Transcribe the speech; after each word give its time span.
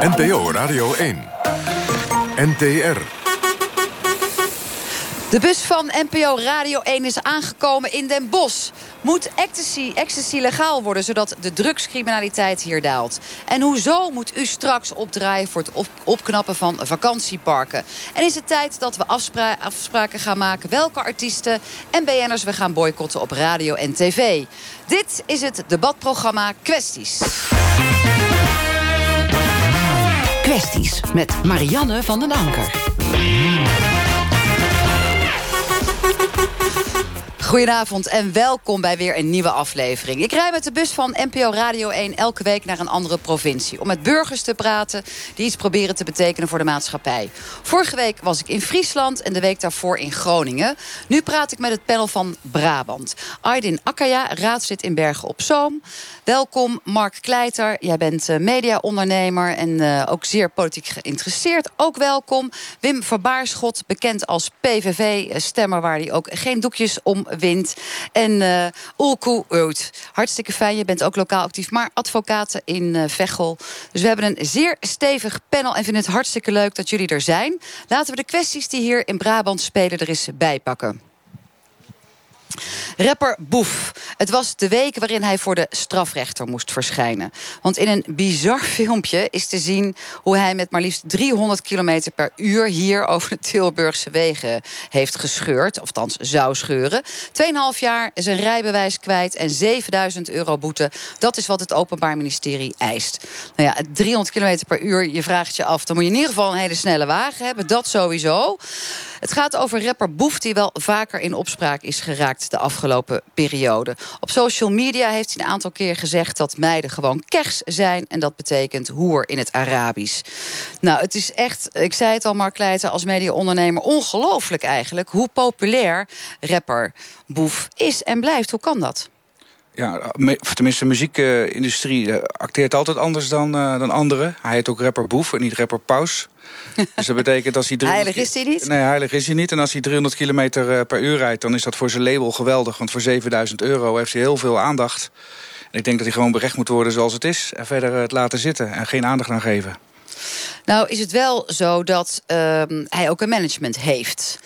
NPO 0.00 0.50
Radio 0.52 0.94
1. 0.94 1.28
NTR. 2.36 2.98
De 5.30 5.40
bus 5.40 5.58
van 5.58 5.90
NPO 6.10 6.38
Radio 6.38 6.80
1 6.80 7.04
is 7.04 7.22
aangekomen 7.22 7.92
in 7.92 8.06
Den 8.06 8.28
Bosch. 8.28 8.70
Moet 9.00 9.30
ecstasy, 9.94 10.40
legaal 10.40 10.82
worden, 10.82 11.04
zodat 11.04 11.36
de 11.40 11.52
drugscriminaliteit 11.52 12.62
hier 12.62 12.82
daalt? 12.82 13.18
En 13.46 13.60
hoezo 13.60 14.10
moet 14.10 14.36
u 14.36 14.46
straks 14.46 14.92
opdraaien 14.92 15.48
voor 15.48 15.62
het 15.62 15.86
opknappen 16.04 16.56
van 16.56 16.76
vakantieparken? 16.82 17.84
En 18.14 18.24
is 18.24 18.34
het 18.34 18.46
tijd 18.46 18.80
dat 18.80 18.96
we 18.96 19.06
afspraken 19.58 20.18
gaan 20.18 20.38
maken... 20.38 20.70
welke 20.70 21.02
artiesten 21.02 21.60
en 21.90 22.04
BN'ers 22.04 22.44
we 22.44 22.52
gaan 22.52 22.72
boycotten 22.72 23.20
op 23.20 23.30
radio 23.30 23.74
en 23.74 23.94
tv? 23.94 24.44
Dit 24.86 25.22
is 25.26 25.40
het 25.40 25.64
debatprogramma 25.66 26.52
Kwesties. 26.62 27.20
Met 31.14 31.44
Marianne 31.44 32.02
van 32.02 32.20
den 32.20 32.32
Anker. 32.32 33.87
Goedenavond 37.48 38.08
en 38.08 38.32
welkom 38.32 38.80
bij 38.80 38.96
weer 38.96 39.18
een 39.18 39.30
nieuwe 39.30 39.50
aflevering. 39.50 40.22
Ik 40.22 40.32
rij 40.32 40.50
met 40.50 40.64
de 40.64 40.72
bus 40.72 40.90
van 40.90 41.16
NPO 41.30 41.50
Radio 41.50 41.88
1 41.88 42.16
elke 42.16 42.42
week 42.42 42.64
naar 42.64 42.78
een 42.78 42.88
andere 42.88 43.18
provincie... 43.18 43.80
om 43.80 43.86
met 43.86 44.02
burgers 44.02 44.42
te 44.42 44.54
praten 44.54 45.02
die 45.34 45.46
iets 45.46 45.56
proberen 45.56 45.94
te 45.94 46.04
betekenen 46.04 46.48
voor 46.48 46.58
de 46.58 46.64
maatschappij. 46.64 47.30
Vorige 47.62 47.96
week 47.96 48.18
was 48.22 48.40
ik 48.40 48.48
in 48.48 48.60
Friesland 48.60 49.22
en 49.22 49.32
de 49.32 49.40
week 49.40 49.60
daarvoor 49.60 49.98
in 49.98 50.12
Groningen. 50.12 50.76
Nu 51.06 51.22
praat 51.22 51.52
ik 51.52 51.58
met 51.58 51.70
het 51.70 51.84
panel 51.84 52.06
van 52.06 52.36
Brabant. 52.40 53.14
Aydin 53.40 53.80
Akkaya, 53.82 54.34
raadslid 54.34 54.82
in 54.82 54.94
Bergen 54.94 55.28
op 55.28 55.42
Zoom. 55.42 55.82
Welkom, 56.24 56.80
Mark 56.84 57.18
Kleiter. 57.20 57.76
Jij 57.80 57.96
bent 57.96 58.28
uh, 58.28 58.36
mediaondernemer 58.36 59.54
en 59.56 59.68
uh, 59.68 60.06
ook 60.08 60.24
zeer 60.24 60.50
politiek 60.50 60.86
geïnteresseerd. 60.86 61.70
Ook 61.76 61.96
welkom. 61.96 62.50
Wim 62.80 63.02
Verbaarschot, 63.02 63.82
bekend 63.86 64.26
als 64.26 64.50
PVV-stemmer... 64.60 65.80
waar 65.80 65.98
hij 65.98 66.12
ook 66.12 66.28
geen 66.30 66.60
doekjes 66.60 66.98
om 67.02 67.26
wint. 67.38 67.74
En 68.12 68.30
uh, 68.30 68.66
Ulku 68.98 69.42
Oud. 69.48 69.90
Hartstikke 70.12 70.52
fijn, 70.52 70.76
je 70.76 70.84
bent 70.84 71.02
ook 71.02 71.16
lokaal 71.16 71.42
actief... 71.42 71.70
maar 71.70 71.90
advocaten 71.94 72.62
in 72.64 72.94
uh, 72.94 73.02
Veghel. 73.06 73.56
Dus 73.92 74.00
we 74.00 74.06
hebben 74.06 74.24
een 74.24 74.46
zeer 74.46 74.76
stevig 74.80 75.40
panel... 75.48 75.74
en 75.74 75.84
vinden 75.84 76.02
het 76.02 76.12
hartstikke 76.12 76.52
leuk 76.52 76.74
dat 76.74 76.90
jullie 76.90 77.08
er 77.08 77.20
zijn. 77.20 77.60
Laten 77.88 78.10
we 78.10 78.16
de 78.16 78.24
kwesties 78.24 78.68
die 78.68 78.80
hier 78.80 79.08
in 79.08 79.18
Brabant 79.18 79.60
spelen 79.60 79.98
er 79.98 80.08
eens 80.08 80.28
bijpakken. 80.34 81.07
Rapper 82.96 83.36
Boef. 83.38 83.92
Het 84.16 84.30
was 84.30 84.56
de 84.56 84.68
week 84.68 84.98
waarin 84.98 85.22
hij 85.22 85.38
voor 85.38 85.54
de 85.54 85.66
strafrechter 85.70 86.46
moest 86.46 86.72
verschijnen. 86.72 87.30
Want 87.62 87.76
in 87.76 87.88
een 87.88 88.04
bizar 88.06 88.60
filmpje 88.78 89.28
is 89.30 89.46
te 89.46 89.58
zien 89.58 89.96
hoe 90.22 90.36
hij 90.36 90.54
met 90.54 90.70
maar 90.70 90.80
liefst 90.80 91.02
300 91.06 91.62
km 91.62 92.00
per 92.14 92.30
uur 92.36 92.66
hier 92.66 93.06
over 93.06 93.28
de 93.28 93.38
Tilburgse 93.38 94.10
wegen 94.10 94.62
heeft 94.88 95.18
gescheurd. 95.18 95.80
Of 95.80 95.86
althans 95.86 96.16
zou 96.16 96.54
scheuren. 96.54 97.02
2,5 97.74 97.78
jaar 97.78 98.10
zijn 98.14 98.40
rijbewijs 98.40 98.98
kwijt 98.98 99.34
en 99.34 99.50
7000 99.50 100.30
euro 100.30 100.58
boete. 100.58 100.90
Dat 101.18 101.36
is 101.36 101.46
wat 101.46 101.60
het 101.60 101.72
Openbaar 101.72 102.16
Ministerie 102.16 102.74
eist. 102.78 103.26
Nou 103.56 103.68
ja, 103.68 103.76
300 103.92 104.30
km 104.30 104.58
per 104.66 104.80
uur, 104.80 105.08
je 105.08 105.22
vraagt 105.22 105.56
je 105.56 105.64
af. 105.64 105.84
Dan 105.84 105.96
moet 105.96 106.04
je 106.04 106.10
in 106.10 106.16
ieder 106.16 106.34
geval 106.34 106.52
een 106.52 106.58
hele 106.58 106.74
snelle 106.74 107.06
wagen 107.06 107.46
hebben. 107.46 107.66
Dat 107.66 107.88
sowieso. 107.88 108.56
Het 109.20 109.32
gaat 109.32 109.56
over 109.56 109.84
rapper 109.84 110.14
Boef 110.14 110.38
die 110.38 110.54
wel 110.54 110.70
vaker 110.72 111.20
in 111.20 111.34
opspraak 111.34 111.82
is 111.82 112.00
geraakt 112.00 112.50
de 112.50 112.58
afgelopen 112.58 113.22
periode. 113.34 113.96
Op 114.20 114.30
social 114.30 114.70
media 114.70 115.10
heeft 115.10 115.34
hij 115.34 115.44
een 115.44 115.50
aantal 115.50 115.70
keer 115.70 115.96
gezegd 115.96 116.36
dat 116.36 116.56
meiden 116.56 116.90
gewoon 116.90 117.22
kers 117.28 117.60
zijn. 117.64 118.04
En 118.08 118.20
dat 118.20 118.36
betekent 118.36 118.88
hoer 118.88 119.28
in 119.28 119.38
het 119.38 119.52
Arabisch. 119.52 120.20
Nou, 120.80 121.00
het 121.00 121.14
is 121.14 121.32
echt, 121.32 121.68
ik 121.72 121.92
zei 121.92 122.12
het 122.12 122.24
al 122.24 122.34
Mark 122.34 122.58
Leijten 122.58 122.90
als 122.90 123.04
mediaondernemer, 123.04 123.82
ongelooflijk 123.82 124.62
eigenlijk 124.62 125.08
hoe 125.08 125.28
populair 125.32 126.08
rapper 126.40 126.92
Boef 127.26 127.68
is 127.76 128.02
en 128.02 128.20
blijft. 128.20 128.50
Hoe 128.50 128.60
kan 128.60 128.80
dat? 128.80 129.08
Ja, 129.78 130.00
tenminste, 130.54 130.84
de 130.84 130.84
muziekindustrie 130.84 132.06
uh, 132.06 132.16
acteert 132.22 132.74
altijd 132.74 132.96
anders 132.96 133.28
dan, 133.28 133.56
uh, 133.56 133.78
dan 133.78 133.90
anderen. 133.90 134.36
Hij 134.42 134.54
heet 134.54 134.68
ook 134.68 134.80
rapper 134.80 135.06
Boef 135.06 135.32
en 135.32 135.40
niet 135.40 135.54
rapper 135.54 135.78
Paus. 135.78 136.28
dus 136.94 137.06
dat 137.06 137.16
betekent 137.16 137.56
als 137.56 137.68
hij... 137.68 137.76
300... 137.76 138.06
Heilig 138.06 138.28
is 138.28 138.34
hij 138.34 138.52
niet? 138.52 138.68
Nee, 138.68 138.78
heilig 138.78 139.12
is 139.12 139.26
hij 139.26 139.34
niet. 139.34 139.52
En 139.52 139.58
als 139.58 139.72
hij 139.72 139.80
300 139.80 140.14
kilometer 140.14 140.70
uh, 140.70 140.80
per 140.86 141.00
uur 141.00 141.16
rijdt... 141.16 141.42
dan 141.42 141.54
is 141.54 141.62
dat 141.62 141.76
voor 141.76 141.90
zijn 141.90 142.02
label 142.02 142.32
geweldig. 142.32 142.78
Want 142.78 142.90
voor 142.90 143.00
7000 143.00 143.62
euro 143.62 143.96
heeft 143.96 144.12
hij 144.12 144.22
heel 144.22 144.36
veel 144.36 144.58
aandacht. 144.58 145.10
En 145.70 145.78
ik 145.78 145.84
denk 145.84 145.96
dat 145.96 146.06
hij 146.06 146.16
gewoon 146.16 146.32
berecht 146.32 146.56
moet 146.56 146.68
worden 146.68 146.92
zoals 146.92 147.12
het 147.12 147.24
is. 147.24 147.52
En 147.56 147.66
verder 147.66 147.92
het 147.92 148.12
laten 148.12 148.38
zitten 148.38 148.72
en 148.72 148.86
geen 148.86 149.06
aandacht 149.06 149.30
aan 149.30 149.40
geven. 149.40 149.76
Nou 150.64 150.88
is 150.88 150.98
het 150.98 151.12
wel 151.12 151.44
zo 151.46 151.84
dat 151.84 152.22
ehm, 152.26 152.84
hij 152.88 153.10
ook 153.10 153.20
een 153.20 153.28
management 153.28 153.78
heeft. 153.78 154.38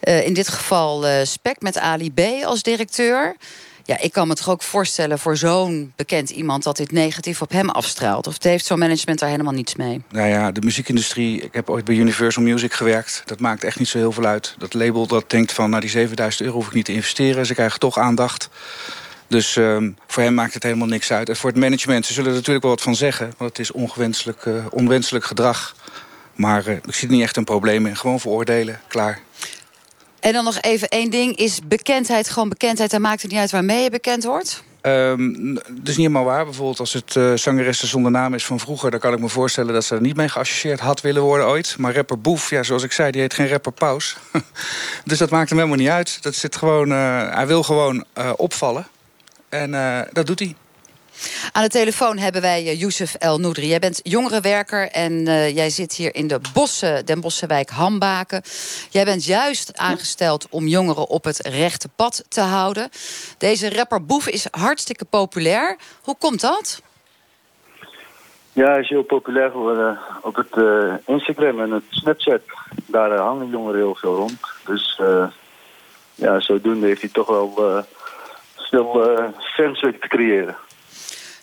in 0.00 0.34
dit 0.34 0.48
geval 0.48 1.04
Spec 1.26 1.60
met 1.60 1.78
Ali 1.78 2.12
B 2.12 2.20
als 2.44 2.62
directeur... 2.62 3.36
Ja, 3.86 4.00
ik 4.00 4.12
kan 4.12 4.28
me 4.28 4.34
toch 4.34 4.48
ook 4.48 4.62
voorstellen 4.62 5.18
voor 5.18 5.36
zo'n 5.36 5.92
bekend 5.96 6.30
iemand... 6.30 6.62
dat 6.62 6.76
dit 6.76 6.92
negatief 6.92 7.42
op 7.42 7.50
hem 7.50 7.70
afstraalt. 7.70 8.26
Of 8.26 8.34
het 8.34 8.44
heeft 8.44 8.64
zo'n 8.64 8.78
management 8.78 9.18
daar 9.18 9.28
helemaal 9.28 9.52
niets 9.52 9.74
mee? 9.74 10.02
Nou 10.10 10.28
ja, 10.28 10.52
de 10.52 10.60
muziekindustrie... 10.60 11.42
Ik 11.42 11.54
heb 11.54 11.70
ooit 11.70 11.84
bij 11.84 11.94
Universal 11.94 12.42
Music 12.42 12.72
gewerkt. 12.72 13.22
Dat 13.24 13.40
maakt 13.40 13.64
echt 13.64 13.78
niet 13.78 13.88
zo 13.88 13.98
heel 13.98 14.12
veel 14.12 14.24
uit. 14.24 14.54
Dat 14.58 14.74
label 14.74 15.06
dat 15.06 15.30
denkt 15.30 15.52
van... 15.52 15.70
nou, 15.70 15.80
die 15.80 15.90
7000 15.90 16.42
euro 16.42 16.56
hoef 16.56 16.66
ik 16.66 16.72
niet 16.72 16.84
te 16.84 16.92
investeren. 16.92 17.46
Ze 17.46 17.54
krijgen 17.54 17.78
toch 17.78 17.98
aandacht. 17.98 18.48
Dus 19.28 19.56
um, 19.56 19.96
voor 20.06 20.22
hem 20.22 20.34
maakt 20.34 20.54
het 20.54 20.62
helemaal 20.62 20.86
niks 20.86 21.12
uit. 21.12 21.28
En 21.28 21.36
voor 21.36 21.50
het 21.50 21.58
management, 21.58 22.06
ze 22.06 22.12
zullen 22.12 22.30
er 22.30 22.36
natuurlijk 22.36 22.64
wel 22.64 22.74
wat 22.74 22.82
van 22.82 22.94
zeggen. 22.94 23.32
Want 23.36 23.50
het 23.50 23.58
is 23.58 23.72
onwenselijk, 23.72 24.44
uh, 24.44 24.66
onwenselijk 24.70 25.24
gedrag. 25.24 25.76
Maar 26.34 26.68
uh, 26.68 26.74
ik 26.74 26.94
zie 26.94 27.08
er 27.08 27.14
niet 27.14 27.22
echt 27.22 27.36
een 27.36 27.44
probleem 27.44 27.86
in. 27.86 27.96
Gewoon 27.96 28.20
veroordelen, 28.20 28.80
klaar. 28.88 29.20
En 30.20 30.32
dan 30.32 30.44
nog 30.44 30.60
even 30.60 30.88
één 30.88 31.10
ding. 31.10 31.36
Is 31.36 31.60
bekendheid 31.64 32.30
gewoon 32.30 32.48
bekendheid? 32.48 32.90
Dan 32.90 33.00
maakt 33.00 33.22
het 33.22 33.30
niet 33.30 33.40
uit 33.40 33.50
waarmee 33.50 33.82
je 33.82 33.90
bekend 33.90 34.24
wordt? 34.24 34.62
Um, 34.82 35.54
dat 35.54 35.64
is 35.66 35.96
niet 35.96 35.96
helemaal 35.96 36.24
waar. 36.24 36.44
Bijvoorbeeld 36.44 36.80
als 36.80 36.92
het 36.92 37.14
uh, 37.14 37.34
zangeressen 37.34 37.88
zonder 37.88 38.10
naam 38.10 38.34
is 38.34 38.46
van 38.46 38.60
vroeger... 38.60 38.90
dan 38.90 39.00
kan 39.00 39.12
ik 39.12 39.18
me 39.18 39.28
voorstellen 39.28 39.74
dat 39.74 39.84
ze 39.84 39.94
er 39.94 40.00
niet 40.00 40.16
mee 40.16 40.28
geassocieerd 40.28 40.80
had 40.80 41.00
willen 41.00 41.22
worden 41.22 41.46
ooit. 41.46 41.74
Maar 41.78 41.94
rapper 41.94 42.20
Boef, 42.20 42.50
ja, 42.50 42.62
zoals 42.62 42.82
ik 42.82 42.92
zei, 42.92 43.10
die 43.10 43.20
heet 43.20 43.34
geen 43.34 43.48
rapper 43.48 43.72
Paus. 43.72 44.16
dus 45.04 45.18
dat 45.18 45.30
maakt 45.30 45.48
hem 45.48 45.58
helemaal 45.58 45.78
niet 45.78 45.88
uit. 45.88 46.22
Dat 46.22 46.34
zit 46.34 46.56
gewoon, 46.56 46.90
uh, 46.90 47.34
hij 47.34 47.46
wil 47.46 47.62
gewoon 47.62 48.04
uh, 48.18 48.32
opvallen. 48.36 48.86
En 49.48 49.70
dat 50.12 50.26
doet 50.26 50.38
hij. 50.38 50.54
Aan 51.56 51.62
de 51.62 51.68
telefoon 51.68 52.18
hebben 52.18 52.40
wij 52.40 52.62
uh, 52.62 52.80
Youssef 52.80 53.14
El 53.14 53.38
Noudri. 53.38 53.66
Jij 53.66 53.78
bent 53.78 54.00
jongerenwerker 54.02 54.90
en 54.90 55.12
uh, 55.12 55.54
jij 55.54 55.70
zit 55.70 55.92
hier 55.92 56.14
in 56.14 56.26
de 56.26 56.40
bossen, 56.52 57.06
Den 57.06 57.20
Bossenwijk 57.20 57.70
Hambaken. 57.70 58.42
Jij 58.90 59.04
bent 59.04 59.24
juist 59.24 59.78
aangesteld 59.78 60.46
om 60.50 60.66
jongeren 60.66 61.08
op 61.08 61.24
het 61.24 61.46
rechte 61.46 61.88
pad 61.96 62.24
te 62.28 62.40
houden. 62.40 62.88
Deze 63.38 63.74
rapper 63.74 64.04
Boef 64.04 64.28
is 64.28 64.48
hartstikke 64.50 65.04
populair. 65.04 65.76
Hoe 66.02 66.16
komt 66.18 66.40
dat? 66.40 66.82
Ja, 68.52 68.70
hij 68.70 68.80
is 68.80 68.88
heel 68.88 69.02
populair 69.02 69.50
geworden 69.50 69.98
op 70.22 70.36
het 70.36 70.56
Instagram 71.06 71.60
en 71.60 71.70
het 71.70 71.84
Snapchat. 71.90 72.40
Daar 72.86 73.18
hangen 73.18 73.48
jongeren 73.48 73.80
heel 73.80 73.94
veel 73.94 74.14
rond. 74.14 74.40
Dus 74.66 75.00
ja, 76.14 76.40
zodoende 76.40 76.86
heeft 76.86 77.00
hij 77.00 77.10
toch 77.10 77.28
wel 77.28 77.84
veel 78.56 79.02
fans 79.56 79.80
te 79.80 79.96
creëren. 79.98 80.56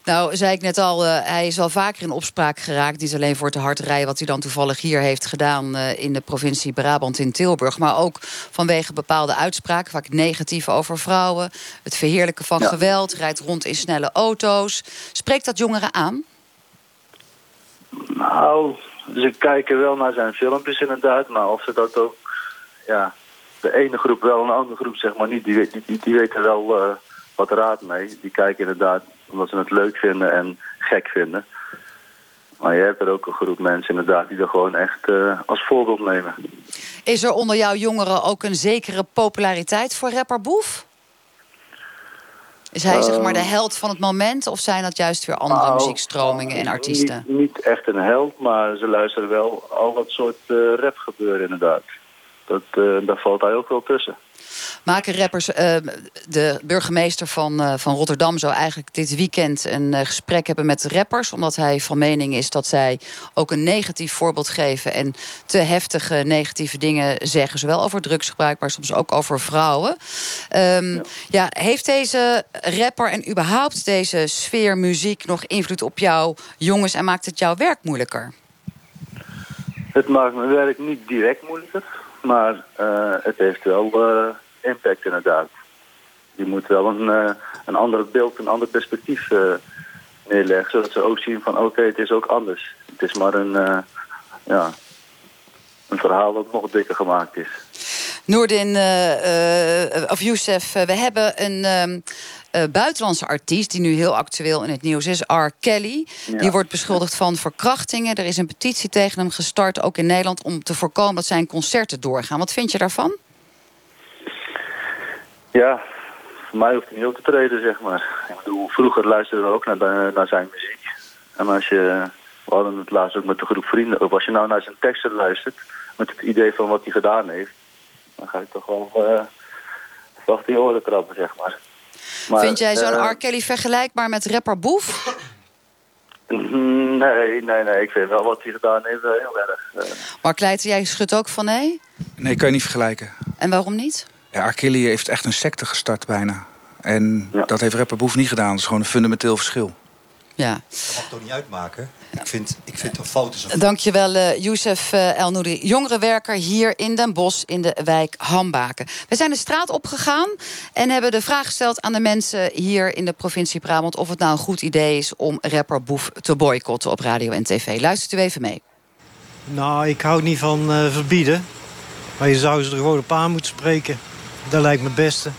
Nou, 0.03 0.35
zei 0.35 0.53
ik 0.53 0.61
net 0.61 0.77
al, 0.77 1.05
uh, 1.05 1.19
hij 1.23 1.47
is 1.47 1.57
wel 1.57 1.69
vaker 1.69 2.01
in 2.01 2.11
opspraak 2.11 2.59
geraakt. 2.59 2.99
Niet 2.99 3.13
alleen 3.13 3.35
voor 3.35 3.47
het 3.47 3.55
hard 3.55 3.79
rijden, 3.79 4.07
wat 4.07 4.17
hij 4.17 4.27
dan 4.27 4.39
toevallig 4.39 4.81
hier 4.81 4.99
heeft 4.99 5.25
gedaan... 5.25 5.75
Uh, 5.75 5.99
in 5.99 6.13
de 6.13 6.21
provincie 6.21 6.73
Brabant 6.73 7.19
in 7.19 7.31
Tilburg. 7.31 7.77
Maar 7.77 7.97
ook 7.97 8.17
vanwege 8.51 8.93
bepaalde 8.93 9.35
uitspraken, 9.35 9.91
vaak 9.91 10.09
negatief 10.09 10.69
over 10.69 10.97
vrouwen. 10.97 11.49
Het 11.83 11.95
verheerlijken 11.95 12.45
van 12.45 12.59
ja. 12.59 12.67
geweld, 12.67 13.13
rijdt 13.13 13.39
rond 13.39 13.65
in 13.65 13.75
snelle 13.75 14.09
auto's. 14.13 14.83
Spreekt 15.11 15.45
dat 15.45 15.57
jongeren 15.57 15.93
aan? 15.93 16.23
Nou, 18.07 18.75
ze 19.13 19.33
kijken 19.37 19.79
wel 19.79 19.95
naar 19.95 20.13
zijn 20.13 20.33
filmpjes 20.33 20.79
inderdaad. 20.79 21.27
Maar 21.27 21.49
of 21.49 21.63
ze 21.63 21.73
dat 21.73 21.97
ook... 21.97 22.15
Ja, 22.87 23.13
de 23.59 23.75
ene 23.75 23.97
groep 23.97 24.21
wel 24.21 24.41
en 24.41 24.47
de 24.47 24.53
andere 24.53 24.75
groep 24.75 24.95
zeg 24.95 25.15
maar 25.15 25.27
niet. 25.27 25.43
Die, 25.43 25.69
die, 25.69 25.83
die, 25.85 25.99
die 26.03 26.13
weten 26.13 26.43
wel 26.43 26.77
uh, 26.77 26.93
wat 27.35 27.51
raad 27.51 27.81
mee. 27.81 28.17
Die 28.21 28.31
kijken 28.31 28.59
inderdaad 28.59 29.03
omdat 29.33 29.49
ze 29.49 29.57
het 29.57 29.71
leuk 29.71 29.97
vinden 29.97 30.31
en 30.31 30.59
gek 30.79 31.07
vinden. 31.07 31.45
Maar 32.63 32.75
je 32.75 32.81
hebt 32.81 33.01
er 33.01 33.09
ook 33.09 33.27
een 33.27 33.33
groep 33.33 33.59
mensen 33.59 33.89
inderdaad 33.89 34.29
die 34.29 34.37
er 34.37 34.47
gewoon 34.47 34.75
echt 34.75 35.09
uh, 35.09 35.39
als 35.45 35.65
voorbeeld 35.65 35.99
nemen. 35.99 36.35
Is 37.03 37.23
er 37.23 37.31
onder 37.31 37.55
jouw 37.55 37.73
jongeren 37.73 38.23
ook 38.23 38.43
een 38.43 38.55
zekere 38.55 39.05
populariteit 39.13 39.95
voor 39.95 40.11
rapper 40.11 40.41
Boef? 40.41 40.85
Is 42.71 42.83
hij 42.83 42.95
uh, 42.95 43.01
zeg 43.01 43.21
maar 43.21 43.33
de 43.33 43.39
held 43.39 43.77
van 43.77 43.89
het 43.89 43.99
moment? 43.99 44.47
Of 44.47 44.59
zijn 44.59 44.83
dat 44.83 44.97
juist 44.97 45.25
weer 45.25 45.37
andere 45.37 45.65
uh, 45.65 45.73
muziekstromingen 45.73 46.57
en 46.57 46.67
artiesten? 46.67 47.23
Niet, 47.27 47.37
niet, 47.37 47.59
echt 47.59 47.87
een 47.87 48.01
held, 48.01 48.39
maar 48.39 48.77
ze 48.77 48.87
luisteren 48.87 49.29
wel 49.29 49.63
al 49.69 49.93
dat 49.93 50.09
soort 50.09 50.37
uh, 50.47 50.73
rap 50.75 50.97
gebeuren 50.97 51.41
inderdaad. 51.41 51.83
Dat, 52.45 52.63
daar 53.05 53.17
valt 53.17 53.41
hij 53.41 53.53
ook 53.53 53.69
wel 53.69 53.83
tussen. 53.83 54.15
Maken 54.83 55.15
rappers, 55.15 55.49
uh, 55.49 55.55
de 56.27 56.59
burgemeester 56.63 57.27
van, 57.27 57.61
uh, 57.61 57.73
van 57.77 57.95
Rotterdam 57.95 58.37
zou 58.37 58.53
eigenlijk 58.53 58.93
dit 58.93 59.15
weekend 59.15 59.65
een 59.65 59.91
uh, 59.91 59.99
gesprek 59.99 60.47
hebben 60.47 60.65
met 60.65 60.83
rappers. 60.83 61.33
Omdat 61.33 61.55
hij 61.55 61.79
van 61.79 61.97
mening 61.97 62.33
is 62.33 62.49
dat 62.49 62.67
zij 62.67 62.99
ook 63.33 63.51
een 63.51 63.63
negatief 63.63 64.13
voorbeeld 64.13 64.49
geven. 64.49 64.93
En 64.93 65.13
te 65.45 65.57
heftige 65.57 66.15
negatieve 66.15 66.77
dingen 66.77 67.27
zeggen. 67.27 67.59
Zowel 67.59 67.83
over 67.83 68.01
drugsgebruik, 68.01 68.59
maar 68.59 68.71
soms 68.71 68.93
ook 68.93 69.11
over 69.11 69.39
vrouwen. 69.39 69.97
Um, 70.55 70.93
ja. 70.93 71.01
ja, 71.29 71.47
heeft 71.49 71.85
deze 71.85 72.43
rapper 72.51 73.09
en 73.09 73.29
überhaupt 73.29 73.85
deze 73.85 74.27
sfeer 74.27 74.77
muziek 74.77 75.25
nog 75.25 75.45
invloed 75.45 75.81
op 75.81 75.99
jouw 75.99 76.35
jongens 76.57 76.93
en 76.93 77.05
maakt 77.05 77.25
het 77.25 77.39
jouw 77.39 77.55
werk 77.55 77.77
moeilijker? 77.81 78.33
Het 79.93 80.07
maakt 80.07 80.35
mijn 80.35 80.49
werk 80.49 80.79
niet 80.79 81.07
direct 81.07 81.47
moeilijker, 81.47 81.83
maar 82.21 82.65
uh, 82.79 83.13
het 83.23 83.37
heeft 83.37 83.63
wel 83.63 83.91
uh, 83.93 84.35
impact 84.63 85.05
inderdaad. 85.05 85.49
Je 86.35 86.45
moet 86.45 86.67
wel 86.67 86.87
een, 86.87 87.01
uh, 87.01 87.31
een 87.65 87.75
ander 87.75 88.05
beeld, 88.05 88.39
een 88.39 88.47
ander 88.47 88.67
perspectief 88.67 89.29
neerleggen, 90.27 90.71
zodat 90.71 90.91
ze 90.91 91.01
ook 91.01 91.19
zien 91.19 91.41
van 91.41 91.53
oké, 91.53 91.65
okay, 91.65 91.85
het 91.85 91.97
is 91.97 92.11
ook 92.11 92.25
anders. 92.25 92.75
Het 92.91 93.01
is 93.01 93.13
maar 93.13 93.33
een, 93.33 93.83
ja, 94.43 94.69
een 95.89 95.97
verhaal 95.97 96.33
dat 96.33 96.51
nog 96.51 96.69
dikker 96.69 96.95
gemaakt 96.95 97.37
is. 97.37 97.47
Noordin, 98.25 98.69
of 100.07 100.21
Youssef, 100.21 100.73
we 100.73 100.93
hebben 100.93 101.43
een 101.43 102.03
uh, 102.55 102.63
buitenlandse 102.71 103.27
artiest... 103.27 103.71
die 103.71 103.81
nu 103.81 103.93
heel 103.93 104.15
actueel 104.15 104.63
in 104.63 104.69
het 104.69 104.81
nieuws 104.81 105.05
is, 105.05 105.21
R. 105.21 105.49
Kelly. 105.59 106.07
Ja. 106.25 106.37
Die 106.37 106.51
wordt 106.51 106.69
beschuldigd 106.69 107.15
van 107.15 107.35
verkrachtingen. 107.35 108.15
Er 108.15 108.25
is 108.25 108.37
een 108.37 108.47
petitie 108.47 108.89
tegen 108.89 109.19
hem 109.19 109.29
gestart, 109.29 109.81
ook 109.81 109.97
in 109.97 110.05
Nederland... 110.05 110.43
om 110.43 110.63
te 110.63 110.73
voorkomen 110.73 111.15
dat 111.15 111.25
zijn 111.25 111.47
concerten 111.47 111.99
doorgaan. 111.99 112.39
Wat 112.39 112.53
vind 112.53 112.71
je 112.71 112.77
daarvan? 112.77 113.17
Ja, 115.53 115.81
voor 116.49 116.59
mij 116.59 116.73
hoeft 116.73 116.89
hij 116.89 116.97
niet 116.97 117.05
op 117.05 117.15
te 117.15 117.21
treden, 117.21 117.61
zeg 117.61 117.79
maar. 117.79 118.25
Ik 118.29 118.35
bedoel, 118.43 118.67
vroeger 118.67 119.07
luisterden 119.07 119.47
we 119.47 119.53
ook 119.53 119.65
naar, 119.65 120.13
naar 120.13 120.27
zijn 120.27 120.49
muziek. 120.51 120.87
En 121.35 121.47
als 121.47 121.67
je... 121.67 122.09
We 122.45 122.55
hadden 122.55 122.77
het 122.77 122.91
laatst 122.91 123.17
ook 123.17 123.25
met 123.25 123.37
de 123.37 123.45
groep 123.45 123.65
vrienden. 123.65 124.01
Of 124.01 124.11
als 124.11 124.25
je 124.25 124.31
nou 124.31 124.47
naar 124.47 124.61
zijn 124.61 124.75
teksten 124.79 125.11
luistert... 125.11 125.55
met 125.95 126.09
het 126.09 126.21
idee 126.21 126.53
van 126.53 126.67
wat 126.67 126.83
hij 126.83 126.91
gedaan 126.91 127.29
heeft... 127.29 127.51
dan 128.15 128.27
ga 128.27 128.39
je 128.39 128.45
toch 128.51 128.65
wel... 128.65 128.91
Uh, 128.95 129.21
wacht 130.25 130.45
die 130.45 130.59
oren 130.59 130.81
krabben, 130.81 131.15
zeg 131.15 131.35
maar. 131.37 131.57
Maar, 132.29 132.39
Vind 132.39 132.57
jij 132.57 132.75
zo'n 132.75 132.93
uh, 132.93 133.09
R. 133.11 133.15
Kelly 133.15 133.41
vergelijkbaar 133.41 134.09
met 134.09 134.25
rapper 134.25 134.59
Boef? 134.59 135.17
Nee, 136.27 137.41
nee, 137.41 137.63
nee. 137.63 137.81
Ik 137.81 137.91
vind 137.91 138.09
wel 138.09 138.23
wat 138.23 138.43
hij 138.43 138.51
gedaan 138.51 138.81
heeft 138.83 139.01
heel 139.01 139.39
erg. 139.39 139.71
Maar 140.21 140.33
Kleiter, 140.33 140.69
jij 140.69 140.83
schudt 140.83 141.15
ook 141.15 141.29
van 141.29 141.45
nee? 141.45 141.81
Nee, 142.15 142.35
kan 142.35 142.47
je 142.47 142.53
niet 142.53 142.61
vergelijken. 142.61 143.13
En 143.37 143.49
waarom 143.49 143.75
niet? 143.75 144.07
Ja. 144.33 144.51
Kelly 144.51 144.85
heeft 144.85 145.07
echt 145.07 145.25
een 145.25 145.33
secte 145.33 145.65
gestart 145.65 146.05
bijna. 146.05 146.45
En 146.81 147.29
ja. 147.33 147.45
dat 147.45 147.61
heeft 147.61 147.75
rapper 147.75 147.97
Boef 147.97 148.15
niet 148.15 148.27
gedaan. 148.27 148.49
Dat 148.49 148.59
is 148.59 148.65
gewoon 148.65 148.79
een 148.79 148.85
fundamenteel 148.85 149.37
verschil. 149.37 149.73
Ja. 150.35 150.61
Dat 150.69 150.93
mag 150.95 151.07
toch 151.09 151.21
niet 151.21 151.31
uitmaken? 151.31 151.91
Ik 152.11 152.27
vind, 152.27 152.57
ik 152.63 152.77
vind 152.77 152.97
het 152.97 153.07
fout 153.07 153.35
is 153.35 153.45
een 153.49 153.59
Dankjewel, 153.59 154.15
uh, 154.15 154.37
Youssef 154.37 154.93
uh, 154.93 155.19
El 155.19 155.31
Nouri, 155.31 155.67
jongerenwerker 155.67 156.35
hier 156.35 156.79
in 156.79 156.95
Den 156.95 157.13
Bosch 157.13 157.43
in 157.45 157.61
de 157.61 157.77
wijk 157.83 158.15
Hambaken. 158.17 158.85
We 159.09 159.15
zijn 159.15 159.29
de 159.29 159.35
straat 159.35 159.69
opgegaan 159.69 160.29
en 160.73 160.89
hebben 160.89 161.11
de 161.11 161.21
vraag 161.21 161.45
gesteld 161.45 161.81
aan 161.81 161.93
de 161.93 161.99
mensen 161.99 162.51
hier 162.53 162.97
in 162.97 163.05
de 163.05 163.13
provincie 163.13 163.59
Brabant 163.59 163.95
of 163.95 164.09
het 164.09 164.19
nou 164.19 164.31
een 164.31 164.37
goed 164.37 164.61
idee 164.61 164.97
is 164.97 165.15
om 165.15 165.37
rapper 165.41 165.83
Boef 165.83 166.09
te 166.21 166.35
boycotten 166.35 166.91
op 166.91 166.99
radio 166.99 167.31
en 167.31 167.43
tv. 167.43 167.81
Luistert 167.81 168.11
u 168.11 168.17
even 168.17 168.41
mee. 168.41 168.61
Nou, 169.45 169.87
ik 169.87 170.01
hou 170.01 170.21
niet 170.21 170.39
van 170.39 170.71
uh, 170.71 170.91
verbieden. 170.91 171.45
Maar 172.17 172.29
je 172.29 172.39
zou 172.39 172.63
ze 172.63 172.71
er 172.71 172.77
gewoon 172.77 172.97
op 172.97 173.11
aan 173.11 173.31
moeten 173.31 173.49
spreken. 173.57 173.99
Dat 174.49 174.61
lijkt 174.61 174.81
me 174.81 174.87
het 174.87 174.95
beste. 174.95 175.29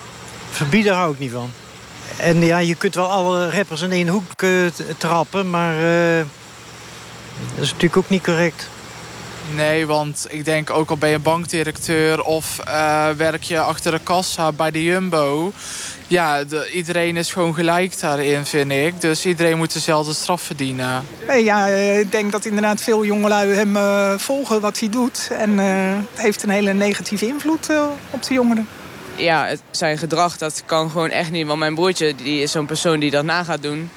Verbieden 0.50 0.94
hou 0.94 1.12
ik 1.12 1.18
niet 1.18 1.32
van. 1.32 1.50
En 2.16 2.44
ja, 2.44 2.58
je 2.58 2.74
kunt 2.74 2.94
wel 2.94 3.10
alle 3.10 3.50
rappers 3.50 3.82
in 3.82 3.92
één 3.92 4.08
hoek 4.08 4.42
uh, 4.42 4.66
trappen, 4.98 5.50
maar 5.50 5.74
uh, 5.74 6.24
dat 7.54 7.64
is 7.64 7.72
natuurlijk 7.72 7.96
ook 7.96 8.08
niet 8.08 8.22
correct. 8.22 8.68
Nee, 9.54 9.86
want 9.86 10.26
ik 10.28 10.44
denk 10.44 10.70
ook 10.70 10.90
al 10.90 10.96
ben 10.96 11.10
je 11.10 11.18
bankdirecteur 11.18 12.22
of 12.22 12.60
uh, 12.68 13.08
werk 13.08 13.42
je 13.42 13.60
achter 13.60 13.92
de 13.92 14.00
kassa 14.02 14.52
bij 14.52 14.70
de 14.70 14.82
Jumbo. 14.82 15.52
Ja, 16.06 16.44
de, 16.44 16.70
iedereen 16.72 17.16
is 17.16 17.32
gewoon 17.32 17.54
gelijk 17.54 18.00
daarin, 18.00 18.46
vind 18.46 18.70
ik. 18.70 19.00
Dus 19.00 19.26
iedereen 19.26 19.56
moet 19.56 19.72
dezelfde 19.72 20.14
straf 20.14 20.42
verdienen. 20.42 21.04
Ja, 21.38 21.66
ik 21.66 22.12
denk 22.12 22.32
dat 22.32 22.44
inderdaad 22.44 22.80
veel 22.80 23.04
jongelui 23.04 23.54
hem 23.54 23.76
uh, 23.76 24.18
volgen 24.18 24.60
wat 24.60 24.78
hij 24.78 24.88
doet. 24.88 25.28
En 25.38 25.50
uh, 25.50 25.64
het 26.12 26.22
heeft 26.22 26.42
een 26.42 26.50
hele 26.50 26.72
negatieve 26.72 27.26
invloed 27.26 27.68
op 28.10 28.22
de 28.22 28.34
jongeren 28.34 28.68
ja, 29.16 29.46
het, 29.46 29.62
zijn 29.70 29.98
gedrag, 29.98 30.38
dat 30.38 30.62
kan 30.66 30.90
gewoon 30.90 31.10
echt 31.10 31.30
niet. 31.30 31.46
Want 31.46 31.58
mijn 31.58 31.74
broertje 31.74 32.14
die 32.14 32.42
is 32.42 32.50
zo'n 32.50 32.66
persoon 32.66 33.00
die 33.00 33.10
dat 33.10 33.24
na 33.24 33.44
gaat 33.44 33.62
doen. 33.62 33.90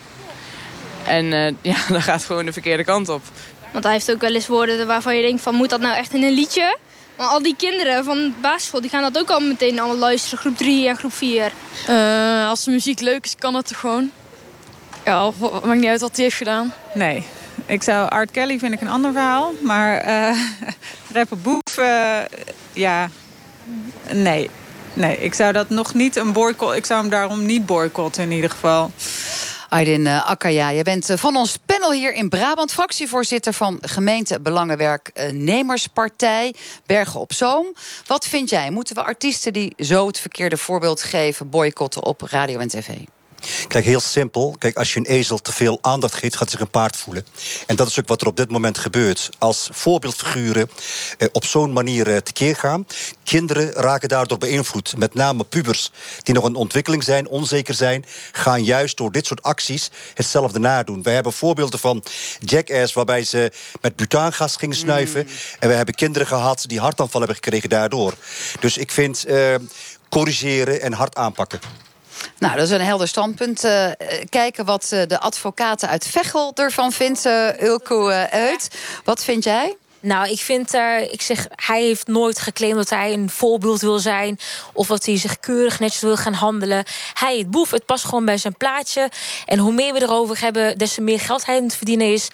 En 1.06 1.25
uh, 1.25 1.54
ja, 1.62 1.75
dat 1.94 2.02
gaat 2.02 2.24
gewoon 2.24 2.46
de 2.46 2.54
verkeerde 2.54 2.84
kant 2.84 3.10
op. 3.10 3.22
Want 3.72 3.84
hij 3.84 3.94
heeft 3.94 4.12
ook 4.12 4.22
wel 4.22 4.34
eens 4.34 4.48
woorden 4.48 4.88
waarvan 4.88 5.16
je 5.16 5.22
denkt 5.22 5.42
van... 5.42 5.56
moet 5.56 5.69
dat 5.69 5.80
nou 5.80 5.96
echt 5.96 6.14
in 6.14 6.24
een 6.24 6.34
liedje? 6.34 6.78
Maar 7.18 7.28
al 7.28 7.42
die 7.42 7.56
kinderen 7.56 8.04
van 8.04 8.18
de 8.18 8.31
basisschool 8.42 8.81
die 8.81 8.90
gaan 8.90 9.02
dat 9.02 9.18
ook 9.18 9.30
al 9.30 9.40
meteen 9.40 9.80
allemaal 9.80 9.98
luisteren. 9.98 10.40
Groep 10.40 10.58
3 10.58 10.88
en 10.88 10.98
groep 10.98 11.14
4. 11.14 11.52
Uh, 11.90 12.50
als 12.50 12.63
de 12.63 12.72
muziek 12.72 13.00
leuk 13.00 13.25
is, 13.25 13.36
kan 13.36 13.56
het 13.56 13.68
toch 13.68 13.80
gewoon? 13.80 14.12
Ja, 15.06 15.31
maakt 15.40 15.80
niet 15.80 15.90
uit 15.90 16.02
wat 16.02 16.16
hij 16.16 16.24
heeft 16.24 16.38
gedaan. 16.38 16.74
Nee. 16.94 17.25
Ik 17.66 17.84
zou 17.84 18.10
Art 18.10 18.31
Kelly 18.31 18.60
vind 18.60 18.74
ik 18.74 18.81
een 18.81 18.90
ander 18.90 19.12
verhaal. 19.12 19.54
Maar 19.62 20.08
uh, 20.08 20.42
rapper 21.13 21.38
Boef, 21.38 21.78
uh, 21.80 22.20
ja, 22.74 23.10
nee. 24.12 24.50
Nee, 24.98 25.18
ik 25.18 25.34
zou 25.34 25.54
dat 25.54 25.70
nog 25.70 25.94
niet 25.94 26.16
een 26.16 26.34
boycott. 26.34 26.76
Ik 26.76 26.86
zou 26.86 27.02
hem 27.02 27.10
daarom 27.10 27.46
niet 27.46 27.66
boycotten 27.66 28.24
in 28.24 28.32
ieder 28.32 28.50
geval. 28.50 28.92
Aydin 29.70 30.06
uh, 30.06 30.30
Akkaya, 30.30 30.70
je 30.70 30.84
bent 30.84 31.10
uh, 31.10 31.18
van 31.18 31.36
ons 31.36 31.58
panel 31.66 31.92
hier 31.92 32.14
in 32.14 32.30
Brabant... 32.30 32.72
fractievoorzitter 32.72 33.54
van 33.54 33.78
gemeente 33.82 34.40
Belangenwerknemerspartij 34.40 36.54
Bergen 36.86 37.20
op 37.20 37.34
Zoom. 37.34 37.66
Wat 38.06 38.28
vind 38.28 38.50
jij? 38.50 38.72
Moeten 38.72 38.96
we 38.96 39.04
artiesten 39.04 39.54
die 39.54 39.74
zo 39.78 40.08
het 40.08 40.20
verkeerde 40.20 40.58
voorbeeld 40.58 41.04
geven... 41.04 41.50
boycotten 41.50 42.04
op 42.04 42.22
radio 42.22 42.60
en 42.60 42.68
tv? 42.68 42.90
Kijk, 43.68 43.86
heel 43.86 44.00
simpel. 44.00 44.56
Kijk, 44.60 44.78
als 44.78 44.94
je 44.94 45.00
een 45.00 45.06
ezel 45.06 45.38
te 45.38 45.51
veel 45.51 45.78
aandacht 45.81 46.13
geeft, 46.13 46.36
gaat 46.36 46.50
zich 46.50 46.60
een 46.60 46.69
paard 46.69 46.95
voelen. 46.95 47.25
En 47.68 47.75
dat 47.75 47.88
is 47.88 48.00
ook 48.00 48.07
wat 48.07 48.22
er 48.22 48.28
op 48.28 48.38
dit 48.38 48.51
moment 48.51 48.78
gebeurt. 48.78 49.30
Als 49.38 49.69
voorbeeldfiguren 49.72 50.69
eh, 51.18 51.28
op 51.31 51.45
zo'n 51.45 51.74
manier 51.74 52.07
eh, 52.07 52.18
tekeer 52.18 52.56
gaan. 52.56 52.88
Kinderen 53.24 53.72
raken 53.72 54.10
daardoor 54.10 54.38
beïnvloed. 54.38 54.98
Met 54.98 55.13
name 55.13 55.44
pubers 55.44 55.92
die 56.24 56.34
nog 56.34 56.48
in 56.48 56.56
ontwikkeling 56.56 57.04
zijn, 57.04 57.28
onzeker 57.28 57.74
zijn... 57.74 58.06
gaan 58.31 58.63
juist 58.63 58.98
door 58.98 59.12
dit 59.12 59.25
soort 59.25 59.42
acties 59.42 59.89
hetzelfde 60.13 60.60
nadoen. 60.60 61.04
We 61.04 61.10
hebben 61.10 61.34
voorbeelden 61.34 61.80
van 61.80 62.04
Jackass... 62.39 62.94
waarbij 62.94 63.24
ze 63.24 63.51
met 63.82 63.96
butaangas 63.96 64.56
gingen 64.56 64.75
snuiven. 64.75 65.24
Mm. 65.24 65.32
En 65.60 65.70
we 65.70 65.75
hebben 65.75 65.96
kinderen 65.96 66.27
gehad 66.27 66.63
die 66.67 66.79
hartaanval 66.79 67.22
hebben 67.22 67.38
gekregen 67.44 67.70
daardoor. 67.70 68.13
Dus 68.60 68.77
ik 68.77 68.91
vind 68.91 69.25
uh, 69.27 69.56
corrigeren 70.10 70.82
en 70.82 70.94
hard 70.94 71.15
aanpakken. 71.15 71.60
Nou, 72.39 72.56
dat 72.56 72.63
is 72.63 72.72
een 72.72 72.82
helder 72.82 73.08
standpunt. 73.08 73.63
Uh, 73.63 73.91
kijken 74.29 74.65
wat 74.65 74.89
uh, 74.94 75.01
de 75.08 75.20
advocaten 75.20 75.89
uit 75.89 76.08
Veghel 76.08 76.51
ervan 76.56 76.91
vindt, 76.91 77.25
uh, 77.25 77.62
Ulko 77.62 78.10
uit. 78.29 78.70
Wat 79.03 79.24
vind 79.24 79.44
jij? 79.44 79.75
Nou, 80.00 80.29
ik 80.29 80.39
vind 80.39 80.72
daar, 80.72 81.01
ik 81.01 81.22
zeg, 81.22 81.48
hij 81.56 81.82
heeft 81.82 82.08
nooit 82.08 82.39
geclaimd 82.39 82.75
dat 82.75 82.89
hij 82.89 83.13
een 83.13 83.29
voorbeeld 83.29 83.82
wil 83.82 84.00
zijn. 84.00 84.39
Of 84.74 84.88
dat 84.88 85.06
hij 85.06 85.17
zich 85.17 85.39
keurig 85.39 85.79
netjes 85.79 86.01
wil 86.01 86.17
gaan 86.17 86.34
handelen. 86.34 86.84
Hij, 87.13 87.38
het 87.38 87.51
boef, 87.51 87.72
het 87.72 87.86
past 87.86 88.06
gewoon 88.06 88.25
bij 88.25 88.38
zijn 88.38 88.58
plaatje. 88.58 89.10
En 89.46 89.60
hoe 89.60 89.74
meer 89.74 89.94
we 89.94 90.01
erover 90.01 90.39
hebben, 90.39 90.77
des 90.77 90.94
te 90.94 91.01
meer 91.01 91.20
geld 91.20 91.46
hij 91.46 91.58
aan 91.58 91.63
het 91.63 91.75
verdienen 91.75 92.13
is. 92.13 92.27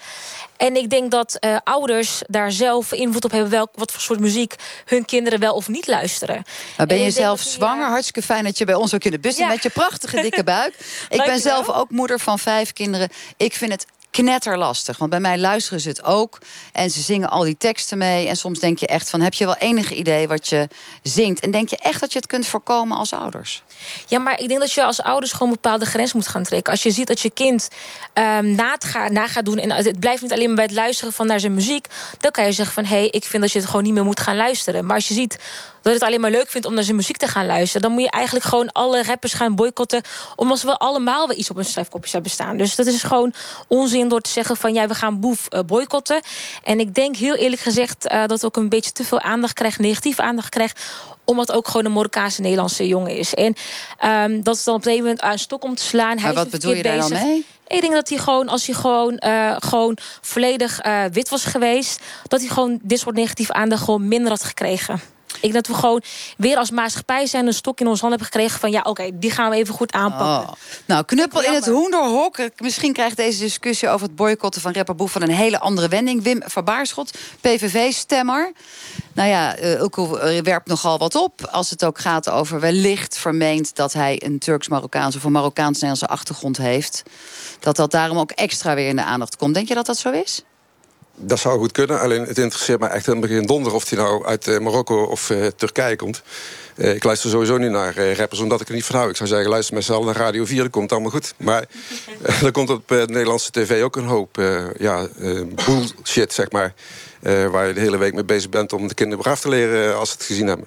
En 0.56 0.76
ik 0.76 0.90
denk 0.90 1.10
dat 1.10 1.36
uh, 1.40 1.56
ouders 1.64 2.22
daar 2.26 2.52
zelf 2.52 2.92
invloed 2.92 3.24
op 3.24 3.30
hebben... 3.30 3.50
Welk, 3.50 3.70
wat 3.74 3.92
voor 3.92 4.00
soort 4.00 4.20
muziek 4.20 4.54
hun 4.84 5.04
kinderen 5.04 5.40
wel 5.40 5.54
of 5.54 5.68
niet 5.68 5.86
luisteren. 5.86 6.44
Maar 6.76 6.86
ben 6.86 7.00
je 7.00 7.10
zelf 7.10 7.40
zwanger? 7.40 7.86
Hartstikke 7.86 8.22
fijn 8.22 8.44
dat 8.44 8.58
je 8.58 8.64
bij 8.64 8.74
ons 8.74 8.94
ook 8.94 9.04
in 9.04 9.10
de 9.10 9.18
bus 9.18 9.36
zit... 9.36 9.48
met 9.48 9.62
je 9.62 9.70
prachtige 9.70 10.20
dikke 10.20 10.44
buik. 10.54 10.74
ik 11.08 11.22
ben 11.24 11.40
zelf 11.40 11.68
ook 11.68 11.90
moeder 11.90 12.20
van 12.20 12.38
vijf 12.38 12.72
kinderen. 12.72 13.08
Ik 13.36 13.54
vind 13.54 13.72
het 13.72 13.86
knetterlastig. 14.14 14.98
Want 14.98 15.10
bij 15.10 15.20
mij 15.20 15.38
luisteren 15.38 15.80
ze 15.80 15.88
het 15.88 16.04
ook. 16.04 16.38
En 16.72 16.90
ze 16.90 17.00
zingen 17.00 17.30
al 17.30 17.42
die 17.42 17.56
teksten 17.56 17.98
mee. 17.98 18.28
En 18.28 18.36
soms 18.36 18.58
denk 18.58 18.78
je 18.78 18.86
echt 18.86 19.10
van, 19.10 19.20
heb 19.20 19.34
je 19.34 19.44
wel 19.44 19.56
enig 19.56 19.92
idee 19.92 20.28
wat 20.28 20.48
je 20.48 20.68
zingt? 21.02 21.40
En 21.40 21.50
denk 21.50 21.68
je 21.68 21.76
echt 21.76 22.00
dat 22.00 22.12
je 22.12 22.18
het 22.18 22.28
kunt 22.28 22.46
voorkomen 22.46 22.96
als 22.96 23.12
ouders? 23.12 23.62
Ja, 24.06 24.18
maar 24.18 24.40
ik 24.40 24.48
denk 24.48 24.60
dat 24.60 24.72
je 24.72 24.84
als 24.84 25.02
ouders 25.02 25.32
gewoon 25.32 25.48
een 25.48 25.58
bepaalde 25.62 25.86
grens 25.86 26.12
moet 26.12 26.28
gaan 26.28 26.42
trekken. 26.42 26.72
Als 26.72 26.82
je 26.82 26.90
ziet 26.90 27.06
dat 27.06 27.20
je 27.20 27.30
kind 27.30 27.68
um, 28.14 28.54
na, 28.54 28.76
gaat, 28.78 29.10
na 29.10 29.26
gaat 29.26 29.44
doen... 29.44 29.58
en 29.58 29.70
het 29.70 30.00
blijft 30.00 30.22
niet 30.22 30.32
alleen 30.32 30.46
maar 30.46 30.54
bij 30.54 30.64
het 30.64 30.74
luisteren 30.74 31.12
van 31.12 31.26
naar 31.26 31.40
zijn 31.40 31.54
muziek... 31.54 31.86
dan 32.20 32.30
kan 32.30 32.44
je 32.44 32.52
zeggen 32.52 32.74
van, 32.74 32.84
hé, 32.84 32.96
hey, 32.96 33.08
ik 33.08 33.24
vind 33.24 33.42
dat 33.42 33.52
je 33.52 33.58
het 33.58 33.68
gewoon 33.68 33.82
niet 33.82 33.94
meer 33.94 34.04
moet 34.04 34.20
gaan 34.20 34.36
luisteren. 34.36 34.86
Maar 34.86 34.96
als 34.96 35.08
je 35.08 35.14
ziet 35.14 35.38
dat 35.82 35.92
het 35.92 36.02
alleen 36.02 36.20
maar 36.20 36.30
leuk 36.30 36.50
vindt 36.50 36.66
om 36.66 36.74
naar 36.74 36.84
zijn 36.84 36.96
muziek 36.96 37.16
te 37.16 37.28
gaan 37.28 37.46
luisteren... 37.46 37.82
dan 37.82 37.92
moet 37.92 38.02
je 38.02 38.10
eigenlijk 38.10 38.44
gewoon 38.44 38.72
alle 38.72 39.02
rappers 39.02 39.32
gaan 39.32 39.54
boycotten... 39.54 40.02
omdat 40.36 40.62
we 40.62 40.76
allemaal 40.76 41.28
weer 41.28 41.36
iets 41.36 41.50
op 41.50 41.56
een 41.56 41.64
schrijfkopje 41.64 42.10
hebben 42.10 42.30
staan. 42.30 42.56
Dus 42.56 42.74
dat 42.74 42.86
is 42.86 43.02
gewoon 43.02 43.32
onzin 43.68 44.08
door 44.08 44.20
te 44.20 44.30
zeggen 44.30 44.56
van... 44.56 44.74
ja, 44.74 44.86
we 44.86 44.94
gaan 44.94 45.20
Boef 45.20 45.46
uh, 45.50 45.60
boycotten. 45.66 46.20
En 46.62 46.80
ik 46.80 46.94
denk 46.94 47.16
heel 47.16 47.34
eerlijk 47.34 47.62
gezegd 47.62 48.12
uh, 48.12 48.26
dat 48.26 48.44
ook 48.44 48.56
een 48.56 48.68
beetje 48.68 48.92
te 48.92 49.04
veel 49.04 49.20
aandacht 49.20 49.52
krijgt... 49.52 49.78
negatieve 49.78 50.22
aandacht 50.22 50.48
krijgt 50.48 50.80
Omdat 51.24 51.52
ook 51.52 51.68
gewoon 51.68 51.84
een 51.84 51.92
Marokkaanse 51.92 52.40
Nederlandse 52.40 52.86
jongen 52.86 53.16
is. 53.16 53.34
En 53.34 53.54
ehm, 53.98 54.42
dat 54.42 54.56
is 54.56 54.64
dan 54.64 54.74
op 54.74 54.80
een 54.80 54.86
gegeven 54.86 55.06
moment 55.06 55.22
aan 55.24 55.32
een 55.32 55.38
stok 55.38 55.64
om 55.64 55.74
te 55.74 55.82
slaan. 55.82 56.20
Maar 56.20 56.34
wat 56.34 56.50
bedoel 56.50 56.74
je 56.74 56.82
daar 56.82 56.98
dan 56.98 57.12
mee? 57.12 57.46
Ik 57.66 57.80
denk 57.80 57.92
dat 57.92 58.08
hij 58.08 58.18
gewoon, 58.18 58.48
als 58.48 58.66
hij 58.66 58.74
gewoon, 58.74 59.22
uh, 59.26 59.56
gewoon 59.58 59.96
volledig 60.20 60.84
uh, 60.86 61.04
wit 61.12 61.28
was 61.28 61.44
geweest... 61.44 62.00
dat 62.28 62.40
hij 62.40 62.48
gewoon 62.48 62.78
dit 62.82 62.98
soort 62.98 63.14
negatieve 63.14 63.52
aandacht 63.52 63.82
gewoon 63.82 64.08
minder 64.08 64.30
had 64.30 64.44
gekregen. 64.44 65.00
Ik 65.44 65.52
denk 65.52 65.64
dat 65.64 65.74
we 65.74 65.82
gewoon 65.82 66.02
weer 66.36 66.56
als 66.56 66.70
maatschappij 66.70 67.26
zijn... 67.26 67.46
een 67.46 67.54
stok 67.54 67.80
in 67.80 67.86
ons 67.86 68.00
hand 68.00 68.12
hebben 68.12 68.30
gekregen 68.32 68.60
van... 68.60 68.70
ja, 68.70 68.78
oké, 68.78 68.88
okay, 68.88 69.10
die 69.14 69.30
gaan 69.30 69.50
we 69.50 69.56
even 69.56 69.74
goed 69.74 69.92
aanpakken. 69.92 70.48
Oh. 70.48 70.54
Nou, 70.86 71.04
knuppel 71.04 71.42
in 71.42 71.52
het 71.52 71.66
hoenderhok. 71.66 72.36
Misschien 72.56 72.92
krijgt 72.92 73.16
deze 73.16 73.38
discussie 73.38 73.88
over 73.88 74.06
het 74.06 74.16
boycotten 74.16 74.60
van 74.60 74.72
rapper 74.72 74.94
Boef... 74.94 75.12
van 75.12 75.22
een 75.22 75.30
hele 75.30 75.60
andere 75.60 75.88
wending. 75.88 76.22
Wim 76.22 76.42
van 76.46 76.64
Baarschot, 76.64 77.18
PVV-stemmer. 77.40 78.52
Nou 79.12 79.28
ja, 79.28 79.58
uh, 79.58 79.78
Ulko 79.78 80.18
werpt 80.42 80.68
nogal 80.68 80.98
wat 80.98 81.14
op. 81.14 81.48
Als 81.50 81.70
het 81.70 81.84
ook 81.84 81.98
gaat 81.98 82.30
over 82.30 82.60
wellicht 82.60 83.18
vermeend... 83.18 83.76
dat 83.76 83.92
hij 83.92 84.22
een 84.24 84.38
Turks-Marokkaanse 84.38 85.18
of 85.18 85.24
een 85.24 85.32
Marokkaans-Nederlandse 85.32 86.06
achtergrond 86.06 86.56
heeft. 86.56 87.02
Dat 87.60 87.76
dat 87.76 87.90
daarom 87.90 88.18
ook 88.18 88.30
extra 88.30 88.74
weer 88.74 88.88
in 88.88 88.96
de 88.96 89.04
aandacht 89.04 89.36
komt. 89.36 89.54
Denk 89.54 89.68
je 89.68 89.74
dat 89.74 89.86
dat 89.86 89.98
zo 89.98 90.10
is? 90.10 90.42
Dat 91.16 91.38
zou 91.38 91.58
goed 91.58 91.72
kunnen, 91.72 92.00
alleen 92.00 92.24
het 92.24 92.38
interesseert 92.38 92.80
me 92.80 92.86
echt 92.86 93.06
helemaal 93.06 93.28
geen 93.28 93.46
donder... 93.46 93.74
of 93.74 93.88
hij 93.88 93.98
nou 93.98 94.24
uit 94.26 94.46
uh, 94.46 94.58
Marokko 94.58 95.02
of 95.02 95.30
uh, 95.30 95.46
Turkije 95.46 95.96
komt. 95.96 96.22
Uh, 96.76 96.94
ik 96.94 97.04
luister 97.04 97.30
sowieso 97.30 97.56
niet 97.56 97.70
naar 97.70 98.14
rappers, 98.14 98.40
omdat 98.40 98.60
ik 98.60 98.68
er 98.68 98.74
niet 98.74 98.84
van 98.84 98.96
hou. 98.96 99.10
Ik 99.10 99.16
zou 99.16 99.28
zeggen, 99.28 99.48
luister 99.48 99.74
met 99.74 99.84
z'n 99.84 99.92
allen 99.92 100.06
naar 100.06 100.16
Radio 100.16 100.44
4, 100.44 100.62
dat 100.62 100.70
komt 100.70 100.92
allemaal 100.92 101.10
goed. 101.10 101.34
Maar 101.36 101.64
er 102.44 102.52
komt 102.52 102.70
op 102.70 102.88
de 102.88 103.04
Nederlandse 103.06 103.50
tv 103.50 103.82
ook 103.82 103.96
een 103.96 104.04
hoop 104.04 104.42
ja, 104.78 105.08
bullshit, 105.66 106.32
zeg 106.32 106.50
maar... 106.50 106.74
waar 107.22 107.66
je 107.66 107.72
de 107.72 107.80
hele 107.80 107.96
week 107.96 108.14
mee 108.14 108.24
bezig 108.24 108.50
bent 108.50 108.72
om 108.72 108.88
de 108.88 108.94
kinderen 108.94 109.24
braaf 109.24 109.40
te 109.40 109.48
leren 109.48 109.96
als 109.98 110.10
ze 110.10 110.16
het 110.16 110.26
gezien 110.26 110.46
hebben. 110.46 110.66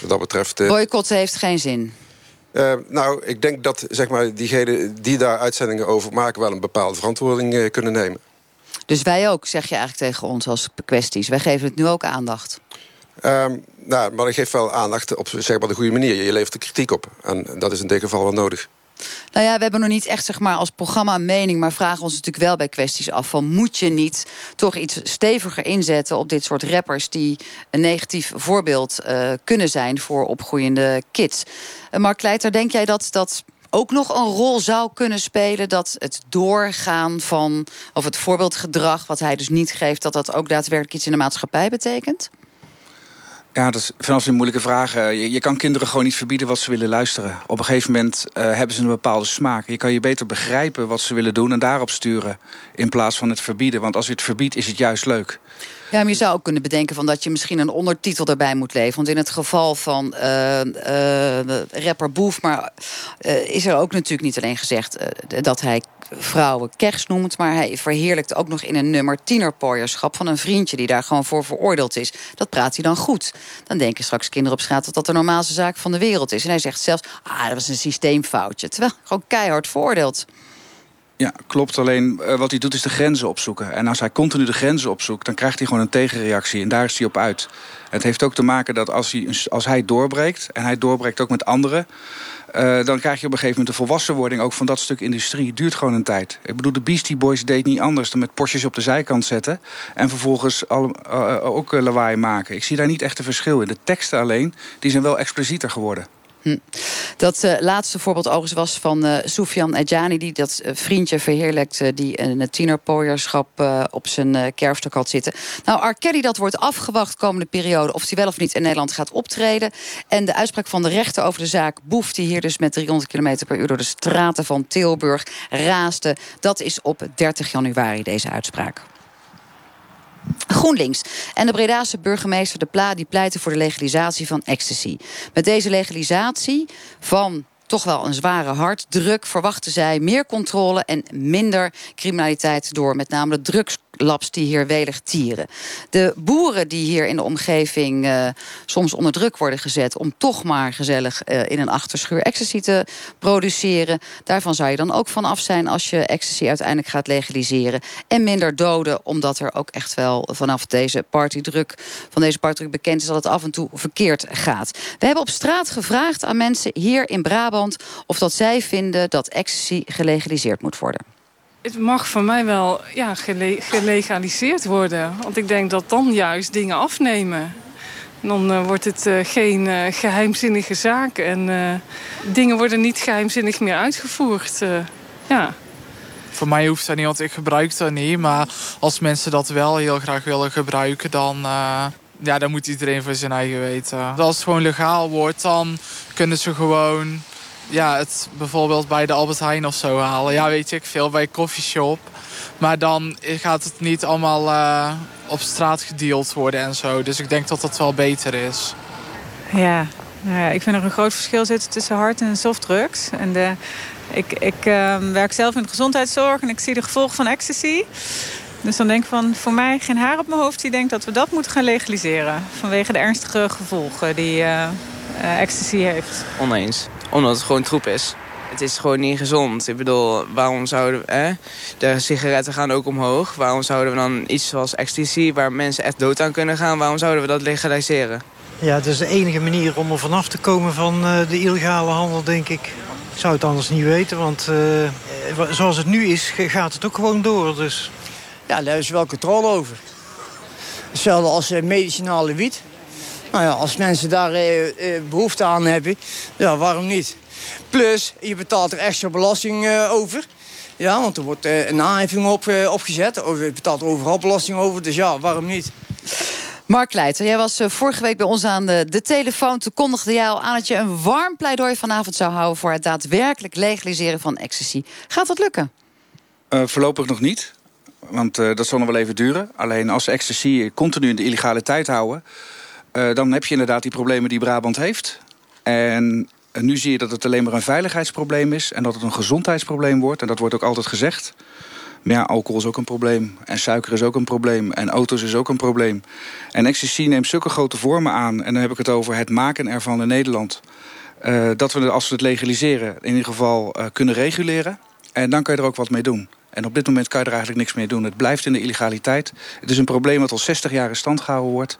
Wat 0.00 0.10
dat 0.10 0.18
betreft... 0.18 0.66
Boycotten 0.66 1.16
heeft 1.16 1.36
geen 1.36 1.58
zin. 1.58 1.92
Uh, 2.54 2.72
nou, 2.88 3.22
ik 3.24 3.42
denk 3.42 3.62
dat 3.62 3.84
zeg 3.90 4.08
maar, 4.08 4.34
diegenen 4.34 4.94
die 5.02 5.18
daar 5.18 5.38
uitzendingen 5.38 5.86
over 5.86 6.12
maken... 6.12 6.40
wel 6.40 6.52
een 6.52 6.60
bepaalde 6.60 6.94
verantwoording 6.94 7.54
uh, 7.54 7.70
kunnen 7.70 7.92
nemen. 7.92 8.18
Dus 8.86 9.02
wij 9.02 9.30
ook, 9.30 9.46
zeg 9.46 9.68
je 9.68 9.74
eigenlijk 9.76 10.12
tegen 10.12 10.28
ons 10.28 10.48
als 10.48 10.68
kwesties. 10.84 11.28
Wij 11.28 11.40
geven 11.40 11.66
het 11.66 11.76
nu 11.76 11.86
ook 11.86 12.04
aandacht. 12.04 12.60
Um, 13.22 13.64
nou, 13.76 14.12
maar 14.12 14.28
ik 14.28 14.34
geef 14.34 14.50
wel 14.50 14.72
aandacht 14.72 15.16
op 15.16 15.28
zeg 15.28 15.58
maar, 15.58 15.68
de 15.68 15.74
goede 15.74 15.90
manier. 15.90 16.14
Je 16.14 16.32
levert 16.32 16.54
er 16.54 16.60
kritiek 16.60 16.90
op. 16.90 17.06
En 17.22 17.46
dat 17.58 17.72
is 17.72 17.80
in 17.80 17.86
dit 17.86 18.00
geval 18.00 18.22
wel 18.22 18.32
nodig. 18.32 18.68
Nou 19.32 19.46
ja, 19.46 19.56
we 19.56 19.62
hebben 19.62 19.80
nog 19.80 19.88
niet 19.88 20.06
echt 20.06 20.24
zeg 20.24 20.40
maar, 20.40 20.56
als 20.56 20.70
programma 20.70 21.14
een 21.14 21.24
mening... 21.24 21.60
maar 21.60 21.72
vragen 21.72 22.02
ons 22.02 22.14
natuurlijk 22.14 22.44
wel 22.44 22.56
bij 22.56 22.68
kwesties 22.68 23.10
af 23.10 23.28
van... 23.28 23.44
moet 23.44 23.78
je 23.78 23.88
niet 23.88 24.26
toch 24.56 24.76
iets 24.76 25.00
steviger 25.02 25.66
inzetten 25.66 26.18
op 26.18 26.28
dit 26.28 26.44
soort 26.44 26.62
rappers... 26.62 27.08
die 27.08 27.38
een 27.70 27.80
negatief 27.80 28.32
voorbeeld 28.34 28.98
uh, 29.06 29.32
kunnen 29.44 29.68
zijn 29.68 30.00
voor 30.00 30.26
opgroeiende 30.26 31.02
kids. 31.10 31.42
Uh, 31.90 32.00
Mark 32.00 32.22
Leiter, 32.22 32.52
denk 32.52 32.70
jij 32.70 32.84
dat 32.84 33.06
dat 33.10 33.44
ook 33.74 33.90
nog 33.90 34.08
een 34.08 34.32
rol 34.32 34.60
zou 34.60 34.90
kunnen 34.94 35.20
spelen... 35.20 35.68
dat 35.68 35.96
het 35.98 36.20
doorgaan 36.28 37.20
van, 37.20 37.66
of 37.92 38.04
het 38.04 38.16
voorbeeldgedrag 38.16 39.06
wat 39.06 39.18
hij 39.18 39.36
dus 39.36 39.48
niet 39.48 39.72
geeft... 39.72 40.02
dat 40.02 40.12
dat 40.12 40.34
ook 40.34 40.48
daadwerkelijk 40.48 40.94
iets 40.94 41.06
in 41.06 41.12
de 41.12 41.18
maatschappij 41.18 41.68
betekent? 41.68 42.30
Ja, 43.52 43.70
dat 43.70 43.80
is 43.80 43.90
vanaf 43.98 44.26
een 44.26 44.34
moeilijke 44.34 44.60
vraag. 44.60 44.94
Je, 44.94 45.30
je, 45.30 45.40
kan 45.40 45.56
kinderen 45.56 45.88
gewoon 45.88 46.04
niet 46.04 46.14
verbieden 46.14 46.46
wat 46.46 46.58
ze 46.58 46.70
willen 46.70 46.88
luisteren. 46.88 47.38
Op 47.46 47.58
een 47.58 47.64
gegeven 47.64 47.92
moment 47.92 48.24
uh, 48.38 48.44
hebben 48.44 48.76
ze 48.76 48.82
een 48.82 48.88
bepaalde 48.88 49.26
smaak. 49.26 49.68
Je 49.68 49.76
kan 49.76 49.92
je 49.92 50.00
beter 50.00 50.26
begrijpen 50.26 50.88
wat 50.88 51.00
ze 51.00 51.14
willen 51.14 51.34
doen 51.34 51.52
en 51.52 51.58
daarop 51.58 51.90
sturen... 51.90 52.38
in 52.74 52.88
plaats 52.88 53.18
van 53.18 53.28
het 53.28 53.40
verbieden. 53.40 53.80
Want 53.80 53.96
als 53.96 54.06
je 54.06 54.12
het 54.12 54.22
verbiedt, 54.22 54.56
is 54.56 54.66
het 54.66 54.78
juist 54.78 55.06
leuk. 55.06 55.40
Ja, 55.90 56.00
maar 56.00 56.08
je 56.08 56.14
zou 56.14 56.34
ook 56.34 56.42
kunnen 56.44 56.62
bedenken 56.62 56.94
van 56.94 57.06
dat 57.06 57.24
je 57.24 57.30
misschien 57.30 57.58
een 57.58 57.68
ondertitel 57.68 58.24
daarbij 58.24 58.54
moet 58.54 58.74
leveren. 58.74 58.96
Want 58.96 59.08
in 59.08 59.16
het 59.16 59.30
geval 59.30 59.74
van 59.74 60.14
uh, 60.16 60.64
uh, 60.64 61.40
rapper 61.70 62.12
Boef... 62.12 62.42
maar 62.42 62.72
uh, 63.20 63.48
is 63.48 63.66
er 63.66 63.76
ook 63.76 63.92
natuurlijk 63.92 64.22
niet 64.22 64.36
alleen 64.36 64.56
gezegd 64.56 64.96
dat 65.26 65.60
hij 65.60 65.82
vrouwen 66.10 66.70
kers 66.76 67.06
noemt... 67.06 67.38
maar 67.38 67.54
hij 67.54 67.76
verheerlijkt 67.76 68.34
ook 68.34 68.48
nog 68.48 68.62
in 68.62 68.74
een 68.74 68.90
nummer 68.90 69.18
tienerpooierschap... 69.24 70.16
van 70.16 70.26
een 70.26 70.38
vriendje 70.38 70.76
die 70.76 70.86
daar 70.86 71.02
gewoon 71.02 71.24
voor 71.24 71.44
veroordeeld 71.44 71.96
is. 71.96 72.12
Dat 72.34 72.48
praat 72.48 72.74
hij 72.74 72.84
dan 72.84 72.96
goed. 72.96 73.34
Dan 73.64 73.78
denken 73.78 74.04
straks 74.04 74.28
kinderen 74.28 74.58
op 74.58 74.64
straat 74.64 74.84
dat 74.84 74.94
dat 74.94 75.06
de 75.06 75.12
normaalste 75.12 75.52
zaak 75.52 75.76
van 75.76 75.92
de 75.92 75.98
wereld 75.98 76.32
is. 76.32 76.44
En 76.44 76.50
hij 76.50 76.58
zegt 76.58 76.80
zelfs, 76.80 77.02
ah, 77.22 77.44
dat 77.44 77.54
was 77.54 77.68
een 77.68 77.76
systeemfoutje. 77.76 78.68
Terwijl 78.68 78.92
gewoon 79.02 79.24
keihard 79.26 79.68
veroordeeld. 79.68 80.24
Ja, 81.24 81.32
klopt. 81.46 81.78
Alleen 81.78 82.20
uh, 82.20 82.34
wat 82.34 82.50
hij 82.50 82.58
doet 82.58 82.74
is 82.74 82.82
de 82.82 82.88
grenzen 82.88 83.28
opzoeken. 83.28 83.72
En 83.72 83.86
als 83.86 84.00
hij 84.00 84.12
continu 84.12 84.44
de 84.44 84.52
grenzen 84.52 84.90
opzoekt, 84.90 85.26
dan 85.26 85.34
krijgt 85.34 85.58
hij 85.58 85.66
gewoon 85.66 85.82
een 85.82 85.88
tegenreactie. 85.88 86.62
En 86.62 86.68
daar 86.68 86.84
is 86.84 86.98
hij 86.98 87.06
op 87.06 87.16
uit. 87.16 87.48
Het 87.90 88.02
heeft 88.02 88.22
ook 88.22 88.34
te 88.34 88.42
maken 88.42 88.74
dat 88.74 88.90
als 88.90 89.12
hij, 89.12 89.28
als 89.48 89.64
hij 89.64 89.84
doorbreekt... 89.84 90.48
en 90.52 90.62
hij 90.62 90.78
doorbreekt 90.78 91.20
ook 91.20 91.28
met 91.28 91.44
anderen... 91.44 91.86
Uh, 92.56 92.84
dan 92.84 93.00
krijg 93.00 93.20
je 93.20 93.26
op 93.26 93.32
een 93.32 93.38
gegeven 93.38 93.60
moment 93.60 93.66
de 93.66 93.72
volwassenwording 93.72 94.40
ook 94.40 94.52
van 94.52 94.66
dat 94.66 94.78
stuk 94.78 95.00
industrie. 95.00 95.46
Het 95.46 95.56
duurt 95.56 95.74
gewoon 95.74 95.94
een 95.94 96.02
tijd. 96.02 96.38
Ik 96.42 96.56
bedoel, 96.56 96.72
de 96.72 96.80
Beastie 96.80 97.16
Boys 97.16 97.44
deed 97.44 97.64
niet 97.64 97.80
anders 97.80 98.10
dan 98.10 98.20
met 98.20 98.34
Porsches 98.34 98.64
op 98.64 98.74
de 98.74 98.80
zijkant 98.80 99.24
zetten. 99.24 99.60
En 99.94 100.08
vervolgens 100.08 100.64
uh, 100.70 101.44
ook 101.44 101.72
lawaai 101.72 102.16
maken. 102.16 102.54
Ik 102.54 102.64
zie 102.64 102.76
daar 102.76 102.86
niet 102.86 103.02
echt 103.02 103.18
een 103.18 103.24
verschil 103.24 103.60
in. 103.60 103.68
De 103.68 103.76
teksten 103.84 104.20
alleen, 104.20 104.54
die 104.78 104.90
zijn 104.90 105.02
wel 105.02 105.18
explicieter 105.18 105.70
geworden. 105.70 106.06
Hm. 106.44 106.56
Dat 107.16 107.42
uh, 107.44 107.54
laatste 107.60 107.98
voorbeeld 107.98 108.28
overigens 108.28 108.52
was 108.52 108.78
van 108.78 109.06
uh, 109.06 109.16
Soufian 109.24 109.74
Edjani... 109.74 110.18
die 110.18 110.32
dat 110.32 110.60
uh, 110.64 110.70
vriendje 110.74 111.18
verheerlijkt 111.18 111.96
die 111.96 112.20
een 112.20 112.50
tienerpooierschap 112.50 113.48
op 113.90 114.08
zijn 114.08 114.54
kerfstok 114.54 114.94
had 114.94 115.08
zitten. 115.08 115.32
Nou, 115.64 115.94
R. 116.00 116.20
Dat 116.20 116.36
wordt 116.36 116.56
afgewacht 116.56 117.16
komende 117.16 117.46
periode... 117.46 117.92
of 117.92 118.08
hij 118.08 118.18
wel 118.18 118.26
of 118.26 118.38
niet 118.38 118.54
in 118.54 118.62
Nederland 118.62 118.92
gaat 118.92 119.10
optreden. 119.10 119.70
En 120.08 120.24
de 120.24 120.34
uitspraak 120.34 120.66
van 120.66 120.82
de 120.82 120.88
rechter 120.88 121.24
over 121.24 121.40
de 121.40 121.46
zaak 121.46 121.78
Boef... 121.82 122.12
die 122.12 122.26
hier 122.26 122.40
dus 122.40 122.58
met 122.58 122.72
300 122.72 123.10
km 123.10 123.46
per 123.46 123.58
uur 123.58 123.66
door 123.66 123.76
de 123.76 123.82
straten 123.82 124.44
van 124.44 124.66
Tilburg 124.66 125.26
raasde... 125.50 126.16
dat 126.40 126.60
is 126.60 126.82
op 126.82 127.06
30 127.14 127.52
januari 127.52 128.02
deze 128.02 128.30
uitspraak. 128.30 128.82
GroenLinks 130.46 131.00
en 131.34 131.46
de 131.46 131.52
Bredaanse 131.52 131.98
burgemeester 131.98 132.58
De 132.58 132.66
Pla... 132.66 132.94
die 132.94 133.04
pleiten 133.04 133.40
voor 133.40 133.52
de 133.52 133.58
legalisatie 133.58 134.26
van 134.26 134.42
ecstasy. 134.44 134.96
Met 135.34 135.44
deze 135.44 135.70
legalisatie 135.70 136.68
van 137.00 137.44
toch 137.66 137.84
wel 137.84 138.06
een 138.06 138.14
zware 138.14 138.52
harddruk... 138.52 139.26
verwachten 139.26 139.72
zij 139.72 140.00
meer 140.00 140.26
controle 140.26 140.84
en 140.84 141.02
minder 141.12 141.72
criminaliteit... 141.94 142.74
door 142.74 142.96
met 142.96 143.08
name 143.08 143.36
de 143.36 143.42
drugs 143.42 143.78
labs 143.96 144.30
die 144.30 144.44
hier 144.44 144.66
welig 144.66 145.00
tieren. 145.00 145.46
De 145.90 146.12
boeren 146.16 146.68
die 146.68 146.84
hier 146.84 147.06
in 147.06 147.16
de 147.16 147.22
omgeving 147.22 148.04
uh, 148.04 148.28
soms 148.66 148.94
onder 148.94 149.12
druk 149.12 149.36
worden 149.36 149.58
gezet... 149.58 149.98
om 149.98 150.14
toch 150.18 150.42
maar 150.42 150.72
gezellig 150.72 151.22
uh, 151.24 151.50
in 151.50 151.58
een 151.58 151.68
achterschuur 151.68 152.22
ecstasy 152.22 152.60
te 152.60 152.86
produceren... 153.18 153.98
daarvan 154.24 154.54
zou 154.54 154.70
je 154.70 154.76
dan 154.76 154.92
ook 154.92 155.08
van 155.08 155.24
af 155.24 155.38
zijn 155.38 155.68
als 155.68 155.90
je 155.90 155.98
ecstasy 156.06 156.48
uiteindelijk 156.48 156.88
gaat 156.88 157.06
legaliseren. 157.06 157.80
En 158.08 158.22
minder 158.22 158.56
doden, 158.56 159.06
omdat 159.06 159.38
er 159.38 159.54
ook 159.54 159.70
echt 159.70 159.94
wel 159.94 160.28
vanaf 160.32 160.66
deze 160.66 161.04
partydruk... 161.10 161.74
van 162.10 162.22
deze 162.22 162.38
partydruk 162.38 162.70
bekend 162.70 163.00
is 163.00 163.06
dat 163.06 163.16
het 163.16 163.26
af 163.26 163.44
en 163.44 163.50
toe 163.50 163.68
verkeerd 163.72 164.26
gaat. 164.30 164.70
We 164.98 165.06
hebben 165.06 165.22
op 165.22 165.28
straat 165.28 165.70
gevraagd 165.70 166.24
aan 166.24 166.36
mensen 166.36 166.70
hier 166.74 167.10
in 167.10 167.22
Brabant... 167.22 167.76
of 168.06 168.18
dat 168.18 168.32
zij 168.32 168.62
vinden 168.62 169.10
dat 169.10 169.28
ecstasy 169.28 169.82
gelegaliseerd 169.86 170.62
moet 170.62 170.78
worden. 170.78 171.13
Het 171.64 171.78
mag 171.78 172.08
voor 172.08 172.22
mij 172.22 172.44
wel 172.44 172.80
ja, 172.94 173.14
gele 173.14 173.56
gelegaliseerd 173.60 174.64
worden. 174.64 175.14
Want 175.22 175.36
ik 175.36 175.48
denk 175.48 175.70
dat 175.70 175.84
dan 175.86 176.12
juist 176.12 176.52
dingen 176.52 176.76
afnemen. 176.76 177.54
Dan 178.20 178.50
uh, 178.50 178.66
wordt 178.66 178.84
het 178.84 179.06
uh, 179.06 179.18
geen 179.22 179.66
uh, 179.66 179.82
geheimzinnige 179.90 180.74
zaak. 180.74 181.18
En 181.18 181.50
dingen 182.22 182.56
worden 182.56 182.80
niet 182.80 182.98
geheimzinnig 182.98 183.60
meer 183.60 183.76
uitgevoerd. 183.76 184.62
ja. 185.26 185.54
Voor 186.30 186.48
mij 186.48 186.66
hoeft 186.66 186.86
dat 186.86 186.96
niet, 186.96 187.04
want 187.04 187.20
ik 187.20 187.32
gebruik 187.32 187.76
dat 187.76 187.90
niet. 187.90 188.18
Maar 188.18 188.48
als 188.78 188.98
mensen 188.98 189.30
dat 189.30 189.48
wel 189.48 189.76
heel 189.76 189.98
graag 189.98 190.24
willen 190.24 190.50
gebruiken, 190.50 191.10
dan, 191.10 191.36
ja, 192.18 192.38
dan 192.38 192.50
moet 192.50 192.66
iedereen 192.66 193.02
voor 193.02 193.14
zijn 193.14 193.32
eigen 193.32 193.60
weten. 193.60 194.16
Als 194.16 194.34
het 194.34 194.44
gewoon 194.44 194.62
legaal 194.62 195.10
wordt, 195.10 195.42
dan 195.42 195.78
kunnen 196.14 196.38
ze 196.38 196.54
gewoon 196.54 197.22
ja, 197.66 197.96
het 197.96 198.28
bijvoorbeeld 198.32 198.88
bij 198.88 199.06
de 199.06 199.12
Albert 199.12 199.38
Heijn 199.38 199.66
of 199.66 199.74
zo 199.74 199.98
halen. 199.98 200.32
Ja, 200.32 200.48
weet 200.48 200.72
ik 200.72 200.84
veel, 200.84 201.10
bij 201.10 201.22
een 201.22 201.30
koffieshop. 201.30 201.98
Maar 202.58 202.78
dan 202.78 203.16
gaat 203.20 203.64
het 203.64 203.80
niet 203.80 204.04
allemaal 204.04 204.48
uh, 204.48 204.92
op 205.26 205.40
straat 205.40 205.82
gedeeld 205.82 206.32
worden 206.32 206.60
en 206.60 206.74
zo. 206.74 207.02
Dus 207.02 207.20
ik 207.20 207.28
denk 207.28 207.48
dat 207.48 207.60
dat 207.60 207.78
wel 207.78 207.94
beter 207.94 208.34
is. 208.34 208.74
Ja, 209.52 209.86
nou 210.20 210.38
ja 210.38 210.48
ik 210.48 210.62
vind 210.62 210.76
er 210.76 210.84
een 210.84 210.90
groot 210.90 211.14
verschil 211.14 211.46
zitten 211.46 211.70
tussen 211.70 211.96
hard- 211.96 212.20
en 212.20 212.36
softdrugs. 212.36 213.10
En 213.18 213.32
de, 213.32 213.52
ik 214.10 214.32
ik 214.32 214.66
uh, 214.66 214.96
werk 214.96 215.32
zelf 215.32 215.54
in 215.54 215.62
de 215.62 215.68
gezondheidszorg 215.68 216.40
en 216.40 216.48
ik 216.48 216.60
zie 216.60 216.74
de 216.74 216.82
gevolgen 216.82 217.16
van 217.16 217.26
ecstasy. 217.26 217.82
Dus 218.60 218.76
dan 218.76 218.86
denk 218.86 219.02
ik 219.02 219.08
van, 219.08 219.34
voor 219.34 219.52
mij 219.52 219.78
geen 219.78 219.98
haar 219.98 220.18
op 220.18 220.26
mijn 220.26 220.40
hoofd 220.40 220.60
die 220.60 220.70
denkt 220.70 220.90
dat 220.90 221.04
we 221.04 221.12
dat 221.12 221.30
moeten 221.30 221.52
gaan 221.52 221.64
legaliseren. 221.64 222.42
Vanwege 222.60 222.92
de 222.92 222.98
ernstige 222.98 223.48
gevolgen 223.48 224.16
die 224.16 224.40
uh, 224.40 224.68
ecstasy 225.40 225.76
heeft. 225.76 226.24
Oneens 226.40 226.88
omdat 227.10 227.34
het 227.34 227.42
gewoon 227.42 227.62
troep 227.62 227.86
is. 227.86 228.14
Het 228.50 228.60
is 228.60 228.78
gewoon 228.78 229.00
niet 229.00 229.18
gezond. 229.18 229.68
Ik 229.68 229.76
bedoel, 229.76 230.24
waarom 230.34 230.66
zouden 230.66 231.02
we... 231.06 231.12
Hè? 231.12 231.32
De 231.78 231.98
sigaretten 231.98 232.52
gaan 232.52 232.70
ook 232.70 232.86
omhoog. 232.86 233.34
Waarom 233.34 233.62
zouden 233.62 233.92
we 233.92 233.98
dan 233.98 234.24
iets 234.26 234.48
zoals 234.48 234.74
ecstasy... 234.74 235.32
waar 235.32 235.52
mensen 235.52 235.84
echt 235.84 235.98
dood 235.98 236.20
aan 236.20 236.32
kunnen 236.32 236.56
gaan... 236.56 236.78
waarom 236.78 236.98
zouden 236.98 237.22
we 237.22 237.28
dat 237.28 237.42
legaliseren? 237.42 238.22
Ja, 238.58 238.76
dat 238.76 238.86
is 238.86 238.98
de 238.98 239.06
enige 239.06 239.40
manier 239.40 239.76
om 239.76 239.92
er 239.92 239.98
vanaf 239.98 240.28
te 240.28 240.38
komen 240.38 240.72
van 240.72 241.04
eh, 241.04 241.28
de 241.28 241.40
illegale 241.40 241.90
handel, 241.90 242.22
denk 242.22 242.48
ik. 242.48 242.60
Ik 243.12 243.20
zou 243.20 243.34
het 243.34 243.44
anders 243.44 243.68
niet 243.68 243.84
weten, 243.84 244.18
want 244.18 244.46
eh, 244.48 244.84
eh, 244.84 244.90
zoals 245.50 245.76
het 245.76 245.86
nu 245.86 246.04
is, 246.04 246.32
gaat 246.36 246.72
het 246.72 246.84
ook 246.84 246.94
gewoon 246.94 247.22
door. 247.22 247.56
Dus. 247.56 247.90
Ja, 248.46 248.62
daar 248.62 248.78
is 248.78 248.88
wel 248.88 249.06
controle 249.06 249.46
over. 249.46 249.76
Hetzelfde 250.90 251.28
als 251.28 251.50
uh, 251.50 251.62
medicinale 251.62 252.34
wiet. 252.34 252.62
Nou 253.34 253.46
ja, 253.46 253.52
als 253.52 253.76
mensen 253.76 254.08
daar 254.08 254.32
uh, 254.32 255.00
behoefte 255.08 255.44
aan 255.44 255.66
hebben, 255.66 255.96
ja, 256.36 256.56
waarom 256.56 256.86
niet? 256.86 257.16
Plus, 257.70 258.14
je 258.20 258.34
betaalt 258.34 258.72
er 258.72 258.78
extra 258.78 259.08
belasting 259.08 259.68
over. 259.90 260.26
Ja, 260.76 261.00
want 261.00 261.16
er 261.16 261.22
wordt 261.22 261.44
een 261.44 261.80
aanheffing 261.80 262.26
op, 262.26 262.44
opgezet. 262.68 263.22
Of 263.22 263.38
je 263.38 263.52
betaalt 263.52 263.82
overal 263.82 264.18
belasting 264.18 264.58
over, 264.58 264.82
dus 264.82 264.94
ja, 264.94 265.18
waarom 265.18 265.46
niet? 265.46 265.70
Mark 266.66 266.92
Leijter, 266.92 267.26
jij 267.26 267.36
was 267.36 267.60
vorige 267.66 268.02
week 268.02 268.16
bij 268.16 268.26
ons 268.26 268.44
aan 268.44 268.66
de, 268.66 268.86
de 268.88 269.02
telefoon. 269.02 269.58
Toen 269.58 269.74
kondigde 269.74 270.12
jij 270.12 270.28
al 270.28 270.42
aan 270.42 270.54
dat 270.54 270.68
je 270.68 270.76
een 270.76 271.02
warm 271.02 271.36
pleidooi 271.36 271.76
vanavond 271.76 272.14
zou 272.14 272.32
houden... 272.32 272.56
voor 272.56 272.72
het 272.72 272.82
daadwerkelijk 272.82 273.56
legaliseren 273.56 274.20
van 274.20 274.36
ecstasy. 274.36 274.82
Gaat 275.08 275.26
dat 275.26 275.38
lukken? 275.38 275.72
voorlopig 276.48 277.06
nog 277.06 277.20
niet. 277.20 277.52
Want 277.98 278.38
uh, 278.38 278.54
dat 278.54 278.66
zal 278.66 278.78
nog 278.78 278.88
wel 278.88 278.96
even 278.96 279.14
duren. 279.14 279.50
Alleen 279.56 279.90
als 279.90 280.06
ecstasy 280.06 280.70
continu 280.74 281.08
in 281.08 281.16
de 281.16 281.24
illegaliteit 281.24 281.86
houden... 281.86 282.24
Uh, 282.96 283.14
dan 283.14 283.32
heb 283.32 283.44
je 283.44 283.50
inderdaad 283.50 283.82
die 283.82 283.90
problemen 283.90 284.28
die 284.28 284.38
Brabant 284.38 284.76
heeft. 284.76 285.20
En 285.62 286.28
nu 286.52 286.76
zie 286.76 286.92
je 286.92 286.98
dat 286.98 287.10
het 287.10 287.24
alleen 287.24 287.44
maar 287.44 287.52
een 287.52 287.62
veiligheidsprobleem 287.62 288.52
is... 288.52 288.72
en 288.72 288.82
dat 288.82 288.94
het 288.94 289.02
een 289.02 289.12
gezondheidsprobleem 289.12 290.00
wordt. 290.00 290.20
En 290.20 290.26
dat 290.26 290.38
wordt 290.38 290.54
ook 290.54 290.62
altijd 290.62 290.86
gezegd. 290.86 291.34
Maar 292.02 292.16
ja, 292.16 292.22
alcohol 292.22 292.60
is 292.60 292.66
ook 292.66 292.76
een 292.76 292.84
probleem. 292.84 293.38
En 293.44 293.58
suiker 293.58 293.92
is 293.92 294.02
ook 294.02 294.14
een 294.14 294.24
probleem. 294.24 294.72
En 294.72 294.90
auto's 294.90 295.22
is 295.22 295.34
ook 295.34 295.48
een 295.48 295.56
probleem. 295.56 296.02
En 296.50 296.66
ecstasy 296.66 297.06
neemt 297.06 297.26
zulke 297.26 297.48
grote 297.48 297.76
vormen 297.76 298.12
aan. 298.12 298.42
En 298.42 298.52
dan 298.52 298.62
heb 298.62 298.70
ik 298.70 298.78
het 298.78 298.88
over 298.88 299.16
het 299.16 299.30
maken 299.30 299.68
ervan 299.68 300.02
in 300.02 300.08
Nederland. 300.08 300.60
dat 301.56 301.72
we, 301.72 301.90
als 301.90 302.08
we 302.08 302.14
het 302.14 302.22
legaliseren, 302.22 302.96
in 303.00 303.08
ieder 303.08 303.24
geval 303.24 303.74
kunnen 303.92 304.14
reguleren. 304.14 304.78
En 305.12 305.30
dan 305.30 305.42
kan 305.42 305.54
je 305.54 305.60
er 305.60 305.66
ook 305.66 305.76
wat 305.76 305.90
mee 305.90 306.02
doen. 306.02 306.28
En 306.50 306.64
op 306.64 306.74
dit 306.74 306.86
moment 306.86 307.08
kan 307.08 307.20
je 307.20 307.26
er 307.26 307.32
eigenlijk 307.32 307.62
niks 307.62 307.76
meer 307.76 307.88
doen. 307.88 308.04
Het 308.04 308.16
blijft 308.16 308.46
in 308.46 308.52
de 308.52 308.60
illegaliteit. 308.60 309.32
Het 309.60 309.70
is 309.70 309.78
een 309.78 309.84
probleem 309.84 310.20
dat 310.20 310.32
al 310.32 310.38
60 310.38 310.70
jaar 310.70 310.88
in 310.88 310.96
stand 310.96 311.20
gehouden 311.20 311.52
wordt. 311.52 311.78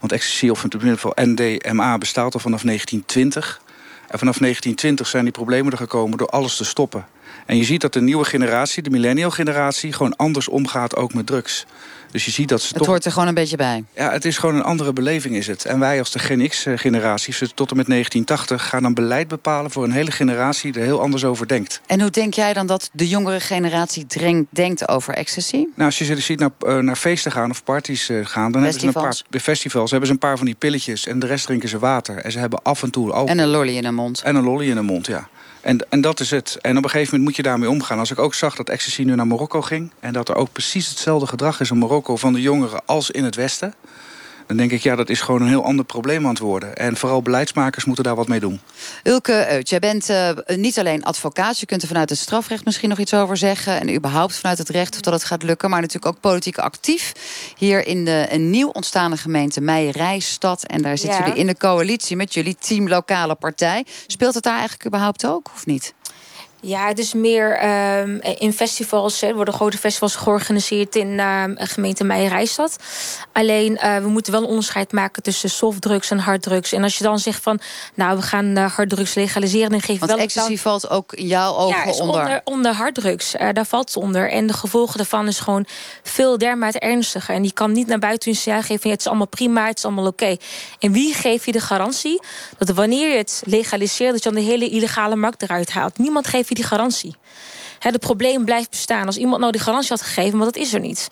Want 0.00 0.12
ecstasy, 0.12 0.48
of 0.48 0.64
in 0.64 0.72
ieder 0.72 0.94
geval 0.94 1.12
NDMA, 1.14 1.98
bestaat 1.98 2.34
al 2.34 2.40
vanaf 2.40 2.62
1920. 2.62 3.60
En 4.08 4.18
vanaf 4.18 4.38
1920 4.38 5.06
zijn 5.06 5.24
die 5.24 5.32
problemen 5.32 5.72
er 5.72 5.78
gekomen 5.78 6.18
door 6.18 6.28
alles 6.28 6.56
te 6.56 6.64
stoppen. 6.64 7.06
En 7.46 7.56
je 7.56 7.64
ziet 7.64 7.80
dat 7.80 7.92
de 7.92 8.00
nieuwe 8.00 8.24
generatie, 8.24 8.82
de 8.82 8.90
millennial 8.90 9.30
generatie... 9.30 9.92
gewoon 9.92 10.16
anders 10.16 10.48
omgaat 10.48 10.96
ook 10.96 11.14
met 11.14 11.26
drugs. 11.26 11.66
Dus 12.10 12.24
je 12.24 12.30
ziet 12.30 12.48
dat 12.48 12.62
ze 12.62 12.74
het 12.76 12.86
hoort 12.86 13.04
er 13.04 13.12
gewoon 13.12 13.28
een 13.28 13.34
beetje 13.34 13.56
bij. 13.56 13.84
Ja, 13.94 14.10
het 14.10 14.24
is 14.24 14.38
gewoon 14.38 14.54
een 14.54 14.62
andere 14.62 14.92
beleving 14.92 15.36
is 15.36 15.46
het. 15.46 15.64
En 15.64 15.78
wij 15.78 15.98
als 15.98 16.10
de 16.10 16.18
Gen 16.18 16.48
X-generatie, 16.48 17.34
tot 17.54 17.70
en 17.70 17.76
met 17.76 17.86
1980... 17.86 18.68
gaan 18.68 18.82
dan 18.82 18.94
beleid 18.94 19.28
bepalen 19.28 19.70
voor 19.70 19.84
een 19.84 19.92
hele 19.92 20.10
generatie 20.10 20.72
die 20.72 20.80
er 20.80 20.86
heel 20.86 21.00
anders 21.00 21.24
over 21.24 21.48
denkt. 21.48 21.80
En 21.86 22.00
hoe 22.00 22.10
denk 22.10 22.34
jij 22.34 22.52
dan 22.52 22.66
dat 22.66 22.90
de 22.92 23.08
jongere 23.08 23.40
generatie 23.40 24.06
denkt 24.50 24.88
over 24.88 25.14
ecstasy? 25.14 25.56
Nou, 25.56 25.84
als 25.84 25.98
je 25.98 26.20
ziet 26.20 26.38
naar, 26.38 26.50
uh, 26.66 26.78
naar 26.78 26.96
feesten 26.96 27.32
gaan 27.32 27.50
of 27.50 27.64
parties 27.64 28.10
uh, 28.10 28.26
gaan... 28.26 28.52
dan 28.52 28.62
hebben 28.62 28.80
ze 28.80 28.86
een 28.86 28.92
paar 28.92 29.22
de 29.30 29.40
festivals 29.40 29.90
hebben 29.90 30.08
ze 30.08 30.14
een 30.14 30.20
paar 30.20 30.36
van 30.36 30.46
die 30.46 30.54
pilletjes... 30.54 31.06
en 31.06 31.18
de 31.18 31.26
rest 31.26 31.46
drinken 31.46 31.68
ze 31.68 31.78
water. 31.78 32.16
En 32.16 32.32
ze 32.32 32.38
hebben 32.38 32.62
af 32.62 32.82
en 32.82 32.90
toe 32.90 33.06
alcohol. 33.06 33.28
En 33.28 33.38
een 33.38 33.48
lolly 33.48 33.76
in 33.76 33.82
de 33.82 33.90
mond. 33.90 34.22
En 34.22 34.36
een 34.36 34.44
lolly 34.44 34.68
in 34.68 34.74
de 34.74 34.82
mond, 34.82 35.06
ja. 35.06 35.28
En, 35.60 35.90
en 35.90 36.00
dat 36.00 36.20
is 36.20 36.30
het. 36.30 36.58
En 36.60 36.76
op 36.76 36.84
een 36.84 36.90
gegeven 36.90 37.10
moment 37.10 37.28
moet 37.28 37.36
je 37.36 37.50
daarmee 37.50 37.70
omgaan. 37.70 37.98
Als 37.98 38.10
ik 38.10 38.18
ook 38.18 38.34
zag 38.34 38.56
dat 38.56 38.68
ecstasy 38.68 39.02
nu 39.02 39.14
naar 39.14 39.26
Marokko 39.26 39.62
ging... 39.62 39.92
en 40.00 40.12
dat 40.12 40.28
er 40.28 40.34
ook 40.34 40.52
precies 40.52 40.88
hetzelfde 40.88 41.26
gedrag 41.26 41.60
is 41.60 41.70
in 41.70 41.78
Marokko 41.78 42.16
van 42.16 42.32
de 42.32 42.40
jongeren 42.40 42.80
als 42.86 43.10
in 43.10 43.24
het 43.24 43.34
Westen... 43.34 43.74
dan 44.48 44.56
denk 44.56 44.70
ik, 44.70 44.82
ja, 44.82 44.96
dat 44.96 45.08
is 45.08 45.20
gewoon 45.20 45.42
een 45.42 45.48
heel 45.48 45.64
ander 45.64 45.84
probleem 45.84 46.24
aan 46.24 46.30
het 46.30 46.38
worden. 46.38 46.76
En 46.76 46.96
vooral 46.96 47.22
beleidsmakers 47.22 47.84
moeten 47.84 48.04
daar 48.04 48.14
wat 48.14 48.28
mee 48.28 48.40
doen. 48.40 48.60
Ulke 49.02 49.46
Eut, 49.50 49.68
jij 49.68 49.78
bent 49.78 50.10
uh, 50.10 50.30
niet 50.46 50.78
alleen 50.78 51.04
advocaat... 51.04 51.60
je 51.60 51.66
kunt 51.66 51.82
er 51.82 51.88
vanuit 51.88 52.10
het 52.10 52.18
strafrecht 52.18 52.64
misschien 52.64 52.88
nog 52.88 52.98
iets 52.98 53.14
over 53.14 53.36
zeggen... 53.36 53.80
en 53.80 53.94
überhaupt 53.94 54.36
vanuit 54.36 54.58
het 54.58 54.68
recht 54.68 54.94
of 54.94 55.00
dat 55.00 55.12
het 55.12 55.24
gaat 55.24 55.42
lukken... 55.42 55.70
maar 55.70 55.80
natuurlijk 55.80 56.14
ook 56.14 56.20
politiek 56.20 56.58
actief. 56.58 57.12
Hier 57.56 57.86
in 57.86 58.04
de 58.04 58.26
een 58.30 58.50
nieuw 58.50 58.68
ontstaande 58.68 59.16
gemeente 59.16 59.60
Meijerijstad... 59.60 60.64
en 60.66 60.82
daar 60.82 60.98
zitten 60.98 61.18
ja. 61.18 61.24
jullie 61.24 61.40
in 61.40 61.46
de 61.46 61.56
coalitie 61.56 62.16
met 62.16 62.34
jullie 62.34 62.56
team 62.58 62.88
Lokale 62.88 63.34
Partij. 63.34 63.86
Speelt 64.06 64.34
het 64.34 64.42
daar 64.42 64.58
eigenlijk 64.58 64.86
überhaupt 64.86 65.26
ook, 65.26 65.50
of 65.54 65.66
niet? 65.66 65.94
Ja, 66.60 66.86
het 66.86 66.98
is 66.98 67.14
meer 67.14 67.64
um, 68.00 68.20
in 68.20 68.52
festivals. 68.52 69.22
Er 69.22 69.34
worden 69.34 69.54
grote 69.54 69.78
festivals 69.78 70.16
georganiseerd 70.16 70.96
in 70.96 71.08
uh, 71.08 71.44
gemeente 71.54 72.04
Meijerijstad. 72.04 72.76
Alleen, 73.32 73.72
uh, 73.72 73.96
we 73.96 74.08
moeten 74.08 74.32
wel 74.32 74.42
een 74.42 74.48
onderscheid 74.48 74.92
maken 74.92 75.22
tussen 75.22 75.50
softdrugs 75.50 76.10
en 76.10 76.18
harddrugs. 76.18 76.72
En 76.72 76.82
als 76.82 76.98
je 76.98 77.04
dan 77.04 77.18
zegt 77.18 77.42
van, 77.42 77.60
nou, 77.94 78.16
we 78.16 78.22
gaan 78.22 78.58
uh, 78.58 78.74
harddrugs 78.74 79.14
legaliseren... 79.14 79.70
dan 79.70 79.80
geef 79.80 79.92
je 79.92 79.98
Want 79.98 80.10
wel... 80.10 80.20
ecstasy 80.20 80.48
dan... 80.48 80.58
valt 80.58 80.90
ook 80.90 81.12
jouw 81.16 81.54
ogen 81.54 81.86
ja, 81.86 81.92
onder. 81.92 82.20
onder. 82.20 82.40
onder 82.44 82.72
harddrugs, 82.72 83.32
daar 83.52 83.66
valt 83.66 83.88
het 83.88 83.96
onder. 83.96 84.30
En 84.30 84.46
de 84.46 84.52
gevolgen 84.52 84.96
daarvan 84.96 85.28
is 85.28 85.38
gewoon 85.40 85.66
veel 86.02 86.38
dermate 86.38 86.78
ernstiger. 86.78 87.34
En 87.34 87.42
die 87.42 87.52
kan 87.52 87.72
niet 87.72 87.86
naar 87.86 87.98
buiten 87.98 88.30
hun 88.30 88.40
signaal 88.40 88.62
geven... 88.62 88.90
het 88.90 89.00
is 89.00 89.06
allemaal 89.06 89.26
prima, 89.26 89.66
het 89.66 89.78
is 89.78 89.84
allemaal 89.84 90.06
oké. 90.06 90.22
Okay. 90.24 90.38
En 90.78 90.92
wie 90.92 91.14
geeft 91.14 91.44
je 91.44 91.52
de 91.52 91.60
garantie 91.60 92.22
dat 92.58 92.68
wanneer 92.68 93.10
je 93.10 93.16
het 93.16 93.42
legaliseert... 93.44 94.12
dat 94.12 94.22
je 94.22 94.30
dan 94.30 94.38
de 94.38 94.46
hele 94.46 94.68
illegale 94.68 95.16
markt 95.16 95.42
eruit 95.42 95.70
haalt? 95.70 95.98
Niemand 95.98 96.26
geeft 96.26 96.47
je 96.48 96.54
die 96.54 96.64
garantie. 96.64 97.16
Het 97.78 97.98
probleem 97.98 98.44
blijft 98.44 98.70
bestaan. 98.70 99.06
Als 99.06 99.16
iemand 99.16 99.40
nou 99.40 99.52
die 99.52 99.60
garantie 99.60 99.90
had 99.90 100.02
gegeven, 100.02 100.36
maar 100.36 100.46
dat 100.46 100.56
is 100.56 100.72
er 100.72 100.80
niet. 100.80 101.08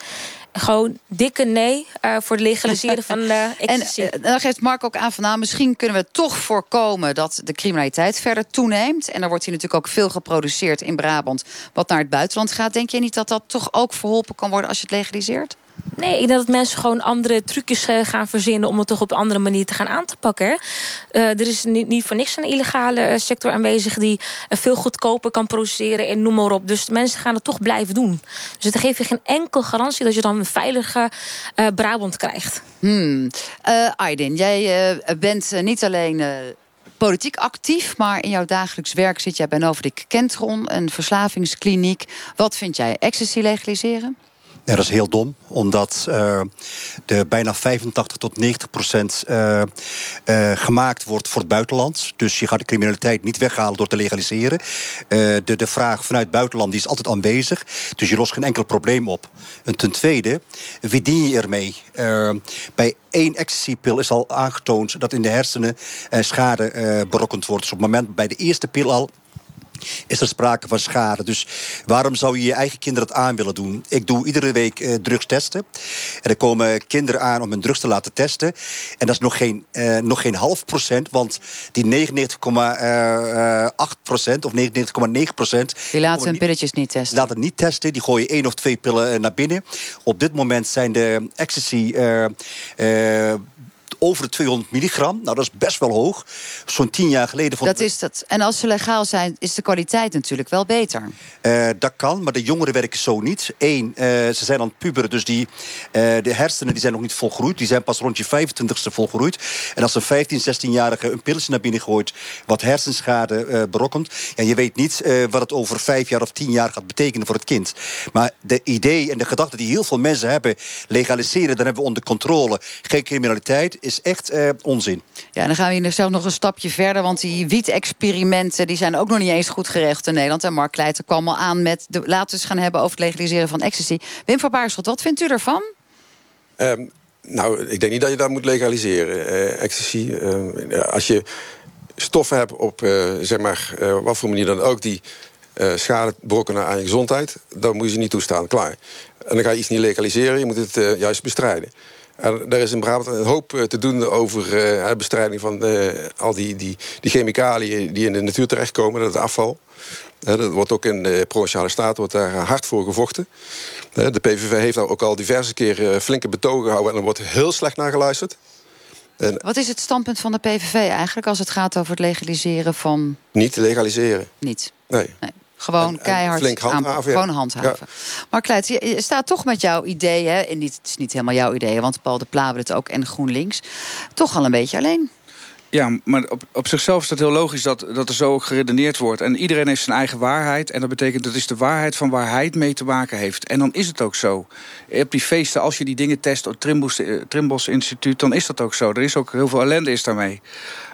Gewoon 0.53 0.99
dikke 1.07 1.45
nee 1.45 1.87
uh, 2.03 2.17
voor 2.21 2.37
het 2.37 2.45
legaliseren 2.45 3.03
van 3.03 3.19
uh, 3.31 3.45
ecstasy. 3.61 4.01
En 4.01 4.19
uh, 4.19 4.25
dan 4.25 4.41
geeft 4.41 4.61
Mark 4.61 4.85
ook 4.85 4.97
aan 4.97 5.13
van 5.13 5.25
nou, 5.25 5.39
misschien 5.39 5.77
kunnen 5.77 5.97
we 5.97 6.07
toch 6.13 6.37
voorkomen 6.37 7.15
dat 7.15 7.41
de 7.45 7.53
criminaliteit 7.53 8.21
verder 8.21 8.47
toeneemt. 8.47 9.11
En 9.11 9.23
er 9.23 9.29
wordt 9.29 9.45
hier 9.45 9.55
natuurlijk 9.55 9.87
ook 9.87 9.93
veel 9.93 10.09
geproduceerd 10.09 10.81
in 10.81 10.97
Brabant 10.97 11.45
wat 11.73 11.89
naar 11.89 11.99
het 11.99 12.11
buitenland 12.11 12.53
gaat. 12.53 12.73
Denk 12.73 12.91
je 12.91 12.99
niet 12.99 13.15
dat 13.15 13.29
dat 13.29 13.43
toch 13.47 13.69
ook 13.73 13.93
verholpen 13.93 14.35
kan 14.35 14.51
worden 14.51 14.69
als 14.69 14.81
je 14.81 14.87
het 14.89 14.97
legaliseert? 14.97 15.57
Nee, 15.97 16.21
ik 16.21 16.27
denk 16.27 16.39
dat 16.39 16.49
mensen 16.49 16.79
gewoon 16.79 17.01
andere 17.01 17.45
trucjes 17.45 17.87
gaan 18.03 18.29
verzinnen... 18.29 18.69
om 18.69 18.79
het 18.79 18.87
toch 18.87 19.01
op 19.01 19.11
een 19.11 19.17
andere 19.17 19.41
manier 19.41 19.65
te 19.65 19.75
gaan 19.75 19.89
aan 19.89 20.05
te 20.05 20.17
pakken. 20.17 20.59
Uh, 21.13 21.23
er 21.29 21.41
is 21.41 21.65
niet, 21.65 21.89
niet 21.89 22.05
voor 22.05 22.17
niks 22.17 22.37
een 22.37 22.45
illegale 22.45 23.19
sector 23.19 23.53
aanwezig... 23.53 23.95
die 23.95 24.21
veel 24.49 24.75
goedkoper 24.75 25.31
kan 25.31 25.47
produceren 25.47 26.09
en 26.09 26.23
noem 26.23 26.35
maar 26.35 26.51
op. 26.51 26.69
Dus 26.69 26.89
mensen 26.89 27.21
gaan 27.21 27.35
het 27.35 27.45
toch 27.45 27.59
blijven 27.59 27.95
doen. 27.95 28.21
Dus 28.57 28.73
het 28.73 28.79
geeft 28.79 28.99
je 28.99 29.05
geen 29.05 29.21
enkel 29.25 29.63
garantie... 29.63 30.05
dat 30.05 30.15
je 30.15 30.21
dan 30.21 30.39
een 30.39 30.45
veilige 30.45 31.11
Brabant 31.75 32.17
krijgt. 32.17 32.63
Hmm. 32.79 33.31
Aydin, 33.97 34.35
jij 34.35 35.01
bent 35.19 35.63
niet 35.63 35.85
alleen 35.85 36.23
politiek 36.97 37.37
actief, 37.37 37.97
maar 37.97 38.23
in 38.23 38.31
jouw 38.31 38.45
dagelijks 38.45 38.93
werk 38.93 39.19
zit 39.19 39.37
jij 39.37 39.49
bij 39.49 39.59
Novodik 39.59 40.05
Kentron, 40.09 40.75
een 40.75 40.91
verslavingskliniek. 40.91 42.05
Wat 42.37 42.57
vind 42.57 42.77
jij? 42.77 42.97
Ecstasy 42.99 43.41
legaliseren? 43.41 44.17
Dat 44.67 44.79
is 44.79 44.89
heel 44.89 45.09
dom, 45.09 45.35
omdat 45.47 46.07
uh, 46.09 46.41
de 47.05 47.27
bijna 47.29 47.55
85 47.55 48.17
tot 48.17 48.37
90 48.37 48.71
procent 48.71 49.25
uh, 49.29 49.63
uh, 50.25 50.53
gemaakt 50.55 51.05
wordt 51.05 51.29
voor 51.29 51.41
het 51.41 51.51
buitenland. 51.51 52.13
Dus 52.17 52.39
je 52.39 52.47
gaat 52.47 52.59
de 52.59 52.65
criminaliteit 52.65 53.25
niet 53.25 53.39
weghalen 53.39 53.77
door 53.77 53.87
te 53.87 53.97
legaliseren. 53.97 54.59
de, 55.09 55.57
de 55.57 55.67
vraag 55.67 56.05
vanuit 56.05 56.25
het 56.25 56.33
buitenland 56.35 56.71
die 56.71 56.81
is 56.81 56.89
altijd 56.89 57.09
aanwezig. 57.09 57.67
Dus 57.97 58.09
je 58.09 58.17
lost 58.17 58.33
geen 58.33 58.45
enkel 58.45 58.65
probleem 58.65 59.09
op. 59.09 59.29
En 59.65 59.77
ten 59.77 59.91
tweede, 59.91 60.41
wie 60.81 61.03
dien 61.03 61.29
je 61.29 61.41
ermee? 61.41 61.75
bij 62.75 62.95
één 63.11 63.35
ecstasypil 63.35 63.99
is 63.99 64.11
al 64.11 64.29
aangetoond 64.29 65.01
dat 65.01 65.13
in 65.13 65.23
de 65.23 65.29
hersenen 65.29 65.77
schade 66.21 67.07
berokkend 67.11 67.47
wordt. 67.47 67.63
Dus 67.63 67.73
op 67.73 67.79
het 67.79 67.91
moment 67.91 68.15
bij 68.15 68.29
de 68.29 68.35
eerste 68.35 68.69
pil 68.69 68.93
al 68.93 69.11
is 70.07 70.21
er 70.21 70.29
sprake 70.29 70.69
van 70.69 70.79
schade. 70.79 71.25
Dus 71.25 71.47
waarom 71.87 72.15
zou 72.15 72.39
je 72.39 72.45
je 72.45 72.53
eigen 72.53 72.79
kinderen 72.79 73.09
het 73.09 73.19
aan 73.19 73.37
willen 73.37 73.55
doen? 73.55 73.85
Ik 73.89 74.07
doe 74.07 74.27
iedere 74.27 74.53
week 74.53 74.81
uh, 74.81 74.95
drugs 74.95 75.27
testen. 75.27 75.65
En 76.23 76.31
er 76.31 76.37
komen 76.37 76.87
kinderen 76.87 77.21
aan 77.21 77.43
om 77.43 77.51
hun 77.51 77.61
drugs 77.61 77.81
te 77.81 77.89
laten 77.89 78.13
testen. 78.13 78.53
En 78.99 79.07
dat 79.07 79.11
is 79.11 79.19
nog 79.19 79.37
geen, 79.37 79.67
uh, 79.73 79.99
nog 79.99 80.21
geen 80.21 80.35
half 80.35 80.65
procent, 80.65 81.11
want 81.11 81.39
die 81.73 82.09
99,8 82.09 82.23
procent 84.03 84.45
of 84.45 84.53
99,9 84.53 85.35
procent... 85.35 85.75
Die 85.91 86.01
laten 86.01 86.27
hun 86.27 86.39
pilletjes 86.39 86.73
niet 86.73 86.91
testen. 86.91 87.19
Laten 87.19 87.41
niet 87.41 87.57
testen, 87.57 87.93
die 87.93 88.03
gooien 88.03 88.29
één 88.29 88.47
of 88.47 88.55
twee 88.55 88.77
pillen 88.77 89.21
naar 89.21 89.35
binnen. 89.35 89.65
Op 90.03 90.21
dit 90.21 90.35
moment 90.35 90.67
zijn 90.67 90.93
de 90.93 91.29
ecstasy... 91.35 91.93
Uh, 91.95 93.35
over 94.07 94.23
de 94.23 94.29
200 94.29 94.71
milligram. 94.71 95.21
Nou, 95.23 95.37
dat 95.37 95.45
is 95.45 95.51
best 95.59 95.79
wel 95.79 95.91
hoog. 95.91 96.27
Zo'n 96.65 96.91
tien 96.91 97.09
jaar 97.09 97.29
geleden... 97.29 97.59
Dat 97.65 97.81
is 97.81 97.99
dat. 97.99 98.25
En 98.27 98.41
als 98.41 98.59
ze 98.59 98.67
legaal 98.67 99.05
zijn, 99.05 99.37
is 99.39 99.55
de 99.55 99.63
kwaliteit 99.63 100.13
natuurlijk 100.13 100.49
wel 100.49 100.67
beter. 100.67 101.11
Uh, 101.43 101.69
dat 101.79 101.93
kan, 101.97 102.23
maar 102.23 102.33
de 102.33 102.43
jongeren 102.43 102.73
werken 102.73 102.99
zo 102.99 103.21
niet. 103.21 103.55
Eén, 103.59 103.87
uh, 103.89 104.05
ze 104.05 104.45
zijn 104.45 104.61
aan 104.61 104.67
het 104.67 104.79
puberen, 104.79 105.11
dus 105.11 105.25
die, 105.25 105.49
uh, 105.93 106.03
de 106.23 106.33
hersenen 106.33 106.73
die 106.73 106.81
zijn 106.81 106.93
nog 106.93 107.03
niet 107.03 107.13
volgroeid. 107.13 107.59
Die 107.59 107.67
zijn 107.67 107.83
pas 107.83 107.99
rond 107.99 108.17
je 108.17 108.25
25ste 108.25 108.93
volgroeid. 108.93 109.39
En 109.75 109.83
als 109.83 109.95
een 109.95 110.03
15, 110.03 110.41
16-jarige 110.41 111.11
een 111.11 111.23
pilletje 111.23 111.51
naar 111.51 111.61
binnen 111.61 111.81
gooit... 111.81 112.13
wat 112.47 112.61
hersenschade 112.61 113.69
berokkent... 113.71 114.09
Ja, 114.35 114.45
je 114.45 114.55
weet 114.55 114.77
niet 114.77 115.03
wat 115.31 115.41
het 115.41 115.53
over 115.53 115.81
vijf 115.81 116.09
jaar 116.09 116.23
of 116.23 116.33
tien 116.33 116.51
jaar 116.51 116.73
gaat 116.73 116.87
betekenen 116.87 117.27
voor 117.27 117.35
het 117.35 117.45
kind. 117.45 117.75
Maar 118.13 118.31
de 118.41 118.61
idee 118.65 119.11
en 119.11 119.19
de 119.19 119.25
gedachte 119.25 119.57
die 119.57 119.69
heel 119.69 119.85
veel 119.85 119.99
mensen 119.99 120.31
hebben... 120.31 120.55
legaliseren, 120.89 121.57
dan 121.57 121.65
hebben 121.65 121.83
we 121.83 121.89
onder 121.89 122.03
controle. 122.03 122.61
Geen 122.83 123.03
criminaliteit, 123.03 123.77
is 123.81 123.96
is 123.97 124.11
echt 124.11 124.31
eh, 124.31 124.49
onzin. 124.63 125.03
Ja, 125.33 125.41
en 125.41 125.47
dan 125.47 125.57
gaan 125.57 125.69
we 125.69 125.75
hier 125.81 125.93
zelf 125.93 126.11
nog 126.11 126.25
een 126.25 126.31
stapje 126.31 126.71
verder. 126.71 127.03
Want 127.03 127.21
die 127.21 127.49
wiet-experimenten 127.49 128.67
die 128.67 128.77
zijn 128.77 128.97
ook 128.97 129.09
nog 129.09 129.19
niet 129.19 129.31
eens 129.31 129.49
goed 129.49 129.69
geregeld 129.69 130.07
in 130.07 130.15
Nederland. 130.15 130.45
En 130.45 130.53
Mark 130.53 130.77
Leijten 130.77 131.05
kwam 131.05 131.29
al 131.29 131.37
aan 131.37 131.63
met... 131.63 131.87
De, 131.89 132.03
laten 132.05 132.27
we 132.27 132.33
eens 132.33 132.45
gaan 132.45 132.59
hebben 132.59 132.81
over 132.81 132.91
het 132.91 133.01
legaliseren 133.07 133.49
van 133.49 133.61
ecstasy. 133.61 133.99
Wim 134.25 134.39
van 134.39 134.51
Baarschot, 134.51 134.87
wat 134.87 135.03
vindt 135.03 135.21
u 135.21 135.27
ervan? 135.27 135.63
Ehm, 136.57 136.85
nou, 137.23 137.67
ik 137.67 137.81
denk 137.81 137.93
niet 137.93 138.01
dat 138.01 138.11
je 138.11 138.17
dat 138.17 138.29
moet 138.29 138.45
legaliseren. 138.45 139.27
Eh, 139.27 139.63
ecstasy. 139.63 140.13
eh, 140.13 140.81
als 140.81 141.07
je 141.07 141.23
stoffen 141.97 142.37
hebt 142.39 142.53
op, 142.53 142.83
eh, 142.83 143.15
zeg 143.21 143.39
maar, 143.39 143.75
eh, 143.79 143.99
wat 144.03 144.17
voor 144.19 144.29
manier 144.29 144.47
dan 144.47 144.61
ook... 144.61 144.81
die 144.83 145.01
eh, 145.57 145.73
schade 145.77 146.15
berokkenen 146.21 146.67
aan 146.67 146.77
je 146.77 146.83
gezondheid... 146.83 147.37
dan 147.55 147.77
moet 147.77 147.87
je 147.87 147.93
ze 147.93 147.99
niet 147.99 148.11
toestaan, 148.11 148.47
klaar. 148.47 148.77
En 149.27 149.35
dan 149.35 149.45
ga 149.45 149.51
je 149.51 149.59
iets 149.59 149.69
niet 149.69 149.79
legaliseren, 149.81 150.39
je 150.39 150.45
moet 150.47 150.57
het 150.57 150.77
eh, 150.77 150.99
juist 150.99 151.23
bestrijden. 151.23 151.71
Er 152.17 152.53
is 152.53 152.73
in 152.73 152.81
Brabant 152.81 153.07
een 153.07 153.25
hoop 153.25 153.55
eh, 153.55 153.63
te 153.63 153.79
doen 153.79 154.05
over 154.05 154.51
de 154.51 154.95
bestrijding 154.97 155.41
van 155.41 155.65
eh, 155.65 155.89
al 156.17 156.35
die, 156.35 156.57
die, 156.57 156.77
die 157.01 157.11
chemicaliën... 157.11 157.93
die 157.93 158.07
in 158.07 158.13
de 158.13 158.21
natuur 158.21 158.47
terechtkomen, 158.47 159.01
dat 159.01 159.17
afval. 159.17 159.59
Hè, 160.25 160.37
dat 160.37 160.53
wordt 160.53 160.73
ook 160.73 160.85
in 160.85 161.03
de 161.03 161.25
Provinciale 161.29 161.69
Staten 161.69 161.97
wordt 161.97 162.13
daar 162.13 162.35
hard 162.35 162.67
voor 162.67 162.85
gevochten. 162.85 163.27
De 163.93 164.21
PVV 164.21 164.51
heeft 164.51 164.77
nou 164.77 164.89
ook 164.89 165.03
al 165.03 165.17
diverse 165.17 165.55
keren 165.55 166.03
flinke 166.03 166.29
betogen 166.29 166.65
gehouden... 166.65 166.93
en 166.93 166.99
er 166.99 167.05
wordt 167.05 167.23
heel 167.23 167.53
slecht 167.53 167.77
naar 167.77 167.91
geluisterd. 167.91 168.37
En 169.17 169.41
Wat 169.45 169.57
is 169.57 169.69
het 169.69 169.81
standpunt 169.81 170.19
van 170.19 170.33
de 170.33 170.39
PVV 170.39 170.75
eigenlijk... 170.75 171.27
als 171.27 171.39
het 171.39 171.51
gaat 171.51 171.77
over 171.77 171.91
het 171.91 172.01
legaliseren 172.01 172.75
van 172.75 173.17
niet 173.33 173.57
legaliseren. 173.57 174.29
niet? 174.39 174.73
Nee. 174.87 175.15
Gewoon 175.67 175.99
keihard 175.99 176.41
flink 176.41 176.59
handhaven, 176.59 176.87
aanpakken. 176.89 177.13
ja. 177.13 177.21
Gewoon 177.21 177.37
handhaven. 177.37 177.87
Maar 178.31 178.41
Kleits, 178.41 178.69
je, 178.69 178.87
je 178.87 179.01
staat 179.01 179.27
toch 179.27 179.45
met 179.45 179.61
jouw 179.61 179.85
ideeën... 179.85 180.47
en 180.47 180.59
niet, 180.59 180.77
het 180.77 180.87
is 180.87 180.97
niet 180.97 181.13
helemaal 181.13 181.35
jouw 181.35 181.55
ideeën... 181.55 181.81
want 181.81 182.03
Paul 182.03 182.19
de 182.19 182.27
Pla 182.31 182.49
wil 182.51 182.61
het 182.61 182.73
ook 182.73 182.89
en 182.89 183.07
GroenLinks... 183.07 183.63
toch 184.15 184.37
al 184.37 184.45
een 184.45 184.51
beetje 184.51 184.79
alleen. 184.79 185.11
Ja, 185.71 185.99
maar 186.05 186.25
op, 186.29 186.43
op 186.53 186.69
zichzelf 186.69 187.03
is 187.03 187.09
dat 187.09 187.19
heel 187.19 187.31
logisch 187.31 187.63
dat, 187.63 187.87
dat 187.95 188.09
er 188.09 188.15
zo 188.15 188.33
ook 188.33 188.45
geredeneerd 188.45 188.99
wordt. 188.99 189.21
En 189.21 189.37
iedereen 189.37 189.69
heeft 189.69 189.83
zijn 189.83 189.97
eigen 189.97 190.19
waarheid. 190.19 190.71
En 190.71 190.81
dat 190.81 190.89
betekent 190.89 191.25
dat 191.25 191.35
is 191.35 191.47
de 191.47 191.57
waarheid 191.57 191.97
van 191.97 192.11
waar 192.11 192.31
hij 192.31 192.45
het 192.45 192.55
mee 192.55 192.75
te 192.75 192.85
maken 192.85 193.19
heeft. 193.19 193.49
En 193.49 193.59
dan 193.59 193.73
is 193.73 193.87
het 193.87 194.01
ook 194.01 194.15
zo. 194.15 194.47
Op 194.91 195.11
die 195.11 195.21
feesten, 195.21 195.61
als 195.61 195.79
je 195.79 195.85
die 195.85 195.95
dingen 195.95 196.21
test, 196.21 196.47
op 196.47 196.53
het 196.53 196.61
Trimbos, 196.61 196.99
eh, 196.99 197.21
Trimbos 197.29 197.69
Instituut, 197.69 198.19
dan 198.19 198.33
is 198.33 198.47
dat 198.47 198.61
ook 198.61 198.75
zo. 198.75 198.91
Er 198.91 199.03
is 199.03 199.17
ook 199.17 199.33
heel 199.33 199.49
veel 199.49 199.61
ellende 199.61 199.93
is 199.93 200.03
daarmee. 200.03 200.41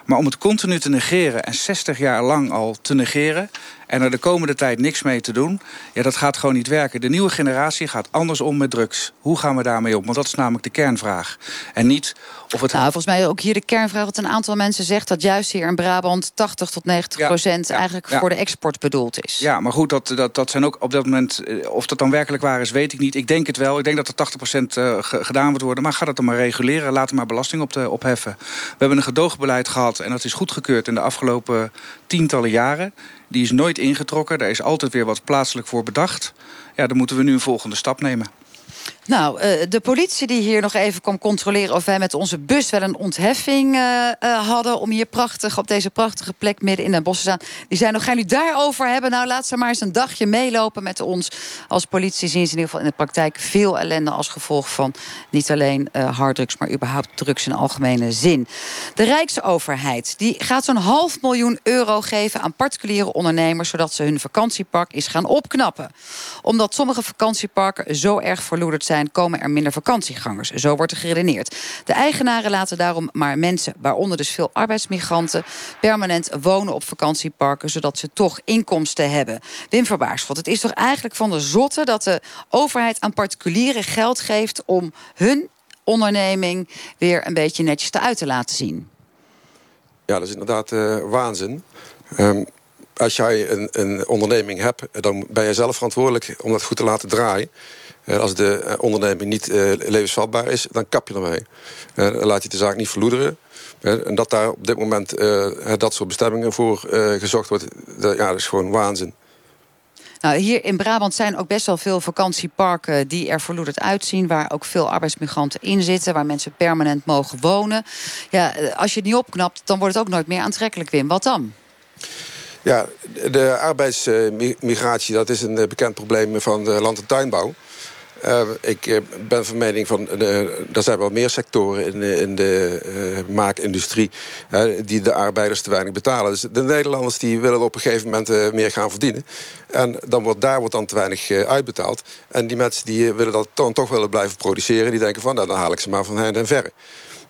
Maar 0.05 0.17
om 0.17 0.25
het 0.25 0.37
continu 0.37 0.79
te 0.79 0.89
negeren 0.89 1.43
en 1.43 1.53
60 1.53 1.97
jaar 1.97 2.23
lang 2.23 2.51
al 2.51 2.75
te 2.81 2.93
negeren... 2.93 3.49
en 3.87 4.01
er 4.01 4.11
de 4.11 4.17
komende 4.17 4.55
tijd 4.55 4.79
niks 4.79 5.01
mee 5.01 5.21
te 5.21 5.31
doen... 5.33 5.59
ja, 5.93 6.01
dat 6.01 6.15
gaat 6.15 6.37
gewoon 6.37 6.55
niet 6.55 6.67
werken. 6.67 7.01
De 7.01 7.09
nieuwe 7.09 7.29
generatie 7.29 7.87
gaat 7.87 8.07
anders 8.11 8.41
om 8.41 8.57
met 8.57 8.69
drugs. 8.69 9.11
Hoe 9.19 9.37
gaan 9.37 9.55
we 9.55 9.63
daarmee 9.63 9.97
om? 9.97 10.03
Want 10.03 10.15
dat 10.15 10.25
is 10.25 10.33
namelijk 10.33 10.63
de 10.63 10.69
kernvraag. 10.69 11.37
En 11.73 11.87
niet 11.87 12.15
of 12.53 12.61
het... 12.61 12.71
Nou, 12.71 12.83
volgens 12.83 13.05
mij 13.05 13.27
ook 13.27 13.39
hier 13.39 13.53
de 13.53 13.65
kernvraag... 13.65 14.05
dat 14.05 14.17
een 14.17 14.27
aantal 14.27 14.55
mensen 14.55 14.83
zegt 14.83 15.07
dat 15.07 15.21
juist 15.21 15.51
hier 15.51 15.67
in 15.67 15.75
Brabant... 15.75 16.31
80 16.35 16.69
tot 16.69 16.85
90 16.85 17.27
procent 17.27 17.69
eigenlijk 17.69 18.09
ja. 18.09 18.19
voor 18.19 18.29
de 18.29 18.35
export 18.35 18.79
bedoeld 18.79 19.23
is. 19.25 19.39
Ja, 19.39 19.59
maar 19.59 19.71
goed, 19.71 19.89
dat, 19.89 20.07
dat, 20.07 20.35
dat 20.35 20.49
zijn 20.49 20.65
ook 20.65 20.77
op 20.79 20.91
dat 20.91 21.05
moment... 21.05 21.39
eh, 21.43 21.69
of 21.69 21.85
dat 21.85 21.97
dan 21.97 22.09
werkelijk 22.09 22.43
waar 22.43 22.61
is, 22.61 22.71
weet 22.71 22.93
ik 22.93 22.99
niet. 22.99 23.15
Ik 23.15 23.27
denk 23.27 23.47
het 23.47 23.57
wel. 23.57 23.77
Ik 23.77 23.83
denk 23.83 23.97
dat 23.97 24.07
er 24.07 24.59
80% 24.59 24.65
eh, 24.67 24.97
ge- 25.03 25.23
gedaan 25.23 25.47
wordt 25.49 25.63
worden. 25.63 25.83
Maar 25.83 25.93
ga 25.93 26.05
dat 26.05 26.15
dan 26.15 26.25
maar 26.25 26.35
reguleren. 26.35 26.93
Laat 26.93 27.09
er 27.09 27.15
maar 27.15 27.25
belasting 27.25 27.61
op 27.61 27.73
de, 27.73 27.89
opheffen. 27.89 28.35
We 28.39 28.75
hebben 28.77 28.97
een 28.97 29.03
gedoogbeleid 29.03 29.67
gehad... 29.67 29.92
en 29.99 30.09
dat 30.09 30.23
is 30.23 30.33
goedgekeurd 30.33 30.87
in 30.87 30.93
de 30.93 30.99
afgelopen 30.99 31.71
tientallen 32.07 32.49
jaren. 32.49 32.93
Die 33.27 33.43
is 33.43 33.51
nooit 33.51 33.77
ingetrokken. 33.77 34.37
Daar 34.37 34.49
is 34.49 34.61
altijd 34.61 34.93
weer 34.93 35.05
wat 35.05 35.23
plaatselijk 35.23 35.67
voor 35.67 35.83
bedacht. 35.83 36.33
Ja, 36.75 36.87
dan 36.87 36.97
moeten 36.97 37.17
we 37.17 37.23
nu 37.23 37.33
een 37.33 37.39
volgende 37.39 37.75
stap 37.75 38.01
nemen. 38.01 38.27
Nou, 39.05 39.39
eh, 39.39 39.65
de 39.69 39.79
politie 39.79 40.27
die 40.27 40.41
hier 40.41 40.61
nog 40.61 40.73
even 40.73 41.01
kwam 41.01 41.17
controleren... 41.17 41.75
of 41.75 41.85
wij 41.85 41.99
met 41.99 42.13
onze 42.13 42.37
bus 42.37 42.69
wel 42.69 42.81
een 42.81 42.95
ontheffing 42.95 43.75
eh, 43.75 44.09
eh, 44.09 44.47
hadden... 44.47 44.79
om 44.79 44.89
hier 44.89 45.05
prachtig 45.05 45.57
op 45.57 45.67
deze 45.67 45.89
prachtige 45.89 46.33
plek 46.33 46.61
midden 46.61 46.85
in 46.85 46.91
Den 46.91 47.03
Bosch 47.03 47.23
te 47.23 47.29
staan. 47.29 47.47
Die 47.67 47.77
zijn 47.77 47.93
nog, 47.93 48.03
gaan 48.03 48.15
jullie 48.15 48.29
daarover 48.29 48.87
hebben? 48.87 49.11
Nou, 49.11 49.27
laat 49.27 49.47
ze 49.47 49.57
maar 49.57 49.67
eens 49.67 49.81
een 49.81 49.91
dagje 49.91 50.25
meelopen 50.25 50.83
met 50.83 50.99
ons. 50.99 51.31
Als 51.67 51.85
politie 51.85 52.27
zien 52.27 52.47
ze 52.47 52.51
in 52.51 52.59
ieder 52.59 52.63
geval 52.63 52.79
in 52.79 52.85
de 52.85 52.95
praktijk 52.95 53.39
veel 53.39 53.79
ellende... 53.79 54.11
als 54.11 54.27
gevolg 54.27 54.73
van 54.73 54.93
niet 55.29 55.51
alleen 55.51 55.89
harddrugs... 55.91 56.57
maar 56.57 56.71
überhaupt 56.71 57.09
drugs 57.17 57.45
in 57.45 57.53
algemene 57.53 58.11
zin. 58.11 58.47
De 58.93 59.03
Rijksoverheid 59.03 60.13
die 60.17 60.35
gaat 60.37 60.65
zo'n 60.65 60.75
half 60.75 61.21
miljoen 61.21 61.59
euro 61.63 62.01
geven... 62.01 62.41
aan 62.41 62.53
particuliere 62.53 63.13
ondernemers... 63.13 63.69
zodat 63.69 63.93
ze 63.93 64.03
hun 64.03 64.19
vakantiepark 64.19 64.93
eens 64.93 65.07
gaan 65.07 65.25
opknappen. 65.25 65.91
Omdat 66.41 66.73
sommige 66.73 67.01
vakantieparken 67.01 67.95
zo 67.95 68.19
erg 68.19 68.43
verloederd 68.43 68.83
zijn... 68.83 68.91
komen 69.11 69.41
er 69.41 69.49
minder 69.49 69.71
vakantiegangers. 69.71 70.49
Zo 70.51 70.75
wordt 70.75 70.91
er 70.91 70.97
geredeneerd. 70.97 71.55
De 71.83 71.93
eigenaren 71.93 72.51
laten 72.51 72.77
daarom 72.77 73.09
maar 73.11 73.39
mensen, 73.39 73.73
waaronder 73.77 74.17
dus 74.17 74.29
veel 74.29 74.49
arbeidsmigranten... 74.53 75.43
permanent 75.79 76.29
wonen 76.41 76.73
op 76.73 76.83
vakantieparken... 76.83 77.69
zodat 77.69 77.97
ze 77.97 78.09
toch 78.13 78.39
inkomsten 78.43 79.11
hebben. 79.11 79.39
Wim 79.69 79.85
Verbaarsveld, 79.85 80.37
het 80.37 80.47
is 80.47 80.59
toch 80.59 80.71
eigenlijk 80.71 81.15
van 81.15 81.29
de 81.29 81.39
zotte... 81.39 81.83
dat 81.83 82.03
de 82.03 82.21
overheid 82.49 82.99
aan 82.99 83.13
particulieren 83.13 83.83
geld 83.83 84.19
geeft... 84.19 84.63
om 84.65 84.93
hun 85.15 85.49
onderneming 85.83 86.69
weer 86.97 87.27
een 87.27 87.33
beetje 87.33 87.63
netjes 87.63 87.89
te 87.89 87.99
uit 87.99 88.17
te 88.17 88.25
laten 88.25 88.55
zien. 88.55 88.89
Ja, 90.05 90.19
dat 90.19 90.27
is 90.27 90.33
inderdaad 90.33 90.71
eh, 90.71 90.97
waanzin. 91.09 91.63
Ehm, 92.17 92.43
als 92.97 93.15
jij 93.15 93.49
een, 93.49 93.69
een 93.71 94.07
onderneming 94.07 94.59
hebt, 94.59 94.81
dan 94.91 95.25
ben 95.29 95.43
je 95.43 95.53
zelf 95.53 95.75
verantwoordelijk 95.75 96.35
om 96.41 96.51
dat 96.51 96.63
goed 96.63 96.77
te 96.77 96.83
laten 96.83 97.09
draaien. 97.09 97.49
Eh, 98.03 98.17
als 98.19 98.35
de 98.35 98.55
eh, 98.55 98.73
onderneming 98.77 99.29
niet 99.29 99.49
eh, 99.49 99.71
levensvatbaar 99.77 100.47
is, 100.47 100.67
dan 100.71 100.89
kap 100.89 101.07
je 101.07 101.13
ermee. 101.13 101.45
Dan 101.93 102.25
laat 102.25 102.43
je 102.43 102.49
de 102.49 102.57
zaak 102.57 102.75
niet 102.75 102.89
verloederen. 102.89 103.37
En 103.81 104.15
dat 104.15 104.29
daar 104.29 104.49
op 104.49 104.67
dit 104.67 104.77
moment 104.77 105.17
dat 105.77 105.93
soort 105.93 106.07
bestemmingen 106.07 106.53
voor 106.53 106.77
gezocht 107.19 107.49
wordt, 107.49 107.65
ja, 107.99 108.27
dat 108.27 108.37
is 108.37 108.47
gewoon 108.47 108.69
waanzin. 108.69 109.13
Nou, 110.19 110.37
hier 110.37 110.63
in 110.65 110.77
Brabant 110.77 111.13
zijn 111.13 111.37
ook 111.37 111.47
best 111.47 111.65
wel 111.65 111.77
veel 111.77 112.01
vakantieparken 112.01 113.07
die 113.07 113.29
er 113.29 113.41
verloederd 113.41 113.79
uitzien. 113.79 114.27
Waar 114.27 114.51
ook 114.51 114.65
veel 114.65 114.91
arbeidsmigranten 114.91 115.61
in 115.61 115.81
zitten. 115.81 116.13
Waar 116.13 116.25
mensen 116.25 116.53
permanent 116.57 117.05
mogen 117.05 117.37
wonen. 117.41 117.83
Ja, 118.29 118.53
als 118.75 118.93
je 118.93 118.99
het 118.99 119.09
niet 119.09 119.17
opknapt, 119.17 119.61
dan 119.65 119.79
wordt 119.79 119.93
het 119.93 120.03
ook 120.03 120.09
nooit 120.09 120.27
meer 120.27 120.41
aantrekkelijk, 120.41 120.89
Wim. 120.89 121.07
Wat 121.07 121.23
dan? 121.23 121.53
Ja, 122.63 122.85
de 123.31 123.57
arbeidsmigratie, 123.57 125.15
dat 125.15 125.29
is 125.29 125.41
een 125.41 125.57
eh, 125.57 125.67
bekend 125.67 125.93
probleem 125.93 126.41
van 126.41 126.63
de 126.63 126.71
land- 126.71 126.99
en 126.99 127.05
tuinbouw. 127.05 127.53
Eh, 128.21 128.41
ik 128.61 128.85
eh, 128.87 128.97
ben 129.27 129.45
van 129.45 129.57
mening 129.57 129.87
van, 129.87 130.05
de, 130.17 130.63
er 130.73 130.83
zijn 130.83 130.97
wel 130.99 131.09
meer 131.09 131.29
sectoren 131.29 131.85
in, 131.85 131.99
de- 131.99 132.15
in 132.15 132.35
de 132.35 132.79
maakindustrie 133.29 134.11
die 134.85 135.01
de 135.01 135.13
arbeiders 135.13 135.61
te 135.61 135.69
weinig 135.69 135.93
betalen. 135.93 136.31
Dus 136.31 136.45
de 136.51 136.63
Nederlanders 136.63 137.17
die 137.17 137.39
willen 137.39 137.59
op 137.61 137.75
een 137.75 137.81
gegeven 137.81 138.09
moment 138.09 138.53
meer 138.53 138.71
gaan 138.71 138.89
verdienen. 138.89 139.25
En 139.71 139.95
dan 140.07 140.23
wordt, 140.23 140.41
daar 140.41 140.59
wordt 140.59 140.73
dan 140.73 140.85
te 140.85 140.95
weinig 140.95 141.31
uitbetaald. 141.31 142.01
En 142.27 142.47
die 142.47 142.57
mensen 142.57 142.85
die 142.85 143.13
willen 143.13 143.33
dat 143.33 143.47
dan 143.53 143.73
toch 143.73 143.89
willen 143.89 144.09
blijven 144.09 144.37
produceren, 144.37 144.91
die 144.91 144.99
denken 144.99 145.21
van 145.21 145.35
nou, 145.35 145.47
dan 145.47 145.57
haal 145.57 145.71
ik 145.71 145.79
ze 145.79 145.89
maar 145.89 146.03
van 146.03 146.17
hen 146.17 146.35
en 146.35 146.47
verre. 146.47 146.71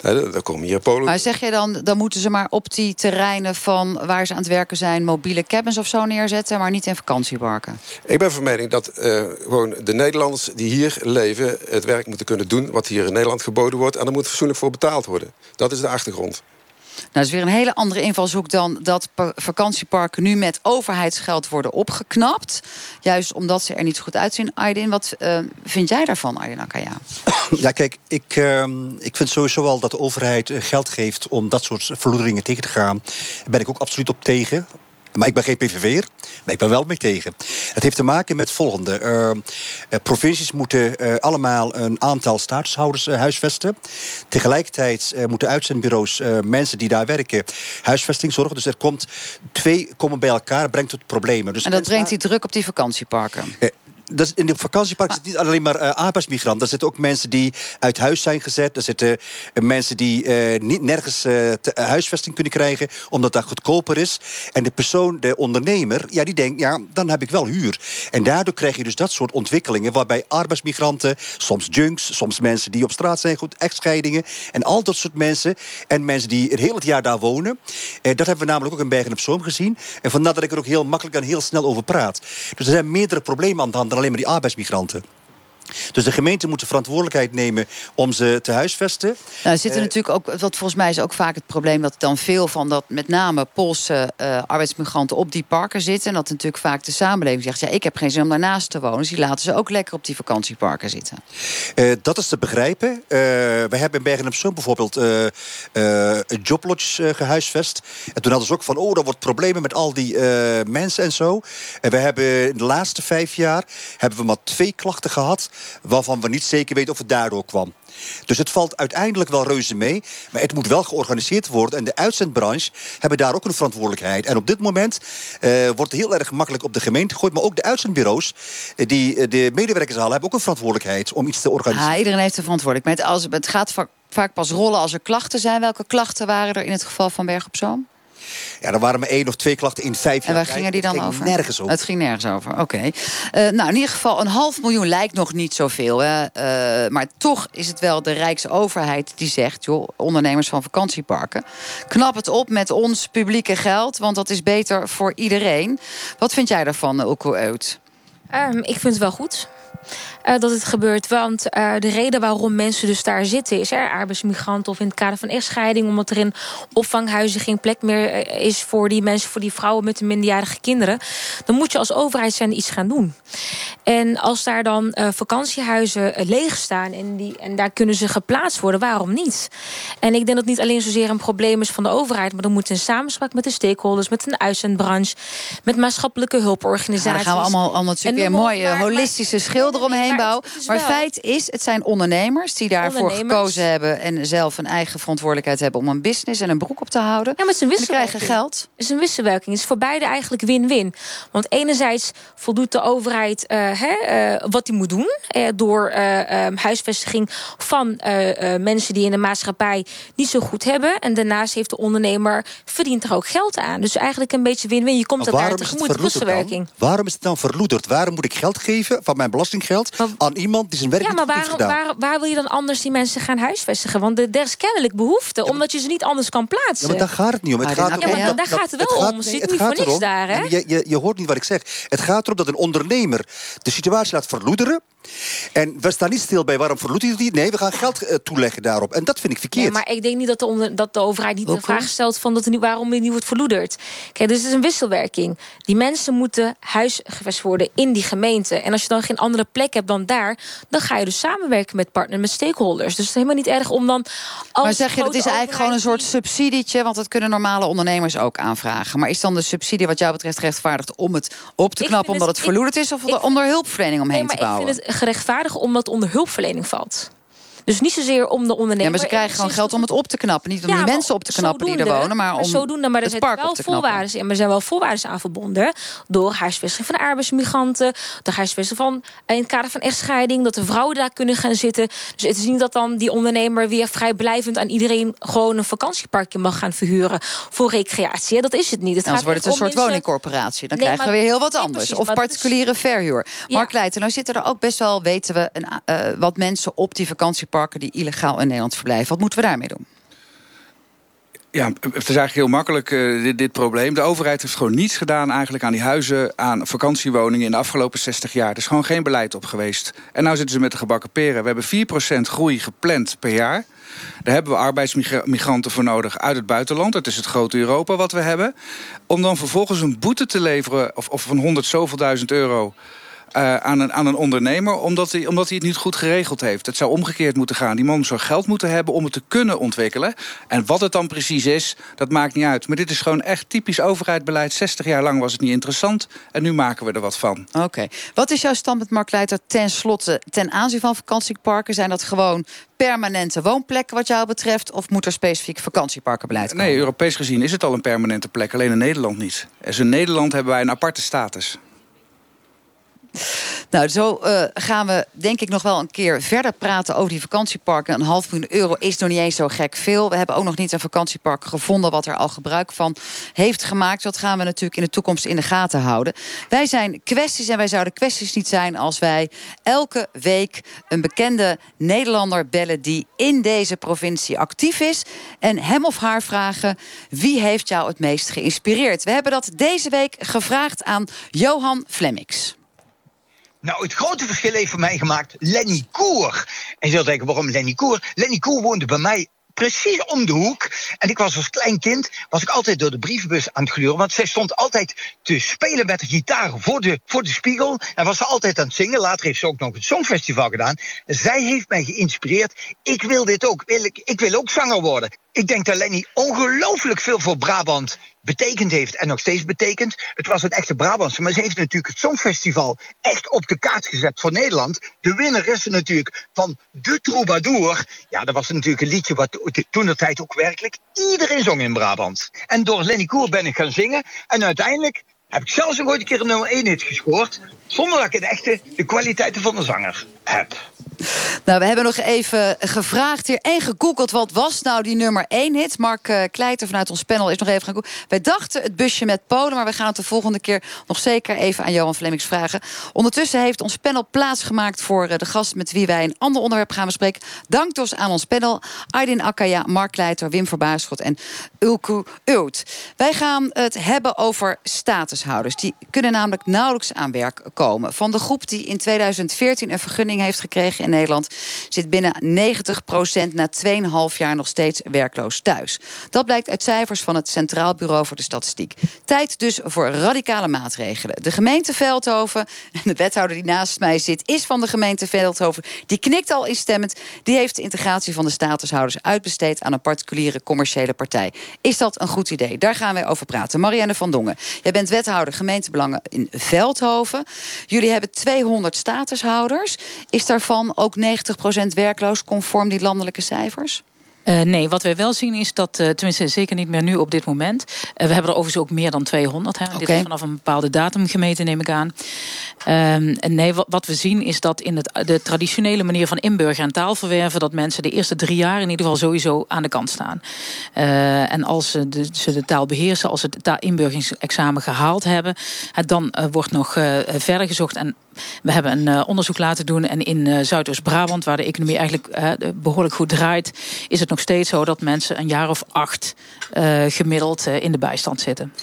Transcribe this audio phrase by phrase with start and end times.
[0.03, 1.03] Dan komen hier Polen.
[1.03, 4.39] Maar zeg je dan, dan moeten ze maar op die terreinen van waar ze aan
[4.39, 5.03] het werken zijn...
[5.03, 7.79] mobiele cabins of zo neerzetten, maar niet in vakantieparken?
[8.05, 11.57] Ik ben van mening dat eh, gewoon de Nederlanders die hier leven...
[11.69, 13.95] het werk moeten kunnen doen wat hier in Nederland geboden wordt...
[13.95, 15.31] en er moet fatsoenlijk voor betaald worden.
[15.55, 16.43] Dat is de achtergrond.
[16.95, 21.49] Nou, dat is weer een hele andere invalshoek dan dat pa- vakantieparken nu met overheidsgeld
[21.49, 22.60] worden opgeknapt.
[23.01, 24.51] Juist omdat ze er niet goed uitzien.
[24.53, 26.91] Aydin, wat eh, vind jij daarvan, Aydin Akaya?
[27.58, 31.49] Ja, kijk, ik, ehm, ik vind sowieso wel dat de overheid eh, geld geeft om
[31.49, 33.01] dat soort verloederingen tegen te gaan.
[33.06, 34.67] Daar ben ik ook absoluut op tegen.
[35.13, 36.08] Maar ik ben geen PVV'er,
[36.43, 37.34] maar ik ben wel mee tegen.
[37.73, 38.97] Het heeft te maken met het volgende.
[38.97, 39.32] Eh,
[39.89, 43.78] eh, provincies moeten eh, allemaal een aantal statushouders eh, huisvesten.
[44.28, 47.43] Tegelijkertijd moeten uitzendbureaus mensen die daar werken
[47.82, 48.56] huisvesting zorgen.
[48.56, 49.08] Dus er komt
[49.52, 51.54] twee komen bij elkaar, brengt tot problemen.
[51.54, 53.56] Dus En dat brengt die druk op die vakantieparken.
[54.05, 56.61] Eh, in de vakantiepark zitten niet alleen maar uh, arbeidsmigranten.
[56.61, 58.75] Er zitten ook mensen die uit huis zijn gezet.
[58.75, 61.25] Er zitten uh, mensen die uh, niet nergens
[61.73, 62.87] huisvesting kunnen krijgen...
[63.09, 64.19] omdat dat goedkoper is.
[64.51, 66.59] En de persoon, de ondernemer, ja, die denkt...
[66.59, 67.79] ja, dan heb ik wel huur.
[68.11, 69.93] En daardoor krijg je dus dat soort ontwikkelingen...
[69.93, 72.15] waarbij arbeidsmigranten, soms junks...
[72.15, 74.23] soms mensen die op straat zijn, goed, echtscheidingen...
[74.51, 75.55] en al dat soort mensen.
[75.87, 77.59] En mensen die het hele jaar daar wonen.
[78.01, 79.77] dat hebben we namelijk ook in Bergen op Zoom gezien.
[80.01, 82.21] En vandaar dat ik er ook heel makkelijk en heel snel over praat.
[82.55, 85.03] Dus er zijn meerdere problemen aan de hand alleen maar die arbeidsmigranten.
[85.91, 89.15] Dus de gemeente moet de verantwoordelijkheid nemen om ze te huisvesten.
[89.43, 92.17] Nou, zit er natuurlijk ook, wat volgens mij is ook vaak het probleem dat dan
[92.17, 96.07] veel van dat met name Poolse uh, arbeidsmigranten op die parken zitten.
[96.07, 98.79] En dat natuurlijk vaak de samenleving zegt: ja, ik heb geen zin om daarnaast te
[98.79, 98.97] wonen.
[98.97, 101.17] Dus die laten ze ook lekker op die vakantieparken zitten.
[101.75, 102.89] Uh, dat is te begrijpen.
[102.89, 107.81] Uh, we hebben in Bergen op Zoom bijvoorbeeld een joblodge gehuisvest.
[108.13, 110.17] En toen hadden ze ook van: oh, er wordt problemen met al die
[110.67, 111.41] mensen en zo.
[111.81, 113.63] En we hebben in de laatste vijf jaar
[113.97, 115.49] hebben we maar twee klachten gehad
[115.82, 117.73] waarvan we niet zeker weten of het daardoor kwam.
[118.26, 120.04] Dus het valt uiteindelijk wel reuze mee.
[120.32, 121.80] Maar het moet wel georganiseerd worden.
[121.80, 124.26] En de uitzendbranche hebben daar ook een verantwoordelijkheid.
[124.26, 124.99] En op dit moment
[125.41, 127.34] uh, wordt heel erg makkelijk op de gemeente gegooid.
[127.34, 128.34] Maar ook de uitzendbureaus,
[128.76, 130.12] uh, die uh, de medewerkers halen...
[130.12, 131.91] hebben ook een verantwoordelijkheid om iets te organiseren.
[131.91, 133.32] Ja, iedereen heeft een verantwoordelijkheid.
[133.32, 133.73] Het gaat
[134.10, 135.62] vaak pas rollen als er klachten zijn.
[135.62, 137.88] Welke klachten waren er in het geval van Berg op Zoom?
[138.62, 140.36] Ja, er waren maar één of twee klachten in vijf jaar.
[140.36, 141.25] En waar gingen die dan over?
[141.25, 141.71] Nergens over.
[141.71, 142.62] Het ging nergens over, oké.
[142.62, 142.93] Okay.
[143.36, 145.99] Uh, nou, in ieder geval, een half miljoen lijkt nog niet zoveel.
[145.99, 146.21] Hè?
[146.23, 149.65] Uh, maar toch is het wel de Rijksoverheid die zegt...
[149.65, 151.43] joh, ondernemers van vakantieparken...
[151.88, 153.97] knap het op met ons publieke geld...
[153.97, 155.79] want dat is beter voor iedereen.
[156.17, 157.79] Wat vind jij daarvan, Ulko Eut?
[158.36, 159.47] Um, ik vind het wel goed.
[160.26, 161.08] Uh, dat het gebeurt.
[161.08, 163.60] Want uh, de reden waarom mensen dus daar zitten...
[163.60, 165.88] is er arbeidsmigranten of in het kader van echtscheiding...
[165.88, 166.34] omdat er in
[166.74, 169.30] opvanghuizen geen plek meer eh, is voor die mensen...
[169.30, 171.00] voor die vrouwen met de minderjarige kinderen...
[171.46, 173.13] dan moet je als overheid zijn iets gaan doen.
[173.84, 176.93] En als daar dan uh, vakantiehuizen leeg staan...
[176.93, 179.48] En, die, en daar kunnen ze geplaatst worden, waarom niet?
[180.00, 182.34] En ik denk dat het niet alleen zozeer een probleem is van de overheid...
[182.34, 184.10] maar dan moet in samenspraak met de stakeholders...
[184.10, 185.15] met een uitzendbranche,
[185.63, 187.04] met maatschappelijke hulporganisaties...
[187.04, 189.39] Ja, daar gaan we allemaal, allemaal natuurlijk weer mooie holistische
[189.73, 194.01] schilder omheen maar, maar feit is, het zijn ondernemers die daarvoor gekozen hebben...
[194.01, 197.33] en zelf een eigen verantwoordelijkheid hebben om een business en een broek op te houden.
[197.38, 198.09] Ja, maar het is een wisselwerking.
[198.09, 198.67] krijgen geld.
[198.75, 199.45] Het is een wisselwerking.
[199.45, 200.93] Het is voor beide eigenlijk win-win.
[201.31, 205.07] Want enerzijds voldoet de overheid uh, hè, uh, wat die moet doen...
[205.38, 207.99] Uh, door um, huisvestiging van
[208.59, 210.99] mensen die in de maatschappij niet zo goed hebben.
[210.99, 213.81] En daarnaast heeft de ondernemer verdient er ook geld aan.
[213.81, 214.97] Dus eigenlijk een beetje win-win.
[214.97, 216.67] Je komt daar tegemoet, de wisselwerking.
[216.77, 217.88] Waarom is het dan verloederd?
[217.88, 219.29] Waarom moet ik geld geven van mijn
[219.67, 221.67] belastinggeld aan iemand die zijn werk ja, maar niet waar, heeft gedaan.
[221.67, 223.99] Waar, waar wil je dan anders die mensen gaan huisvestigen?
[223.99, 226.88] Want er is kennelijk behoefte, omdat je ze niet anders kan plaatsen.
[226.88, 227.60] Ja, maar daar gaat het niet om.
[227.60, 229.15] Het ah, gaat ja, maar dat, daar gaat het wel om.
[229.17, 230.41] Niet voor niks erom, daar, hè?
[230.41, 231.62] Je, je, je hoort niet wat ik zeg.
[231.88, 233.26] Het gaat erom dat een ondernemer
[233.62, 234.82] de situatie laat verloederen...
[235.53, 238.15] En we staan niet stil bij waarom verloedt hij het Nee, we gaan geld uh,
[238.15, 238.93] toeleggen daarop.
[238.93, 239.63] En dat vind ik verkeerd.
[239.63, 242.17] Nee, maar ik denk niet dat de, onder, dat de overheid niet de vraag stelt...
[242.17, 243.75] Van dat er nu, waarom hij niet wordt verloederd.
[244.11, 245.37] Kijk, dus het is een wisselwerking.
[245.57, 248.55] Die mensen moeten huisgevest worden in die gemeente.
[248.55, 250.37] En als je dan geen andere plek hebt dan daar...
[250.69, 252.87] dan ga je dus samenwerken met partners, met stakeholders.
[252.87, 254.05] Dus het is helemaal niet erg om dan...
[254.53, 256.83] maar zeg je, het is eigenlijk gewoon een soort subsidietje...
[256.83, 258.99] want dat kunnen normale ondernemers ook aanvragen.
[258.99, 260.95] Maar is dan de subsidie wat jou betreft rechtvaardigd...
[260.95, 262.91] om het op te knappen omdat het, het verloederd is...
[262.91, 264.92] of ik, onder hulpverlening omheen nee, te bouwen?
[264.93, 267.10] Gerechtvaardigen omdat onder hulpverlening valt.
[267.65, 268.84] Dus niet zozeer om de ondernemer...
[268.84, 270.49] Ja, maar ze krijgen gewoon geld om het op te knappen.
[270.49, 273.04] Niet om ja, die mensen op te knappen die er wonen, maar om zodoende, maar
[273.04, 275.73] er zijn wel voorwaarden en er zijn wel voorwaarden aan verbonden.
[276.08, 277.93] Door huisvesting van arbeidsmigranten.
[278.21, 280.43] Door huisvesting van, in het kader van echtscheiding.
[280.43, 281.88] Dat de vrouwen daar kunnen gaan zitten.
[281.88, 284.58] Dus het is niet dat dan die ondernemer weer vrijblijvend...
[284.58, 287.19] aan iedereen gewoon een vakantieparkje mag gaan verhuren.
[287.49, 288.41] Voor recreatie.
[288.41, 288.95] Dat is het niet.
[288.95, 289.82] Het gaat wordt het een soort mensen...
[289.82, 290.67] woningcorporatie.
[290.67, 291.89] Dan nee, krijgen maar, we weer heel wat anders.
[291.89, 292.80] Nee, precies, of particuliere is...
[292.80, 293.28] verhuur.
[293.47, 293.78] Mark ja.
[293.80, 295.49] Leijten, nou zitten er ook best wel, weten we...
[295.54, 299.09] Een, uh, wat mensen op die vakantieparken parken die illegaal in Nederland verblijven.
[299.09, 299.85] Wat moeten we daarmee doen?
[301.51, 303.93] Ja, het is eigenlijk heel makkelijk, uh, dit, dit, probleem.
[303.93, 306.33] De overheid heeft gewoon niets gedaan eigenlijk aan die huizen...
[306.35, 308.49] aan vakantiewoningen in de afgelopen 60 jaar.
[308.49, 309.93] Er is gewoon geen beleid op geweest.
[310.13, 311.41] En nu zitten ze met de gebakken peren.
[311.41, 313.65] We hebben 4% groei gepland per jaar.
[314.23, 316.93] Daar hebben we arbeidsmigranten voor nodig uit het buitenland.
[316.93, 318.55] Dat is het grote Europa wat we hebben.
[319.07, 320.97] Om dan vervolgens een boete te leveren...
[320.97, 322.73] of, of van 100 zoveel duizend euro
[323.38, 324.80] uh, aan, een, aan een ondernemer...
[324.80, 326.65] Omdat hij, omdat hij het niet goed geregeld heeft.
[326.65, 327.76] Het zou omgekeerd moeten gaan.
[327.76, 330.13] Die man zou geld moeten hebben om het te kunnen ontwikkelen.
[330.48, 332.67] En wat het dan precies is, dat maakt niet uit.
[332.67, 334.54] Maar dit is gewoon echt typisch overheidsbeleid.
[334.54, 336.08] 60 jaar lang was het niet interessant.
[336.32, 337.48] En nu maken we er wat van.
[337.52, 337.88] Oké.
[338.13, 340.22] Wat is jouw standpunt, Mark Leiter, ten slotte...
[340.30, 341.74] ten aanzien van vakantieparken?
[341.74, 342.46] Zijn dat gewoon
[342.78, 344.72] permanente woonplekken wat jou betreft...
[344.72, 346.65] of moet er specifiek vakantieparkenbeleid komen?
[346.65, 348.54] Nee, Europees gezien is het al een permanente plek.
[348.54, 349.48] Alleen in Nederland niet.
[349.62, 351.58] Dus in Nederland hebben wij een aparte status.
[353.69, 357.21] Nou, zo uh, gaan we denk ik nog wel een keer verder praten over die
[357.21, 357.93] vakantieparken.
[357.93, 360.10] Een half miljoen euro is nog niet eens zo gek veel.
[360.10, 362.95] We hebben ook nog niet een vakantiepark gevonden wat er al gebruik van
[363.34, 364.04] heeft gemaakt.
[364.04, 366.13] Dat gaan we natuurlijk in de toekomst in de gaten houden.
[366.49, 369.30] Wij zijn kwesties en wij zouden kwesties niet zijn als wij
[369.63, 375.02] elke week een bekende Nederlander bellen die in deze provincie actief is.
[375.39, 376.78] En hem of haar vragen
[377.10, 379.04] wie heeft jou het meest geïnspireerd.
[379.04, 382.56] We hebben dat deze week gevraagd aan Johan Flemmix.
[383.63, 386.47] Nou, het grote verschil heeft voor mij gemaakt Lenny Koer.
[386.80, 388.12] En je zult denken, waarom Lenny Koer?
[388.13, 390.69] Lenny Koer woonde bij mij precies om de hoek.
[390.97, 393.97] En ik was als klein kind, was ik altijd door de brievenbus aan het gluren.
[393.97, 397.80] Want zij stond altijd te spelen met de gitaar voor de, voor de spiegel.
[397.95, 398.99] En was ze altijd aan het zingen.
[398.99, 400.76] Later heeft ze ook nog het Songfestival gedaan.
[401.06, 402.76] Zij heeft mij geïnspireerd.
[402.84, 403.63] Ik wil dit ook.
[403.65, 405.17] Ik, ik wil ook zanger worden.
[405.32, 409.95] Ik denk dat Lenny ongelooflijk veel voor Brabant betekend heeft en nog steeds betekent.
[410.13, 413.88] Het was een echte Brabantse, maar ze heeft natuurlijk het Songfestival echt op de kaart
[413.88, 414.79] gezet voor Nederland.
[415.01, 417.86] De winnares natuurlijk van De Troubadour.
[418.09, 421.73] Ja, dat was natuurlijk een liedje wat toen de tijd ook werkelijk iedereen zong in
[421.73, 422.29] Brabant.
[422.45, 426.21] En door Lenny Koer ben ik gaan zingen en uiteindelijk heb ik zelfs een keer
[426.21, 427.41] een nummer 1 hit gescoord.
[427.67, 430.71] Zonder dat ik het echte de kwaliteiten van de zanger heb.
[431.45, 434.12] Nou, we hebben nog even gevraagd hier en gegoogeld...
[434.12, 435.77] wat was nou die nummer 1 hit?
[435.77, 437.91] Mark uh, Kleiter vanuit ons panel is nog even gaan googlen.
[438.08, 439.53] Wij dachten het busje met Polen...
[439.53, 442.60] maar we gaan het de volgende keer nog zeker even aan Johan Flemmings vragen.
[442.93, 445.56] Ondertussen heeft ons panel plaatsgemaakt voor uh, de gast...
[445.56, 447.21] met wie wij een ander onderwerp gaan bespreken.
[447.47, 448.62] Dank dus aan ons panel.
[448.89, 451.17] Aydin Akkaya, Mark Kleiter, Wim Verbaasschot en
[451.60, 452.63] Ulku Ult.
[452.97, 455.56] Wij gaan het hebben over statushouders.
[455.56, 457.93] Die kunnen namelijk nauwelijks aan werk komen.
[457.93, 461.28] Van de groep die in 2014 een vergunning heeft gekregen in Nederland...
[461.69, 462.15] zit binnen
[463.30, 463.50] 90% na
[464.12, 465.80] 2,5 jaar nog steeds werkloos thuis.
[466.10, 468.74] Dat blijkt uit cijfers van het Centraal Bureau voor de Statistiek.
[469.06, 471.15] Tijd dus voor radicale maatregelen.
[471.22, 474.22] De gemeente Veldhoven, en de wethouder die naast mij zit...
[474.28, 477.00] is van de gemeente Veldhoven, die knikt al instemmend...
[477.24, 479.62] die heeft de integratie van de statushouders uitbesteed...
[479.62, 481.34] aan een particuliere commerciële partij.
[481.62, 482.58] Is dat een goed idee?
[482.58, 483.60] Daar gaan wij over praten.
[483.60, 487.24] Marianne van Dongen, jij bent wethouder gemeentebelangen in Veldhoven.
[487.65, 489.76] Jullie hebben 200 statushouders.
[490.10, 493.83] Is daarvan ook 90% werkloos conform die landelijke cijfers?
[494.25, 497.12] Uh, nee, wat wij wel zien is dat, uh, tenminste zeker niet meer nu op
[497.12, 497.63] dit moment.
[497.67, 499.59] Uh, we hebben er overigens ook meer dan 200.
[499.59, 499.65] Hè.
[499.65, 499.77] Okay.
[499.77, 501.93] Dit is vanaf een bepaalde datum gemeten, neem ik aan.
[502.65, 506.65] Ehm, nee, wat, wat, we zien is dat in het, de traditionele manier van inburgeren
[506.65, 507.39] en taalverwerven...
[507.39, 510.21] dat mensen de eerste drie jaar in ieder geval sowieso aan de kant staan.
[511.29, 515.36] en als ze de, ze de, taal beheersen, als ze het inburgeringsexamen gehaald hebben...
[515.86, 516.71] dan wordt nog
[517.07, 517.95] verder gezocht en
[518.41, 519.86] we hebben een onderzoek laten doen.
[519.86, 522.07] En in Zuidoost-Brabant, waar de economie eigenlijk
[522.55, 523.51] behoorlijk goed draait...
[523.88, 526.15] is het nog steeds zo dat mensen een jaar of acht
[526.88, 528.54] gemiddeld in de bijstand zitten.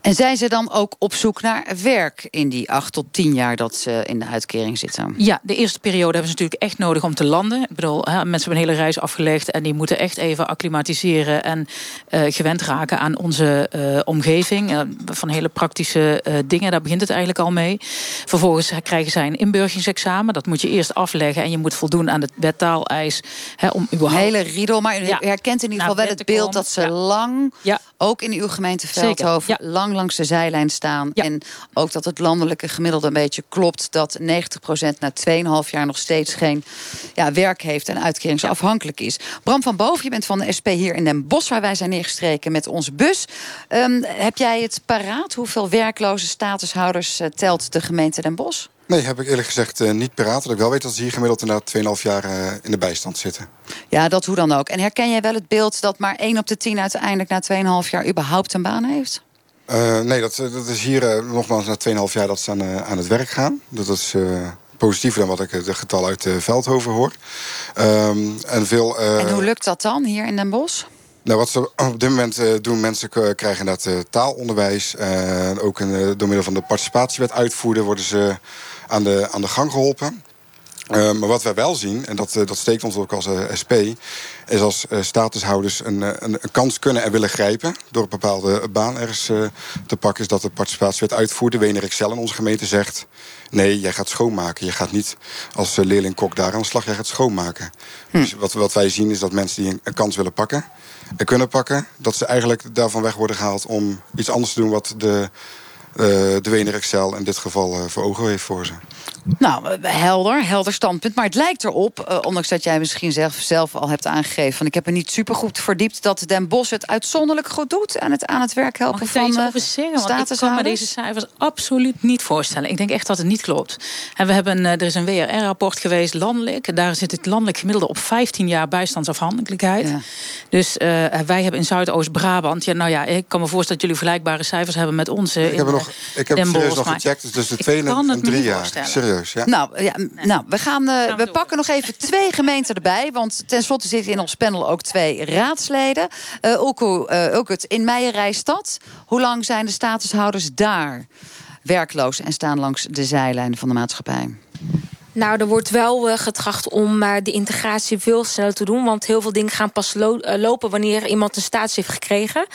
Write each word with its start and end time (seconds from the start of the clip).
En 0.00 0.14
zijn 0.14 0.36
ze 0.36 0.48
dan 0.48 0.72
ook 0.72 0.94
op 0.98 1.14
zoek 1.14 1.42
naar 1.42 1.66
werk 1.82 2.26
in 2.30 2.48
die 2.48 2.70
acht 2.70 2.92
tot 2.92 3.06
tien 3.10 3.34
jaar 3.34 3.56
dat 3.56 3.74
ze 3.74 4.02
in 4.06 4.18
de 4.18 4.26
uitkering 4.26 4.78
zitten? 4.78 5.14
Ja, 5.16 5.40
de 5.42 5.56
eerste 5.56 5.78
periode 5.78 6.12
hebben 6.12 6.30
ze 6.30 6.42
natuurlijk 6.42 6.62
echt 6.62 6.78
nodig 6.78 7.04
om 7.04 7.14
te 7.14 7.24
landen. 7.24 7.62
Ik 7.62 7.74
bedoel, 7.74 8.04
hè, 8.04 8.24
mensen 8.24 8.50
hebben 8.50 8.52
een 8.52 8.68
hele 8.68 8.82
reis 8.82 9.00
afgelegd... 9.00 9.50
en 9.50 9.62
die 9.62 9.74
moeten 9.74 9.98
echt 9.98 10.16
even 10.16 10.48
acclimatiseren 10.48 11.42
en 11.44 11.66
gewend 12.10 12.62
raken 12.62 12.98
aan 12.98 13.18
onze 13.18 13.70
omgeving. 14.04 14.86
van 15.04 15.28
hele 15.28 15.48
praktische 15.48 16.24
dingen, 16.46 16.70
daar 16.70 16.82
begint 16.82 17.00
het 17.00 17.10
eigenlijk 17.10 17.38
al 17.38 17.52
mee. 17.52 17.76
Vervolgens 18.24 18.72
krijgen 18.82 19.12
zij 19.12 19.26
een 19.26 19.36
inburgeringsexamen. 19.36 20.34
Dat 20.34 20.46
moet 20.46 20.60
je 20.60 20.68
eerst 20.68 20.94
afleggen 20.94 21.42
en 21.42 21.50
je 21.50 21.58
moet 21.58 21.74
voldoen 21.74 22.10
aan 22.10 22.20
het 22.20 22.32
wettaaleis. 22.36 23.22
Hè, 23.56 23.68
om 23.68 23.88
überhaupt... 23.92 24.24
Hele 24.24 24.38
riedel, 24.40 24.80
maar 24.80 24.99
ja. 25.06 25.16
herkent 25.20 25.62
in 25.62 25.70
ieder 25.70 25.86
geval 25.86 26.04
nou, 26.04 26.08
wel 26.08 26.16
het 26.16 26.26
beeld 26.26 26.52
dat 26.52 26.68
ze 26.68 26.88
lang, 26.88 27.54
ja. 27.62 27.80
ook 27.96 28.22
in 28.22 28.32
uw 28.32 28.48
gemeente 28.48 28.86
Veldhoven, 28.86 29.56
lang 29.60 29.94
langs 29.94 30.16
de 30.16 30.24
zijlijn 30.24 30.70
staan. 30.70 31.12
En 31.12 31.42
ook 31.72 31.92
dat 31.92 32.04
het 32.04 32.18
landelijke 32.18 32.68
gemiddelde 32.68 33.06
een 33.06 33.12
beetje 33.12 33.44
klopt. 33.48 33.92
Dat 33.92 34.18
90% 34.20 34.24
na 34.98 35.12
2,5 35.64 35.70
jaar 35.70 35.86
nog 35.86 35.98
steeds 35.98 36.34
geen 36.34 36.64
ja, 37.14 37.32
werk 37.32 37.62
heeft 37.62 37.88
en 37.88 38.02
uitkeringsafhankelijk 38.02 39.00
is. 39.00 39.18
Bram 39.42 39.62
van 39.62 39.76
Boven, 39.76 40.04
je 40.04 40.10
bent 40.10 40.26
van 40.26 40.38
de 40.38 40.52
SP 40.58 40.68
hier 40.68 40.94
in 40.94 41.04
Den 41.04 41.26
Bosch, 41.26 41.48
waar 41.48 41.60
wij 41.60 41.74
zijn 41.74 41.90
neergestreken 41.90 42.52
met 42.52 42.66
onze 42.66 42.92
bus. 42.92 43.24
Um, 43.68 44.04
heb 44.04 44.36
jij 44.36 44.62
het 44.62 44.80
paraat? 44.86 45.34
Hoeveel 45.34 45.68
werkloze 45.68 46.26
statushouders 46.26 47.20
uh, 47.20 47.26
telt 47.26 47.72
de 47.72 47.80
gemeente 47.80 48.20
Den 48.20 48.34
Bosch? 48.34 48.66
Nee, 48.90 49.00
heb 49.00 49.20
ik 49.20 49.28
eerlijk 49.28 49.46
gezegd 49.46 49.80
uh, 49.80 49.90
niet 49.90 50.14
paraat. 50.14 50.42
Dat 50.42 50.52
ik 50.52 50.58
wel 50.58 50.70
weet 50.70 50.82
dat 50.82 50.92
ze 50.92 51.02
hier 51.02 51.12
gemiddeld 51.12 51.40
inderdaad 51.40 51.98
2,5 51.98 52.02
jaar 52.02 52.24
uh, 52.24 52.52
in 52.62 52.70
de 52.70 52.78
bijstand 52.78 53.18
zitten. 53.18 53.48
Ja, 53.88 54.08
dat 54.08 54.24
hoe 54.24 54.34
dan 54.34 54.52
ook. 54.52 54.68
En 54.68 54.80
herken 54.80 55.10
jij 55.10 55.20
wel 55.20 55.34
het 55.34 55.48
beeld 55.48 55.80
dat 55.80 55.98
maar 55.98 56.14
1 56.14 56.38
op 56.38 56.46
de 56.46 56.56
10 56.56 56.80
uiteindelijk 56.80 57.28
na 57.28 57.82
2,5 57.84 57.90
jaar 57.90 58.06
überhaupt 58.06 58.54
een 58.54 58.62
baan 58.62 58.84
heeft? 58.84 59.22
Uh, 59.70 60.00
nee, 60.00 60.20
dat, 60.20 60.36
dat 60.36 60.66
is 60.66 60.82
hier 60.82 61.24
nogmaals 61.24 61.66
na 61.66 61.76
2,5 62.08 62.12
jaar 62.12 62.26
dat 62.26 62.40
ze 62.40 62.50
aan, 62.50 62.62
aan 62.62 62.96
het 62.96 63.06
werk 63.06 63.28
gaan. 63.28 63.60
Dat 63.68 63.88
is 63.88 64.14
positiever 64.76 65.20
dan 65.20 65.28
wat 65.28 65.40
ik 65.40 65.50
het 65.50 65.76
getal 65.76 66.06
uit 66.06 66.26
Veldhoven 66.38 66.92
hoor. 66.92 67.12
Um, 67.78 68.36
en, 68.46 68.66
veel, 68.66 68.98
en 68.98 69.32
hoe 69.32 69.44
lukt 69.44 69.64
dat 69.64 69.82
dan 69.82 70.04
hier 70.04 70.26
in 70.26 70.36
Den 70.36 70.50
Bosch? 70.50 70.84
Nou, 71.22 71.38
wat 71.38 71.48
ze 71.48 71.70
op 71.76 72.00
dit 72.00 72.08
moment 72.08 72.38
uh, 72.38 72.54
doen, 72.60 72.80
mensen 72.80 73.08
krijgen 73.08 73.58
inderdaad 73.58 73.86
uh, 73.86 73.98
taalonderwijs. 74.10 74.94
Uh, 74.98 75.50
ook 75.60 75.78
door 75.78 76.28
middel 76.28 76.42
van 76.42 76.54
de 76.54 76.60
participatiewet 76.60 77.32
uitvoeren 77.32 77.84
worden 77.84 78.04
ze 78.04 78.36
aan 78.88 79.04
de, 79.04 79.28
aan 79.30 79.40
de 79.40 79.48
gang 79.48 79.70
geholpen. 79.70 80.22
Maar 80.88 81.26
wat 81.26 81.42
wij 81.42 81.54
wel 81.54 81.74
zien, 81.74 82.06
en 82.06 82.16
dat, 82.16 82.32
dat 82.32 82.56
steekt 82.56 82.84
ons 82.84 82.96
ook 82.96 83.12
als 83.12 83.28
SP... 83.60 83.72
is 84.50 84.60
als 84.60 84.86
statushouders 85.00 85.84
een, 85.84 86.00
een, 86.00 86.22
een, 86.24 86.50
kans 86.52 86.78
kunnen 86.78 87.02
en 87.02 87.12
willen 87.12 87.28
grijpen... 87.28 87.74
door 87.90 88.02
een 88.02 88.08
bepaalde 88.08 88.68
baan 88.68 88.98
ergens 88.98 89.24
te 89.86 89.96
pakken... 89.98 90.22
is 90.22 90.28
dat 90.28 90.42
de 90.42 90.50
participatiewet 90.50 91.12
uitvoert. 91.12 91.52
De 91.52 91.80
Excel 91.80 92.12
in 92.12 92.18
onze 92.18 92.34
gemeente 92.34 92.66
zegt... 92.66 93.06
nee, 93.50 93.80
jij 93.80 93.92
gaat 93.92 94.08
schoonmaken. 94.08 94.66
Je 94.66 94.72
gaat 94.72 94.92
niet 94.92 95.16
als 95.54 95.76
leerling-kok 95.76 96.36
daar 96.36 96.52
aan 96.52 96.60
de 96.60 96.66
slag, 96.66 96.84
jij 96.84 96.94
gaat 96.94 97.06
schoonmaken. 97.06 97.70
Hm. 98.10 98.20
Dus 98.20 98.32
wat, 98.32 98.52
wat 98.52 98.72
wij 98.72 98.88
zien 98.88 99.10
is 99.10 99.18
dat 99.18 99.32
mensen 99.32 99.62
die 99.62 99.72
een, 99.72 99.80
een 99.84 99.94
kans 99.94 100.16
willen 100.16 100.32
pakken... 100.32 100.64
en 101.16 101.26
kunnen 101.26 101.48
pakken, 101.48 101.86
dat 101.96 102.16
ze 102.16 102.26
eigenlijk 102.26 102.74
daarvan 102.74 103.02
weg 103.02 103.14
worden 103.14 103.36
gehaald... 103.36 103.66
om 103.66 104.00
iets 104.16 104.30
anders 104.30 104.52
te 104.52 104.60
doen 104.60 104.70
wat 104.70 104.94
de 104.96 105.30
de 105.92 106.50
Wener 106.50 106.74
Excel 106.74 107.16
in 107.16 107.24
dit 107.24 107.38
geval 107.38 107.88
voor 107.88 108.02
ogen 108.02 108.28
heeft 108.28 108.42
voor 108.42 108.66
ze. 108.66 108.72
Nou, 109.38 109.66
eh, 109.66 109.92
helder, 110.00 110.46
helder 110.46 110.72
standpunt. 110.72 111.14
Maar 111.14 111.24
het 111.24 111.34
lijkt 111.34 111.64
erop, 111.64 112.06
uh, 112.10 112.18
ondanks 112.22 112.48
dat 112.48 112.64
jij 112.64 112.78
misschien 112.78 113.12
zelf, 113.12 113.34
zelf 113.34 113.74
al 113.74 113.88
hebt 113.88 114.06
aangegeven... 114.06 114.52
Van, 114.52 114.66
ik 114.66 114.74
heb 114.74 114.86
er 114.86 114.92
niet 114.92 115.10
super 115.10 115.34
goed 115.34 115.58
verdiept... 115.58 116.02
dat 116.02 116.22
Den 116.26 116.48
Bos 116.48 116.70
het 116.70 116.86
uitzonderlijk 116.86 117.48
goed 117.48 117.70
doet 117.70 117.98
aan 117.98 118.10
het, 118.10 118.26
aan 118.26 118.40
het 118.40 118.52
werk 118.52 118.78
helpen 118.78 119.00
Mag 119.00 119.08
van 119.08 119.32
ik 119.32 119.38
over 119.38 119.60
zeggen? 119.60 120.08
Want 120.08 120.30
ik 120.30 120.38
kan 120.38 120.54
me 120.54 120.62
deze 120.62 120.86
cijfers 120.86 121.26
absoluut 121.38 122.02
niet 122.02 122.22
voorstellen. 122.22 122.70
Ik 122.70 122.76
denk 122.76 122.90
echt 122.90 123.06
dat 123.06 123.18
het 123.18 123.26
niet 123.26 123.40
klopt. 123.40 123.76
En 124.14 124.26
we 124.26 124.32
hebben, 124.32 124.64
er 124.64 124.82
is 124.82 124.94
een 124.94 125.04
WRR-rapport 125.04 125.80
geweest, 125.80 126.14
landelijk. 126.14 126.76
Daar 126.76 126.94
zit 126.94 127.10
het 127.10 127.26
landelijk 127.26 127.58
gemiddelde 127.58 127.88
op 127.88 127.98
15 127.98 128.48
jaar 128.48 128.68
bijstandsafhankelijkheid. 128.68 129.88
Ja. 129.88 130.00
Dus 130.48 130.76
uh, 130.76 130.88
wij 131.26 131.42
hebben 131.42 131.60
in 131.60 131.66
Zuidoost-Brabant... 131.66 132.64
Ja, 132.64 132.72
nou 132.72 132.90
ja, 132.90 133.04
ik 133.04 133.24
kan 133.28 133.40
me 133.40 133.46
voorstellen 133.46 133.80
dat 133.80 133.80
jullie 133.80 133.96
vergelijkbare 133.96 134.42
cijfers 134.42 134.76
hebben 134.76 134.94
met 134.94 135.08
onze. 135.08 135.50
Ik 135.50 135.56
heb, 135.56 135.66
er 135.66 135.79
nog, 135.86 135.94
ik 136.14 136.28
heb 136.28 136.38
het 136.38 136.52
nog 136.52 136.92
gecheckt, 136.92 137.22
dus 137.22 137.30
tussen 137.30 137.56
de 137.56 137.62
twee 137.62 137.86
en 137.86 138.20
drie 138.22 138.42
jaar. 138.42 138.70
Serieus. 138.84 139.32
Ja. 139.32 139.46
Nou, 139.46 139.82
ja, 139.82 139.94
nou 140.22 140.42
we, 140.48 140.58
gaan, 140.58 140.82
uh, 140.82 141.14
we 141.14 141.30
pakken 141.30 141.56
nog 141.56 141.68
even 141.68 141.96
twee 142.08 142.32
gemeenten 142.32 142.74
erbij. 142.74 143.10
Want 143.12 143.42
tenslotte 143.46 143.88
zitten 143.88 144.12
in 144.12 144.18
ons 144.18 144.34
panel 144.34 144.68
ook 144.68 144.82
twee 144.82 145.24
raadsleden. 145.24 146.08
Uh, 146.42 146.52
Ulko, 146.52 147.06
uh, 147.10 147.40
in 147.66 147.84
Meijerijstad. 147.84 148.78
Hoe 149.06 149.20
lang 149.20 149.44
zijn 149.44 149.66
de 149.66 149.72
statushouders 149.72 150.50
daar 150.54 151.06
werkloos... 151.62 152.20
en 152.20 152.32
staan 152.32 152.58
langs 152.58 152.86
de 152.90 153.04
zijlijn 153.04 153.56
van 153.56 153.68
de 153.68 153.74
maatschappij? 153.74 154.34
Nou, 155.20 155.40
er 155.40 155.46
wordt 155.46 155.70
wel 155.70 156.10
uh, 156.10 156.18
getracht 156.18 156.68
om 156.68 157.02
uh, 157.02 157.14
de 157.22 157.30
integratie 157.30 157.98
veel 157.98 158.24
sneller 158.24 158.54
te 158.54 158.64
doen. 158.64 158.84
Want 158.84 159.06
heel 159.06 159.20
veel 159.20 159.32
dingen 159.32 159.50
gaan 159.50 159.72
pas 159.72 159.94
lo 159.94 160.16
uh, 160.16 160.34
lopen 160.34 160.70
wanneer 160.70 161.06
iemand 161.06 161.36
een 161.36 161.42
staats 161.42 161.76
heeft 161.76 161.88
gekregen. 161.88 162.46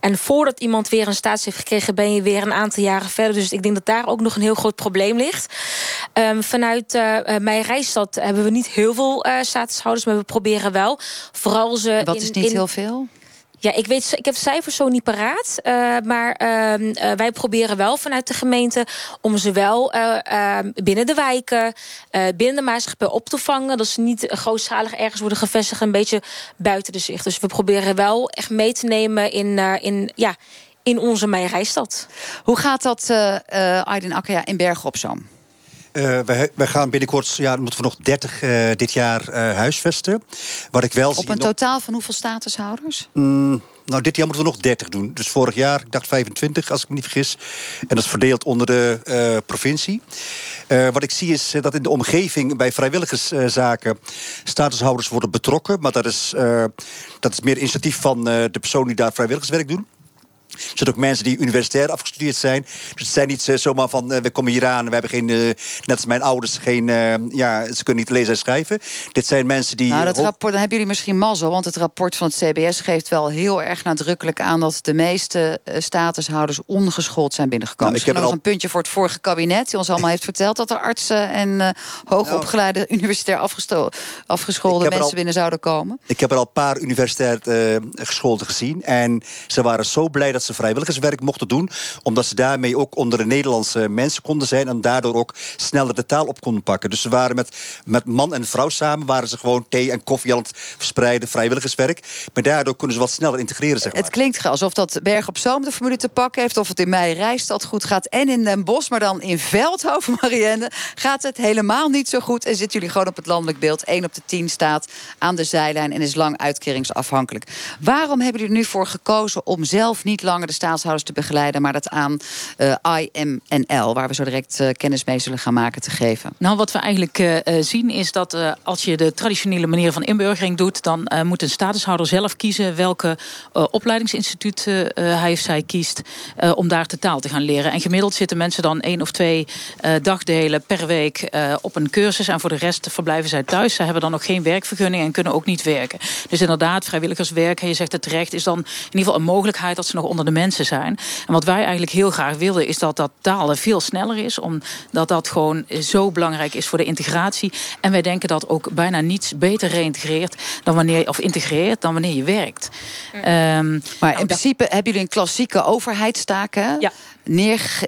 En 0.00 0.18
voordat 0.18 0.60
iemand 0.60 0.88
weer 0.88 1.06
een 1.06 1.14
staats 1.14 1.44
heeft 1.44 1.56
gekregen... 1.56 1.94
ben 1.94 2.14
je 2.14 2.22
weer 2.22 2.42
een 2.42 2.52
aantal 2.52 2.82
jaren 2.82 3.08
verder. 3.08 3.34
Dus 3.34 3.52
ik 3.52 3.62
denk 3.62 3.74
dat 3.74 3.86
daar 3.86 4.06
ook 4.06 4.20
nog 4.20 4.36
een 4.36 4.42
heel 4.42 4.54
groot 4.54 4.74
probleem 4.74 5.16
ligt. 5.16 5.54
Um, 6.12 6.42
vanuit 6.42 6.92
mijn 7.40 7.62
reisstad 7.62 8.14
hebben 8.14 8.44
we 8.44 8.50
niet 8.50 8.68
heel 8.68 8.94
veel 8.94 9.26
statushouders... 9.42 10.06
maar 10.06 10.16
we 10.16 10.22
proberen 10.22 10.72
wel. 10.72 10.98
Vooral 11.32 11.76
ze 11.76 12.02
Wat 12.04 12.16
is 12.16 12.30
niet 12.30 12.52
heel 12.52 12.66
veel? 12.66 13.08
Ja, 13.64 13.74
ik, 13.74 13.86
weet, 13.86 14.12
ik 14.16 14.24
heb 14.24 14.34
cijfers 14.34 14.76
zo 14.76 14.88
niet 14.88 15.02
paraat. 15.02 15.58
Uh, 15.62 15.96
maar 16.04 16.40
uh, 16.42 16.88
uh, 16.88 17.12
wij 17.12 17.32
proberen 17.32 17.76
wel 17.76 17.96
vanuit 17.96 18.26
de 18.26 18.34
gemeente... 18.34 18.86
om 19.20 19.36
ze 19.36 19.52
wel 19.52 19.92
ehm, 19.92 20.70
binnen 20.74 21.06
de 21.06 21.14
wijken, 21.14 21.72
binnen 22.36 22.56
de 22.56 22.62
maatschappij 22.62 23.08
op 23.08 23.28
te 23.28 23.38
vangen. 23.38 23.76
Dat 23.76 23.86
ze 23.86 24.00
niet 24.00 24.26
grootschalig 24.28 24.94
ergens 24.94 25.20
worden 25.20 25.38
gevestigd... 25.38 25.80
een 25.80 25.90
beetje 25.90 26.22
buiten 26.56 26.92
de 26.92 26.98
zicht. 26.98 27.24
Dus 27.24 27.38
we 27.38 27.46
proberen 27.46 27.94
wel 27.94 28.28
echt 28.28 28.50
mee 28.50 28.72
te 28.72 28.86
nemen 28.86 29.30
in, 29.30 29.58
in, 29.58 30.10
ja, 30.14 30.36
in 30.82 30.98
onze 30.98 31.26
meijerijstad. 31.26 32.06
Hoe 32.44 32.56
gaat 32.56 32.82
dat, 32.82 33.10
Aydin 33.84 34.12
Akkaya, 34.12 34.44
in 34.44 34.56
Bergen 34.56 34.84
op 34.84 34.96
Zoom? 34.96 35.33
Uh, 35.96 36.20
wij, 36.20 36.50
wij, 36.54 36.66
gaan 36.66 36.90
binnenkort, 36.90 37.36
ja, 37.36 37.56
moeten 37.56 37.76
we 37.76 37.82
nog 37.84 37.96
30 37.96 38.42
uh, 38.42 38.70
dit 38.76 38.92
jaar 38.92 39.28
uh, 39.28 39.34
huisvesten. 39.34 40.22
Wat 40.70 40.84
ik 40.84 40.92
wel 40.92 41.10
Op 41.10 41.28
een 41.28 41.38
totaal 41.38 41.80
van 41.80 41.92
hoeveel 41.92 42.14
statushouders? 42.14 43.08
Mm, 43.12 43.62
nou, 43.84 44.02
dit 44.02 44.16
jaar 44.16 44.26
moeten 44.26 44.44
we 44.44 44.50
nog 44.50 44.60
30 44.60 44.88
doen. 44.88 45.10
Dus 45.14 45.28
vorig 45.28 45.54
jaar, 45.54 45.80
ik 45.80 45.92
dacht 45.92 46.06
25, 46.06 46.70
als 46.70 46.82
ik 46.82 46.88
me 46.88 46.94
niet 46.94 47.04
vergis. 47.04 47.36
En 47.80 47.86
dat 47.88 47.98
is 47.98 48.06
verdeeld 48.06 48.44
onder 48.44 48.66
de 48.66 49.42
provincie. 49.46 50.02
wat 50.68 51.02
ik 51.02 51.10
zie 51.10 51.32
is 51.32 51.54
dat 51.60 51.74
in 51.74 51.82
de 51.82 51.90
omgeving 51.90 52.56
bij 52.56 52.72
vrijwilligerszaken 52.72 53.98
statushouders 54.44 55.08
worden 55.08 55.30
betrokken. 55.30 55.80
Maar 55.80 55.92
dat 55.92 56.06
is, 56.06 56.34
dat 57.20 57.32
is 57.32 57.40
meer 57.40 57.58
initiatief 57.58 58.00
van 58.00 58.24
de 58.24 58.58
personen 58.60 58.86
die 58.86 58.96
daar 58.96 59.12
vrijwilligerswerk 59.12 59.68
doen. 59.68 59.86
Er 60.54 60.70
zijn 60.74 60.88
ook 60.88 60.96
mensen 60.96 61.24
die 61.24 61.38
universitair 61.38 61.90
afgestudeerd 61.90 62.36
zijn. 62.36 62.62
Dus 62.94 63.04
het 63.04 63.06
zijn 63.06 63.28
niet 63.28 63.46
uh, 63.46 63.56
zomaar 63.56 63.88
van, 63.88 64.12
uh, 64.12 64.18
we 64.18 64.30
komen 64.30 64.52
hier 64.52 64.66
aan... 64.66 64.86
we 64.86 64.92
hebben 64.92 65.10
geen, 65.10 65.28
uh, 65.28 65.46
net 65.46 65.56
als 65.96 66.06
mijn 66.06 66.22
ouders, 66.22 66.58
geen, 66.58 66.86
ja, 67.30 67.72
ze 67.72 67.82
kunnen 67.84 68.04
niet 68.04 68.12
lezen 68.12 68.32
en 68.32 68.38
schrijven. 68.38 68.78
Dit 69.12 69.26
zijn 69.26 69.46
mensen 69.46 69.76
die... 69.76 69.90
Nou, 69.90 70.04
dat 70.04 70.18
rapport, 70.18 70.52
dan 70.52 70.60
hebben 70.60 70.70
jullie 70.70 70.86
misschien 70.86 71.18
mazzel... 71.18 71.50
want 71.50 71.64
het 71.64 71.76
rapport 71.76 72.16
van 72.16 72.26
het 72.26 72.36
CBS 72.36 72.80
geeft 72.80 73.08
wel 73.08 73.28
heel 73.28 73.62
erg 73.62 73.84
nadrukkelijk 73.84 74.40
aan... 74.40 74.60
dat 74.60 74.78
de 74.82 74.94
meeste 74.94 75.60
statushouders 75.78 76.58
ongeschoold 76.66 77.34
zijn 77.34 77.48
binnengekomen. 77.48 77.92
Nou, 77.92 78.04
ik 78.04 78.12
heb 78.12 78.16
nog 78.16 78.30
al... 78.30 78.32
een 78.32 78.40
puntje 78.40 78.68
voor 78.68 78.80
het 78.80 78.90
vorige 78.90 79.20
kabinet... 79.20 79.70
die 79.70 79.78
ons 79.78 79.90
allemaal 79.90 80.10
heeft 80.10 80.24
verteld 80.24 80.56
dat 80.56 80.70
er 80.70 80.78
artsen 80.78 81.30
en 81.30 81.74
hoogopgeleide... 82.04 82.78
Nou, 82.78 82.92
universitair 82.98 83.38
afgeschoolde 84.26 84.88
mensen 84.88 85.04
al, 85.04 85.12
binnen 85.14 85.32
zouden 85.32 85.60
komen. 85.60 86.00
Ik 86.06 86.20
heb 86.20 86.30
er 86.30 86.36
al 86.36 86.42
een 86.42 86.52
paar 86.52 86.78
universitair 86.78 87.38
gescholden 87.94 88.46
gezien... 88.46 88.82
en 88.82 89.22
ze 89.46 89.62
waren 89.62 89.86
zo 89.86 90.08
blij 90.08 90.32
dat 90.32 90.42
ze 90.44 90.54
vrijwilligerswerk 90.54 91.20
mochten 91.20 91.48
doen. 91.48 91.70
Omdat 92.02 92.26
ze 92.26 92.34
daarmee 92.34 92.78
ook 92.78 92.96
onder 92.96 93.18
de 93.18 93.26
Nederlandse 93.26 93.88
mensen 93.88 94.22
konden 94.22 94.48
zijn. 94.48 94.68
En 94.68 94.80
daardoor 94.80 95.14
ook 95.14 95.34
sneller 95.56 95.94
de 95.94 96.06
taal 96.06 96.26
op 96.26 96.40
konden 96.40 96.62
pakken. 96.62 96.90
Dus 96.90 97.00
ze 97.00 97.08
waren 97.08 97.36
met, 97.36 97.56
met 97.84 98.04
man 98.04 98.34
en 98.34 98.44
vrouw 98.44 98.68
samen. 98.68 99.06
Waren 99.06 99.28
ze 99.28 99.38
gewoon 99.38 99.66
thee 99.68 99.90
en 99.90 100.04
koffie 100.04 100.32
aan 100.32 100.38
het 100.38 100.50
verspreiden. 100.54 101.28
Vrijwilligerswerk. 101.28 102.26
Maar 102.34 102.42
daardoor 102.42 102.76
kunnen 102.76 102.96
ze 102.96 103.02
wat 103.02 103.10
sneller 103.10 103.38
integreren. 103.38 103.80
Zeg 103.80 103.92
maar. 103.92 104.02
Het 104.02 104.10
klinkt 104.10 104.46
alsof 104.46 104.72
dat 104.72 105.00
Berg 105.02 105.28
op 105.28 105.38
Zoom 105.38 105.64
de 105.64 105.72
formule 105.72 105.96
te 105.96 106.08
pakken 106.08 106.42
heeft. 106.42 106.56
Of 106.56 106.68
het 106.68 106.80
in 106.80 106.88
Mei 106.88 107.14
Rijstad 107.14 107.64
goed 107.64 107.84
gaat. 107.84 108.06
En 108.06 108.28
in 108.28 108.44
Den 108.44 108.64
Bosch. 108.64 108.90
Maar 108.90 109.00
dan 109.00 109.22
in 109.22 109.38
Veldhoven, 109.38 110.16
Marianne. 110.20 110.70
Gaat 110.94 111.22
het 111.22 111.36
helemaal 111.36 111.88
niet 111.88 112.08
zo 112.08 112.20
goed. 112.20 112.44
En 112.44 112.56
zitten 112.56 112.72
jullie 112.72 112.92
gewoon 112.92 113.08
op 113.08 113.16
het 113.16 113.26
landelijk 113.26 113.58
beeld. 113.58 113.84
1 113.84 114.04
op 114.04 114.14
de 114.14 114.22
10 114.26 114.50
staat 114.50 114.88
aan 115.18 115.34
de 115.34 115.44
zijlijn. 115.44 115.92
En 115.92 116.02
is 116.02 116.14
lang 116.14 116.38
uitkeringsafhankelijk. 116.38 117.44
Waarom 117.80 118.20
hebben 118.20 118.40
jullie 118.40 118.56
er 118.56 118.60
nu 118.60 118.64
voor 118.64 118.86
gekozen 118.86 119.46
om 119.46 119.64
zelf 119.64 120.04
niet 120.04 120.22
lang 120.22 120.33
de 120.40 120.52
staatshouders 120.52 121.04
te 121.04 121.12
begeleiden... 121.12 121.62
maar 121.62 121.72
dat 121.72 121.88
aan 121.88 122.16
uh, 122.58 122.74
IMNL, 123.12 123.94
waar 123.94 124.08
we 124.08 124.14
zo 124.14 124.24
direct 124.24 124.60
uh, 124.60 124.68
kennis 124.72 125.04
mee 125.04 125.18
zullen 125.18 125.38
gaan 125.38 125.54
maken, 125.54 125.82
te 125.82 125.90
geven? 125.90 126.30
Nou, 126.38 126.56
wat 126.56 126.72
we 126.72 126.78
eigenlijk 126.78 127.18
uh, 127.18 127.36
zien 127.60 127.90
is 127.90 128.12
dat 128.12 128.36
als 128.62 128.84
je 128.84 128.96
de 128.96 129.12
traditionele 129.12 129.66
manier 129.66 129.92
van 129.92 130.02
inburgering 130.02 130.56
doet... 130.56 130.82
dan 130.82 131.10
moet 131.22 131.42
een 131.42 131.50
statushouder 131.50 132.06
zelf 132.06 132.36
kiezen 132.36 132.76
welke 132.76 133.18
opleidingsinstituut 133.52 134.64
hij 134.94 135.32
of 135.32 135.38
zij 135.38 135.62
kiest... 135.62 136.02
om 136.54 136.68
daar 136.68 136.86
de 136.86 136.98
taal 136.98 137.20
te 137.20 137.28
gaan 137.28 137.42
leren. 137.42 137.72
En 137.72 137.80
gemiddeld 137.80 138.14
zitten 138.14 138.36
mensen 138.36 138.62
dan 138.62 138.80
één 138.80 139.00
of 139.00 139.10
twee 139.10 139.46
dagdelen 140.02 140.62
per 140.62 140.86
week 140.86 141.30
op 141.60 141.76
een 141.76 141.90
cursus... 141.90 142.28
en 142.28 142.40
voor 142.40 142.50
de 142.50 142.56
rest 142.56 142.86
verblijven 142.90 143.28
zij 143.28 143.42
thuis. 143.42 143.74
Ze 143.74 143.82
hebben 143.82 144.02
dan 144.02 144.10
nog 144.10 144.24
geen 144.24 144.42
werkvergunning 144.42 145.04
en 145.04 145.12
kunnen 145.12 145.32
ook 145.32 145.44
niet 145.44 145.62
werken. 145.62 145.98
Dus 146.28 146.40
inderdaad, 146.40 146.84
vrijwilligerswerk, 146.84 147.60
je 147.60 147.74
zegt 147.74 147.92
het 147.92 148.02
terecht... 148.02 148.32
is 148.32 148.44
dan 148.44 148.58
in 148.58 148.64
ieder 148.84 148.98
geval 148.98 149.14
een 149.14 149.22
mogelijkheid 149.22 149.76
dat 149.76 149.86
ze 149.86 149.96
nog 149.96 150.04
onder 150.18 150.34
de 150.34 150.40
mensen 150.40 150.64
zijn. 150.64 150.98
En 151.26 151.32
wat 151.32 151.44
wij 151.44 151.62
eigenlijk 151.62 151.92
heel 151.92 152.10
graag 152.10 152.36
willen 152.36 152.66
is 152.66 152.78
dat 152.78 152.96
dat 152.96 153.10
talen 153.20 153.56
veel 153.56 153.80
sneller 153.80 154.18
is. 154.18 154.38
Omdat 154.38 155.08
dat 155.08 155.28
gewoon 155.28 155.64
zo 155.80 156.10
belangrijk 156.10 156.54
is 156.54 156.66
voor 156.66 156.78
de 156.78 156.84
integratie. 156.84 157.52
En 157.80 157.90
wij 157.90 158.02
denken 158.02 158.28
dat 158.28 158.48
ook 158.48 158.70
bijna 158.72 159.00
niets 159.00 159.36
beter 159.36 159.68
reïntegreert 159.68 160.42
dan 160.62 160.74
wanneer, 160.74 161.08
of 161.08 161.18
integreert 161.18 161.80
dan 161.80 161.92
wanneer 161.92 162.14
je 162.14 162.22
werkt. 162.22 162.68
Um, 163.14 163.22
maar 163.22 163.60
in 163.60 163.82
nou, 164.00 164.26
principe 164.26 164.64
hebben 164.64 164.84
jullie 164.84 165.00
een 165.00 165.08
klassieke 165.08 165.64
overheidstaak. 165.64 166.54
Ja 166.54 166.92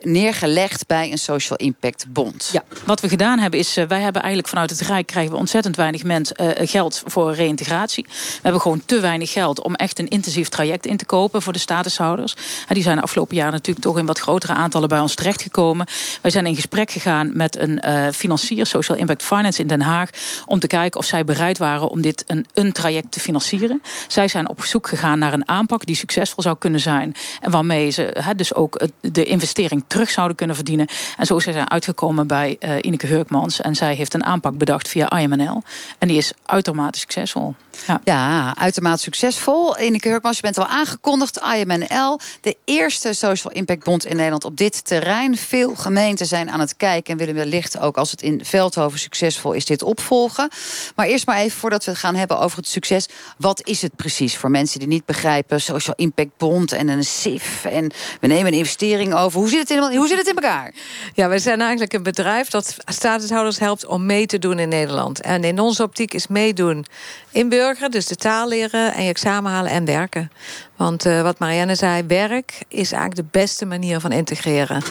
neergelegd 0.02 0.86
bij 0.86 1.12
een 1.12 1.18
social 1.18 1.58
impact 1.58 2.06
bond. 2.08 2.48
Ja, 2.52 2.64
wat 2.84 3.00
we 3.00 3.08
gedaan 3.08 3.38
hebben 3.38 3.60
is, 3.60 3.78
uh, 3.78 3.84
wij 3.84 4.00
hebben 4.00 4.22
eigenlijk 4.22 4.52
vanuit 4.52 4.70
het 4.70 4.80
Rijk 4.80 5.06
krijgen 5.06 5.32
we 5.32 5.38
ontzettend 5.38 5.76
weinig 5.76 6.04
mens, 6.04 6.32
uh, 6.36 6.48
geld 6.54 7.02
voor 7.06 7.34
reïntegratie. 7.34 8.04
We 8.08 8.38
hebben 8.42 8.60
gewoon 8.60 8.82
te 8.84 9.00
weinig 9.00 9.32
geld 9.32 9.62
om 9.62 9.74
echt 9.74 9.98
een 9.98 10.08
intensief 10.08 10.48
traject 10.48 10.86
in 10.86 10.96
te 10.96 11.04
kopen 11.04 11.42
voor 11.42 11.52
de 11.52 11.58
statushouders. 11.58 12.34
Die 12.68 12.82
zijn 12.82 12.96
de 12.96 13.02
afgelopen 13.02 13.36
jaren 13.36 13.52
natuurlijk 13.52 13.86
toch 13.86 13.98
in 13.98 14.06
wat 14.06 14.18
grotere 14.18 14.52
aantallen 14.52 14.88
bij 14.88 15.00
ons 15.00 15.14
terechtgekomen. 15.14 15.86
Wij 16.20 16.30
zijn 16.30 16.46
in 16.46 16.54
gesprek 16.54 16.90
gegaan 16.90 17.30
met 17.36 17.56
een 17.58 17.82
financier, 18.14 18.66
Social 18.66 18.98
Impact 18.98 19.22
Finance 19.22 19.60
in 19.60 19.66
Den 19.66 19.80
Haag, 19.80 20.10
om 20.46 20.58
te 20.58 20.66
kijken 20.66 21.00
of 21.00 21.06
zij 21.06 21.24
bereid 21.24 21.58
waren 21.58 21.88
om 21.88 22.00
dit 22.00 22.24
een, 22.26 22.46
een 22.54 22.72
traject 22.72 23.12
te 23.12 23.20
financieren. 23.20 23.82
Zij 24.08 24.28
zijn 24.28 24.48
op 24.48 24.64
zoek 24.64 24.88
gegaan 24.88 25.18
naar 25.18 25.32
een 25.32 25.48
aanpak 25.48 25.86
die 25.86 25.96
succesvol 25.96 26.42
zou 26.42 26.56
kunnen 26.58 26.80
zijn 26.80 27.14
en 27.40 27.50
waarmee 27.50 27.90
ze 27.90 28.34
dus 28.36 28.54
ook 28.54 28.80
de 29.00 29.25
investering 29.26 29.84
terug 29.86 30.10
zouden 30.10 30.36
kunnen 30.36 30.56
verdienen. 30.56 30.86
En 31.16 31.26
zo 31.26 31.38
zijn 31.38 31.54
ze 31.54 31.68
uitgekomen 31.68 32.26
bij 32.26 32.56
uh, 32.60 32.74
Ineke 32.80 33.06
Hurkmans. 33.06 33.60
En 33.60 33.74
zij 33.74 33.94
heeft 33.94 34.14
een 34.14 34.24
aanpak 34.24 34.58
bedacht 34.58 34.88
via 34.88 35.18
IMNL. 35.18 35.62
En 35.98 36.08
die 36.08 36.16
is 36.16 36.32
uitermate 36.44 36.98
succesvol. 36.98 37.54
Ja, 37.86 38.00
ja 38.04 38.54
uitermate 38.56 39.02
succesvol. 39.02 39.80
Ineke 39.80 40.08
Hurkmans, 40.08 40.36
je 40.36 40.42
bent 40.42 40.58
al 40.58 40.66
aangekondigd. 40.66 41.40
IMNL, 41.56 42.20
de 42.40 42.56
eerste 42.64 43.12
Social 43.12 43.52
Impact 43.52 43.84
Bond 43.84 44.06
in 44.06 44.16
Nederland 44.16 44.44
op 44.44 44.56
dit 44.56 44.84
terrein. 44.84 45.36
Veel 45.36 45.74
gemeenten 45.74 46.26
zijn 46.26 46.50
aan 46.50 46.60
het 46.60 46.76
kijken 46.76 47.12
en 47.12 47.18
willen 47.18 47.34
wellicht 47.34 47.78
ook 47.78 47.96
als 47.96 48.10
het 48.10 48.22
in 48.22 48.44
Veldhoven 48.44 48.98
succesvol 48.98 49.52
is 49.52 49.64
dit 49.64 49.82
opvolgen. 49.82 50.48
Maar 50.94 51.06
eerst 51.06 51.26
maar 51.26 51.38
even 51.38 51.58
voordat 51.58 51.84
we 51.84 51.90
het 51.90 52.00
gaan 52.00 52.14
hebben 52.14 52.38
over 52.38 52.58
het 52.58 52.68
succes. 52.68 53.08
Wat 53.38 53.66
is 53.66 53.82
het 53.82 53.96
precies 53.96 54.36
voor 54.36 54.50
mensen 54.50 54.78
die 54.78 54.88
niet 54.88 55.04
begrijpen? 55.04 55.60
Social 55.60 55.96
Impact 55.96 56.36
Bond 56.36 56.72
en 56.72 56.88
een 56.88 57.04
SIF. 57.04 57.64
En 57.64 57.90
we 58.20 58.26
nemen 58.26 58.46
een 58.46 58.58
investering 58.58 59.14
over. 59.16 59.40
Hoe 59.40 59.48
zit, 59.48 59.68
het 59.68 59.70
in, 59.70 59.96
hoe 59.96 60.08
zit 60.08 60.18
het 60.18 60.26
in 60.26 60.34
elkaar? 60.34 60.72
Ja, 61.14 61.28
wij 61.28 61.38
zijn 61.38 61.60
eigenlijk 61.60 61.92
een 61.92 62.02
bedrijf 62.02 62.48
dat 62.48 62.76
statushouders 62.84 63.58
helpt 63.58 63.86
om 63.86 64.06
mee 64.06 64.26
te 64.26 64.38
doen 64.38 64.58
in 64.58 64.68
Nederland. 64.68 65.20
En 65.20 65.44
in 65.44 65.60
onze 65.60 65.82
optiek 65.82 66.14
is 66.14 66.26
meedoen 66.26 66.86
inburgeren, 67.30 67.90
dus 67.90 68.06
de 68.06 68.16
taal 68.16 68.48
leren 68.48 68.94
en 68.94 69.02
je 69.02 69.08
examen 69.08 69.52
halen 69.52 69.70
en 69.70 69.84
werken. 69.84 70.30
Want 70.76 71.06
uh, 71.06 71.22
wat 71.22 71.38
Marianne 71.38 71.74
zei, 71.74 72.02
werk 72.06 72.62
is 72.68 72.92
eigenlijk 72.92 73.16
de 73.16 73.38
beste 73.38 73.66
manier 73.66 74.00
van 74.00 74.12
integreren. 74.12 74.82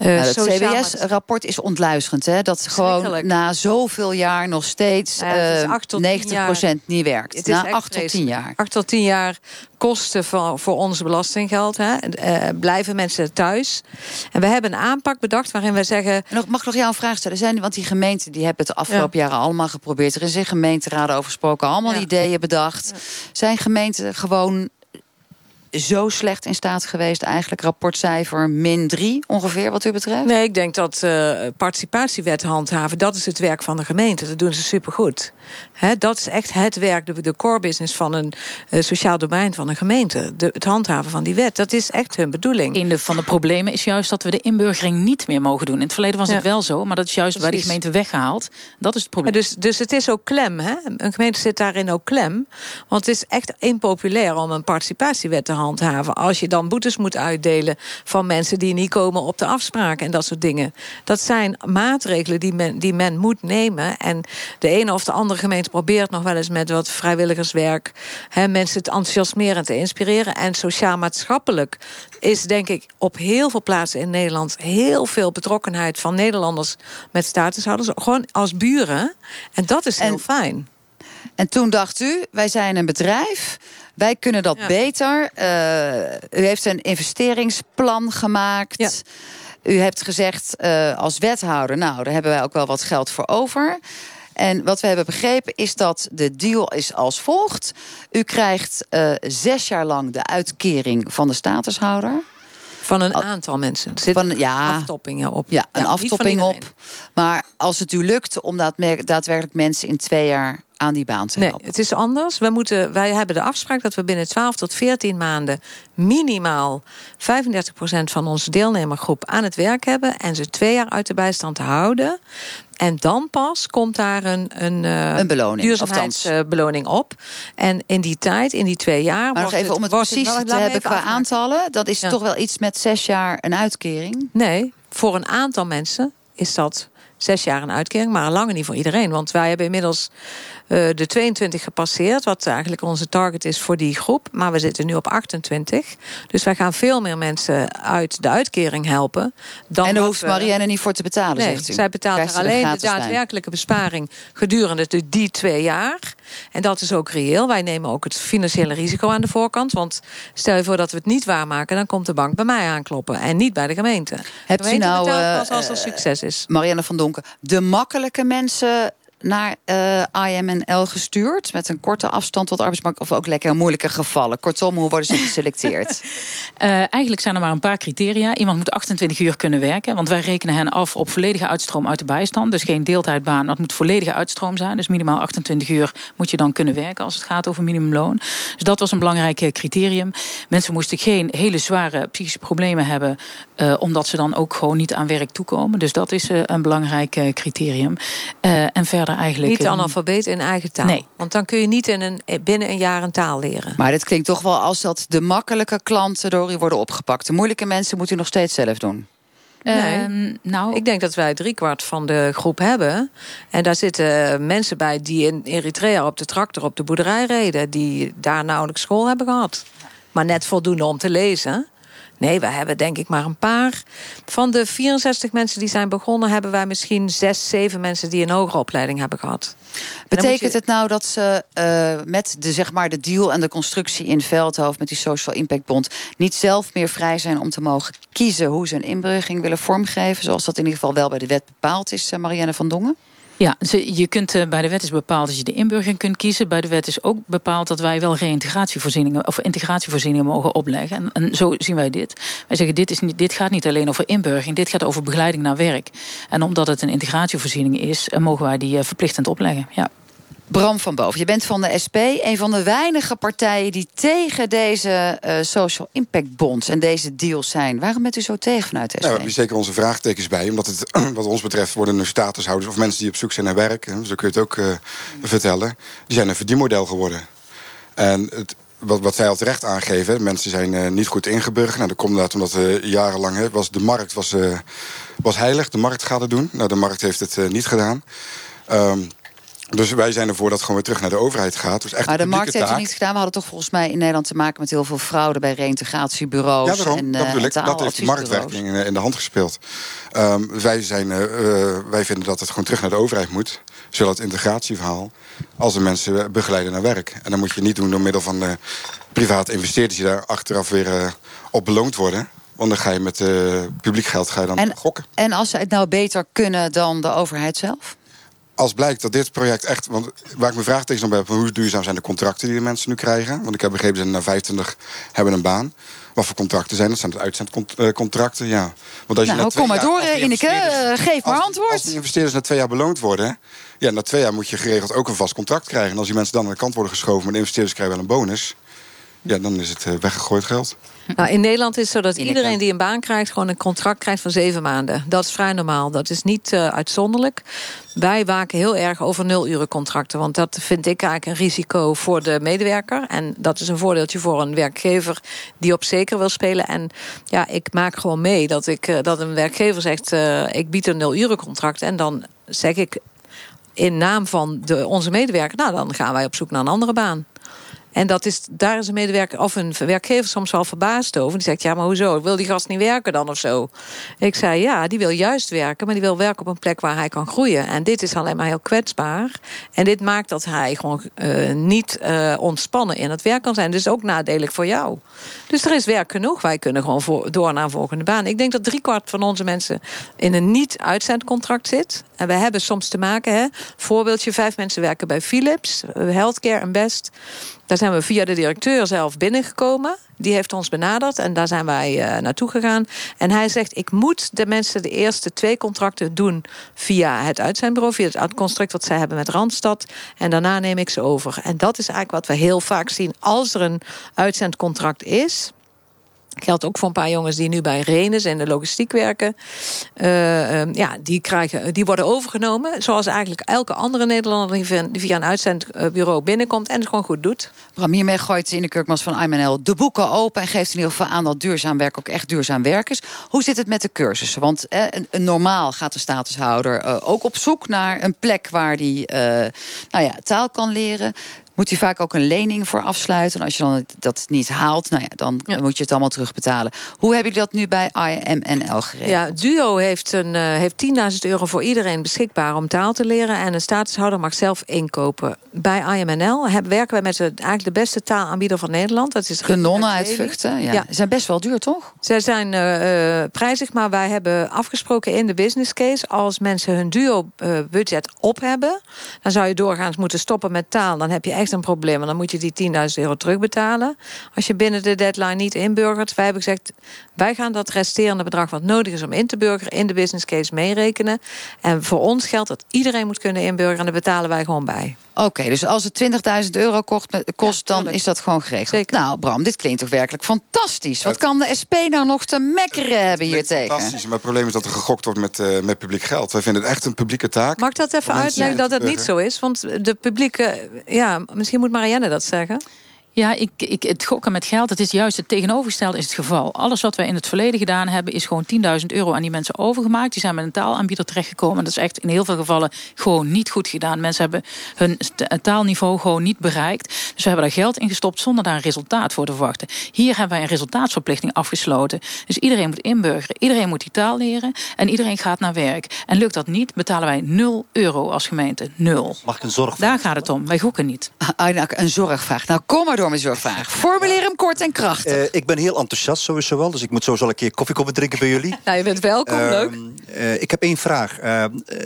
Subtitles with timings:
[0.00, 2.26] Uh, nou, het CBS-rapport is ontluisterend.
[2.26, 2.42] Hè?
[2.42, 6.74] Dat gewoon na zoveel jaar nog steeds ja, uh, 90 jaar.
[6.84, 7.36] niet werkt.
[7.36, 8.52] Het na 8 tot 10 jaar.
[8.56, 9.38] 8 tot 10 jaar
[9.78, 11.76] kosten voor, voor onze belastinggeld.
[11.76, 11.96] Hè?
[12.24, 13.82] Uh, blijven mensen thuis.
[14.32, 16.22] En we hebben een aanpak bedacht waarin wij zeggen...
[16.30, 17.38] Nog, mag ik nog jou een vraag stellen?
[17.38, 19.24] Zijn, want die gemeenten die hebben het de afgelopen ja.
[19.24, 20.14] jaren allemaal geprobeerd.
[20.14, 21.68] Er is in gemeenteraden over gesproken.
[21.68, 22.00] Allemaal ja.
[22.00, 22.92] ideeën bedacht.
[23.32, 24.68] Zijn gemeenten gewoon
[25.70, 30.24] zo slecht in staat geweest, eigenlijk rapportcijfer min 3 ongeveer, wat u betreft?
[30.24, 34.26] Nee, ik denk dat uh, participatiewet handhaven, dat is het werk van de gemeente.
[34.28, 35.32] Dat doen ze supergoed.
[35.72, 38.32] He, dat is echt het werk, de, de core business van een
[38.70, 40.32] uh, sociaal domein van een gemeente.
[40.36, 42.76] De, het handhaven van die wet, dat is echt hun bedoeling.
[42.76, 45.76] Een van de problemen is juist dat we de inburgering niet meer mogen doen.
[45.76, 46.34] In het verleden was ja.
[46.34, 47.50] het wel zo, maar dat is juist Precies.
[47.50, 48.48] bij de gemeente weggehaald.
[48.78, 49.34] Dat is het probleem.
[49.34, 50.74] Ja, dus, dus het is ook klem, hè?
[50.96, 52.46] Een gemeente zit daarin ook klem.
[52.88, 55.59] Want het is echt impopulair om een participatiewet te handhaven.
[56.12, 60.12] Als je dan boetes moet uitdelen van mensen die niet komen op de afspraken en
[60.12, 60.74] dat soort dingen.
[61.04, 63.96] Dat zijn maatregelen die men, die men moet nemen.
[63.96, 64.20] En
[64.58, 67.92] de ene of de andere gemeente probeert nog wel eens met wat vrijwilligerswerk
[68.28, 70.34] hè, mensen te enthousiasmeren en te inspireren.
[70.34, 71.78] En sociaal-maatschappelijk
[72.20, 76.76] is denk ik op heel veel plaatsen in Nederland heel veel betrokkenheid van Nederlanders
[77.10, 77.88] met statushouders.
[77.94, 79.14] Gewoon als buren.
[79.54, 80.68] En dat is heel en, fijn.
[81.34, 83.58] En toen dacht u, wij zijn een bedrijf.
[84.00, 84.66] Wij kunnen dat ja.
[84.66, 85.30] beter.
[85.38, 88.78] Uh, u heeft een investeringsplan gemaakt.
[88.78, 88.90] Ja.
[89.62, 93.26] U hebt gezegd uh, als wethouder, nou, daar hebben wij ook wel wat geld voor
[93.28, 93.78] over.
[94.32, 97.72] En wat we hebben begrepen is dat de deal is als volgt.
[98.10, 102.22] U krijgt uh, zes jaar lang de uitkering van de statushouder.
[102.80, 103.92] Van een aantal mensen.
[103.94, 105.46] Er zitten ja, aftoppingen op.
[105.48, 106.74] Ja, een ja, aftopping op.
[107.14, 111.38] Maar als het u lukt om daadwerkelijk mensen in twee jaar aan die baan te
[111.38, 111.52] nee.
[111.62, 112.38] Het is anders.
[112.38, 115.60] We moeten, wij hebben de afspraak dat we binnen 12 tot 14 maanden
[115.94, 117.22] minimaal 35%
[118.04, 122.18] van onze deelnemergroep aan het werk hebben en ze twee jaar uit de bijstand houden.
[122.76, 127.14] En dan pas komt daar een, een, uh, een beloning, duurzaamheidsbeloning op.
[127.54, 129.32] En in die tijd, in die twee jaar.
[129.32, 131.72] Maar nog even om het precies te hebben qua aantallen.
[131.72, 132.08] Dat is ja.
[132.08, 134.28] toch wel iets met zes jaar een uitkering?
[134.32, 136.88] Nee, voor een aantal mensen is dat
[137.22, 139.10] zes jaar een uitkering, maar lang niet voor iedereen.
[139.10, 140.10] Want wij hebben inmiddels
[140.70, 144.28] de 22 gepasseerd, wat eigenlijk onze target is voor die groep.
[144.32, 145.96] Maar we zitten nu op 28.
[146.26, 149.34] Dus wij gaan veel meer mensen uit de uitkering helpen.
[149.68, 151.72] Dan en daar hoeft Marianne niet voor te betalen, nee, zegt u.
[151.72, 156.14] zij betaalt er alleen de daadwerkelijke besparing gedurende de, die twee jaar.
[156.52, 157.48] En dat is ook reëel.
[157.48, 159.72] Wij nemen ook het financiële risico aan de voorkant.
[159.72, 160.00] Want
[160.34, 163.20] stel je voor dat we het niet waarmaken, dan komt de bank bij mij aankloppen
[163.20, 164.14] en niet bij de gemeente.
[164.46, 166.44] Hebt de gemeente u nou, pas als er succes is.
[166.48, 172.56] Marianne van Donken, de makkelijke mensen naar uh, IMNL gestuurd met een korte afstand tot
[172.56, 174.40] de arbeidsmarkt of ook lekker moeilijke gevallen?
[174.40, 176.02] Kortom, hoe worden ze geselecteerd?
[176.62, 176.68] uh,
[176.98, 178.34] eigenlijk zijn er maar een paar criteria.
[178.34, 181.98] Iemand moet 28 uur kunnen werken, want wij rekenen hen af op volledige uitstroom uit
[181.98, 182.50] de bijstand.
[182.50, 184.76] Dus geen deeltijdbaan, dat moet volledige uitstroom zijn.
[184.76, 188.16] Dus minimaal 28 uur moet je dan kunnen werken als het gaat over minimumloon.
[188.54, 190.10] Dus dat was een belangrijk criterium.
[190.48, 193.16] Mensen moesten geen hele zware psychische problemen hebben,
[193.56, 195.78] uh, omdat ze dan ook gewoon niet aan werk toekomen.
[195.78, 197.96] Dus dat is een belangrijk criterium.
[198.72, 199.58] en verder eigenlijk...
[199.58, 200.86] Niet analfabeet in eigen taal.
[200.86, 201.06] Nee.
[201.16, 203.74] Want dan kun je niet in een, binnen een jaar een taal leren.
[203.76, 207.26] Maar dit klinkt toch wel als dat de makkelijke klanten door u worden opgepakt.
[207.26, 209.06] De moeilijke mensen moet u nog steeds zelf doen.
[209.62, 210.08] Nee.
[210.08, 210.74] Uh, nou...
[210.74, 213.10] Ik denk dat wij driekwart van de groep hebben.
[213.50, 217.70] En daar zitten mensen bij die in Eritrea op de tractor op de boerderij reden.
[217.70, 219.64] Die daar nauwelijks school hebben gehad.
[220.12, 221.66] Maar net voldoende om te lezen.
[222.20, 223.82] Nee, we hebben denk ik maar een paar.
[224.24, 226.30] Van de 64 mensen die zijn begonnen...
[226.30, 229.56] hebben wij misschien zes, zeven mensen die een hogere opleiding hebben gehad.
[230.08, 234.06] Betekent het nou dat ze uh, met de, zeg maar, de deal en de constructie
[234.06, 234.78] in Veldhoofd...
[234.78, 235.88] met die Social Impact Bond...
[236.16, 238.46] niet zelf meer vrij zijn om te mogen kiezen...
[238.46, 240.24] hoe ze een inburgering willen vormgeven...
[240.24, 242.96] zoals dat in ieder geval wel bij de wet bepaald is, Marianne van Dongen?
[243.42, 246.48] Ja, je kunt, eh, bij de wet is bepaald dat je de inburgering kunt kiezen.
[246.48, 250.96] Bij de wet is ook bepaald dat wij wel reïntegratievoorzieningen of integratievoorzieningen mogen opleggen.
[250.96, 252.12] En, en, zo zien wij dit.
[252.48, 255.42] Wij zeggen, dit, is niet, dit gaat niet alleen over inburgering, dit gaat over begeleiding
[255.42, 255.90] naar werk.
[256.30, 259.68] En omdat het een integratievoorziening is, eh, mogen wij die verplichtend opleggen.
[259.74, 259.88] Ja.
[260.50, 264.48] Bram van Boven, je bent van de SP, een van de weinige partijen die tegen
[264.48, 267.78] deze uh, Social Impact Bonds en deze deals zijn.
[267.78, 269.10] Waarom bent u zo tegen vanuit de SP?
[269.10, 272.76] Nou, we zeker onze vraagtekens bij, omdat het wat ons betreft worden nu statushouders of
[272.76, 274.66] mensen die op zoek zijn naar werk, zo kun je het ook uh,
[275.22, 275.76] vertellen,
[276.06, 277.20] die zijn een verdienmodel geworden.
[277.94, 281.76] En het, wat, wat zij al terecht aangeven, mensen zijn eh, niet goed ingeburgerd.
[281.76, 284.34] Nou, dat komt inderdaad omdat uh, jarenlang hè, was de markt was,
[285.16, 285.68] was heilig.
[285.68, 286.48] De markt gaat het doen.
[286.52, 288.02] Nou, de markt heeft het niet gedaan.
[288.72, 289.08] Um,
[289.70, 291.82] dus wij zijn ervoor dat het gewoon weer terug naar de overheid gaat.
[291.82, 293.10] Dus echt maar de markt heeft het niet gedaan.
[293.10, 296.68] We hadden toch volgens mij in Nederland te maken met heel veel fraude bij reïntegratiebureaus.
[296.68, 297.54] Ja, daarom, en, dat bedoel ik.
[297.54, 299.58] en Dat heeft de marktwerking in, in, de hand gespeeld.
[300.16, 303.62] Um, wij, zijn, uh, wij vinden dat het gewoon terug naar de overheid moet.
[303.88, 305.10] Zowel het integratieverhaal
[305.56, 307.14] als de mensen begeleiden naar werk.
[307.22, 308.42] En dat moet je niet doen door middel van
[309.12, 311.10] private investeerders die daar achteraf weer uh,
[311.50, 312.28] op beloond worden.
[312.54, 315.04] Want dan ga je met uh, publiek geld ga je dan en, gokken.
[315.14, 317.96] En als ze het nou beter kunnen dan de overheid zelf?
[318.60, 319.86] Als blijkt dat dit project echt.
[319.86, 322.88] Want waar ik me vraagtekens op heb, hoe duurzaam zijn de contracten die de mensen
[322.88, 323.42] nu krijgen?
[323.42, 324.76] Want ik heb begrepen dat ze na 25
[325.12, 325.74] hebben een baan.
[326.14, 326.98] Wat voor contracten zijn dat?
[326.98, 328.46] Zijn het uitzendcontracten?
[328.46, 328.72] Ja.
[329.06, 330.94] Want als je nou, kom maar door, Ineke.
[330.96, 331.72] Geef maar als, antwoord.
[331.72, 333.38] Als die investeerders na twee jaar beloond worden...
[333.78, 335.90] Ja, na twee jaar moet je geregeld ook een vast contract krijgen.
[335.90, 337.22] En als die mensen dan aan de kant worden geschoven...
[337.22, 338.54] maar de investeerders krijgen wel een bonus...
[339.22, 340.76] ja, dan is het weggegooid geld.
[341.16, 343.32] Nou, in Nederland is het zo dat iedereen die een baan krijgt...
[343.32, 345.04] gewoon een contract krijgt van zeven maanden.
[345.08, 345.90] Dat is vrij normaal.
[345.90, 347.42] Dat is niet uh, uitzonderlijk.
[347.94, 350.18] Wij waken heel erg over nulurencontracten.
[350.18, 353.04] Want dat vind ik eigenlijk een risico voor de medewerker.
[353.08, 355.20] En dat is een voordeeltje voor een werkgever
[355.58, 356.66] die op zeker wil spelen.
[356.66, 356.88] En
[357.24, 360.12] ja, ik maak gewoon mee dat, ik, uh, dat een werkgever zegt...
[360.12, 361.82] Uh, ik bied een nulurencontract.
[361.82, 362.98] En dan zeg ik
[363.74, 365.56] in naam van de, onze medewerker...
[365.56, 367.26] nou, dan gaan wij op zoek naar een andere baan.
[367.92, 371.38] En dat is, daar is een medewerker of een werkgever soms wel verbaasd over.
[371.38, 372.22] Die zegt, ja, maar hoezo?
[372.22, 373.68] Wil die gast niet werken dan of zo?
[374.18, 376.96] Ik zei, ja, die wil juist werken, maar die wil werken op een plek waar
[376.96, 377.66] hij kan groeien.
[377.66, 379.30] En dit is alleen maar heel kwetsbaar.
[379.74, 383.70] En dit maakt dat hij gewoon uh, niet uh, ontspannen in het werk kan zijn.
[383.70, 384.98] Dus ook nadelig voor jou.
[385.46, 386.40] Dus er is werk genoeg.
[386.40, 388.26] Wij kunnen gewoon door naar een volgende baan.
[388.26, 389.80] Ik denk dat driekwart van onze mensen
[390.16, 392.04] in een niet-uitzendcontract zit.
[392.16, 396.72] En we hebben soms te maken, hè, voorbeeldje, vijf mensen werken bij Philips, Healthcare en
[396.72, 397.10] Best.
[397.70, 399.96] Daar zijn we via de directeur zelf binnengekomen.
[400.16, 402.86] Die heeft ons benaderd en daar zijn wij uh, naartoe gegaan.
[403.18, 406.44] En hij zegt, ik moet de mensen de eerste twee contracten doen...
[406.74, 409.86] via het uitzendbureau, via het construct wat zij hebben met Randstad.
[410.18, 411.40] En daarna neem ik ze over.
[411.42, 413.14] En dat is eigenlijk wat we heel vaak zien.
[413.18, 413.80] Als er een
[414.14, 415.52] uitzendcontract is...
[416.38, 419.36] Geldt ook voor een paar jongens die nu bij Renes in de logistiek werken.
[419.96, 422.82] Uh, uh, ja, die, krijgen, die worden overgenomen.
[422.82, 427.50] Zoals eigenlijk elke andere Nederlander die via, een uitzendbureau binnenkomt en het gewoon goed doet.
[427.74, 430.42] Bram, hiermee gooit in de Kurkmans van IMNL de boeken open...
[430.42, 433.02] en geeft in ieder geval aan dat duurzaam werk ook echt duurzaam werk is.
[433.28, 434.40] Hoe zit het met de cursussen?
[434.40, 438.48] Want eh, normaal gaat de statushouder uh, ook op zoek naar een plek...
[438.50, 439.06] waar die
[439.90, 441.14] nou ja, taal kan leren
[441.60, 443.40] moet hij vaak ook een lening voor afsluiten.
[443.40, 445.60] En als je dan dat niet haalt, nou ja, dan ja.
[445.60, 446.72] moet je het allemaal terugbetalen.
[446.98, 449.10] Hoe hebben jullie dat nu bij IMNL geregeld?
[449.10, 453.36] Ja, Duo heeft, een, uh, heeft 10.000 euro voor iedereen beschikbaar om taal te leren.
[453.36, 455.36] En een statushouder mag zelf inkopen.
[455.50, 459.12] Bij IMNL werken wij met de, eigenlijk de beste taalaanbieder van Nederland.
[459.12, 460.84] Dat is de nonnen uit Vught, ja.
[460.90, 461.94] zijn best wel duur, toch?
[462.00, 466.06] Ze zijn uh, prijzig, maar wij hebben afgesproken in de business case...
[466.06, 468.80] als mensen hun Duo-budget op hebben...
[469.22, 470.98] dan zou je doorgaans moeten stoppen met taal.
[470.98, 471.94] Dan heb je echt een probleem.
[471.94, 473.96] Want dan moet je die 10.000 euro terugbetalen.
[474.34, 476.14] Als je binnen de deadline niet inburgert.
[476.14, 476.72] Wij hebben gezegd,
[477.14, 479.78] wij gaan dat resterende bedrag wat nodig is om in te burgeren...
[479.78, 481.18] in de business case meerekenen.
[481.60, 483.78] En voor ons geldt dat iedereen moet kunnen inburgeren...
[483.78, 484.96] en daar betalen wij gewoon bij.
[485.14, 486.02] Oké, okay, dus als het
[486.44, 488.68] 20.000 euro kost, kost ja, dan is dat gewoon geregeld.
[488.68, 488.98] Zeker.
[488.98, 491.02] Nou, Bram, dit klinkt toch werkelijk fantastisch.
[491.02, 493.68] Wat kan de SP nou nog te mekkeren hebben hier tegen?
[493.68, 496.32] Fantastisch, maar het probleem is dat er gegokt wordt met, uh, met publiek geld.
[496.32, 497.58] Wij vinden het echt een publieke taak.
[497.58, 499.38] Mag ik dat even uitleggen dat het niet zo is?
[499.38, 500.68] Want de publieke...
[500.86, 502.62] Ja, misschien moet Marianne dat zeggen.
[503.12, 506.54] Ja, ik, ik, het gokken met geld, het is juist het tegenovergestelde is het geval.
[506.54, 508.14] Alles wat wij in het verleden gedaan hebben...
[508.14, 508.44] is gewoon
[508.80, 510.12] 10.000 euro aan die mensen overgemaakt.
[510.12, 511.64] Die zijn met een taalaanbieder terechtgekomen.
[511.64, 514.00] Dat is echt in heel veel gevallen gewoon niet goed gedaan.
[514.00, 514.42] Mensen hebben
[514.74, 514.98] hun
[515.42, 516.88] taalniveau gewoon niet bereikt.
[516.88, 519.68] Dus we hebben daar geld in gestopt zonder daar een resultaat voor te verwachten.
[519.92, 522.00] Hier hebben wij een resultaatsverplichting afgesloten.
[522.26, 524.52] Dus iedereen moet inburgeren, iedereen moet die taal leren...
[524.76, 526.04] en iedereen gaat naar werk.
[526.06, 528.70] En lukt dat niet, betalen wij 0 euro als gemeente.
[528.74, 529.16] Nul.
[529.24, 529.88] Mag ik een zorgvraag?
[529.88, 530.46] Daar gaat het om.
[530.46, 531.10] Wij gokken niet.
[531.36, 532.46] Ah, een zorgvraag.
[532.46, 533.70] Nou, kom maar door met zorgvraag.
[533.80, 535.16] Formuleer hem kort en krachtig.
[535.16, 536.70] Uh, ik ben heel enthousiast sowieso wel.
[536.70, 538.56] Dus ik moet sowieso een keer koffie komen drinken bij jullie.
[538.64, 539.72] nou, je bent welkom, uh, leuk.
[540.16, 541.18] Uh, ik heb één vraag.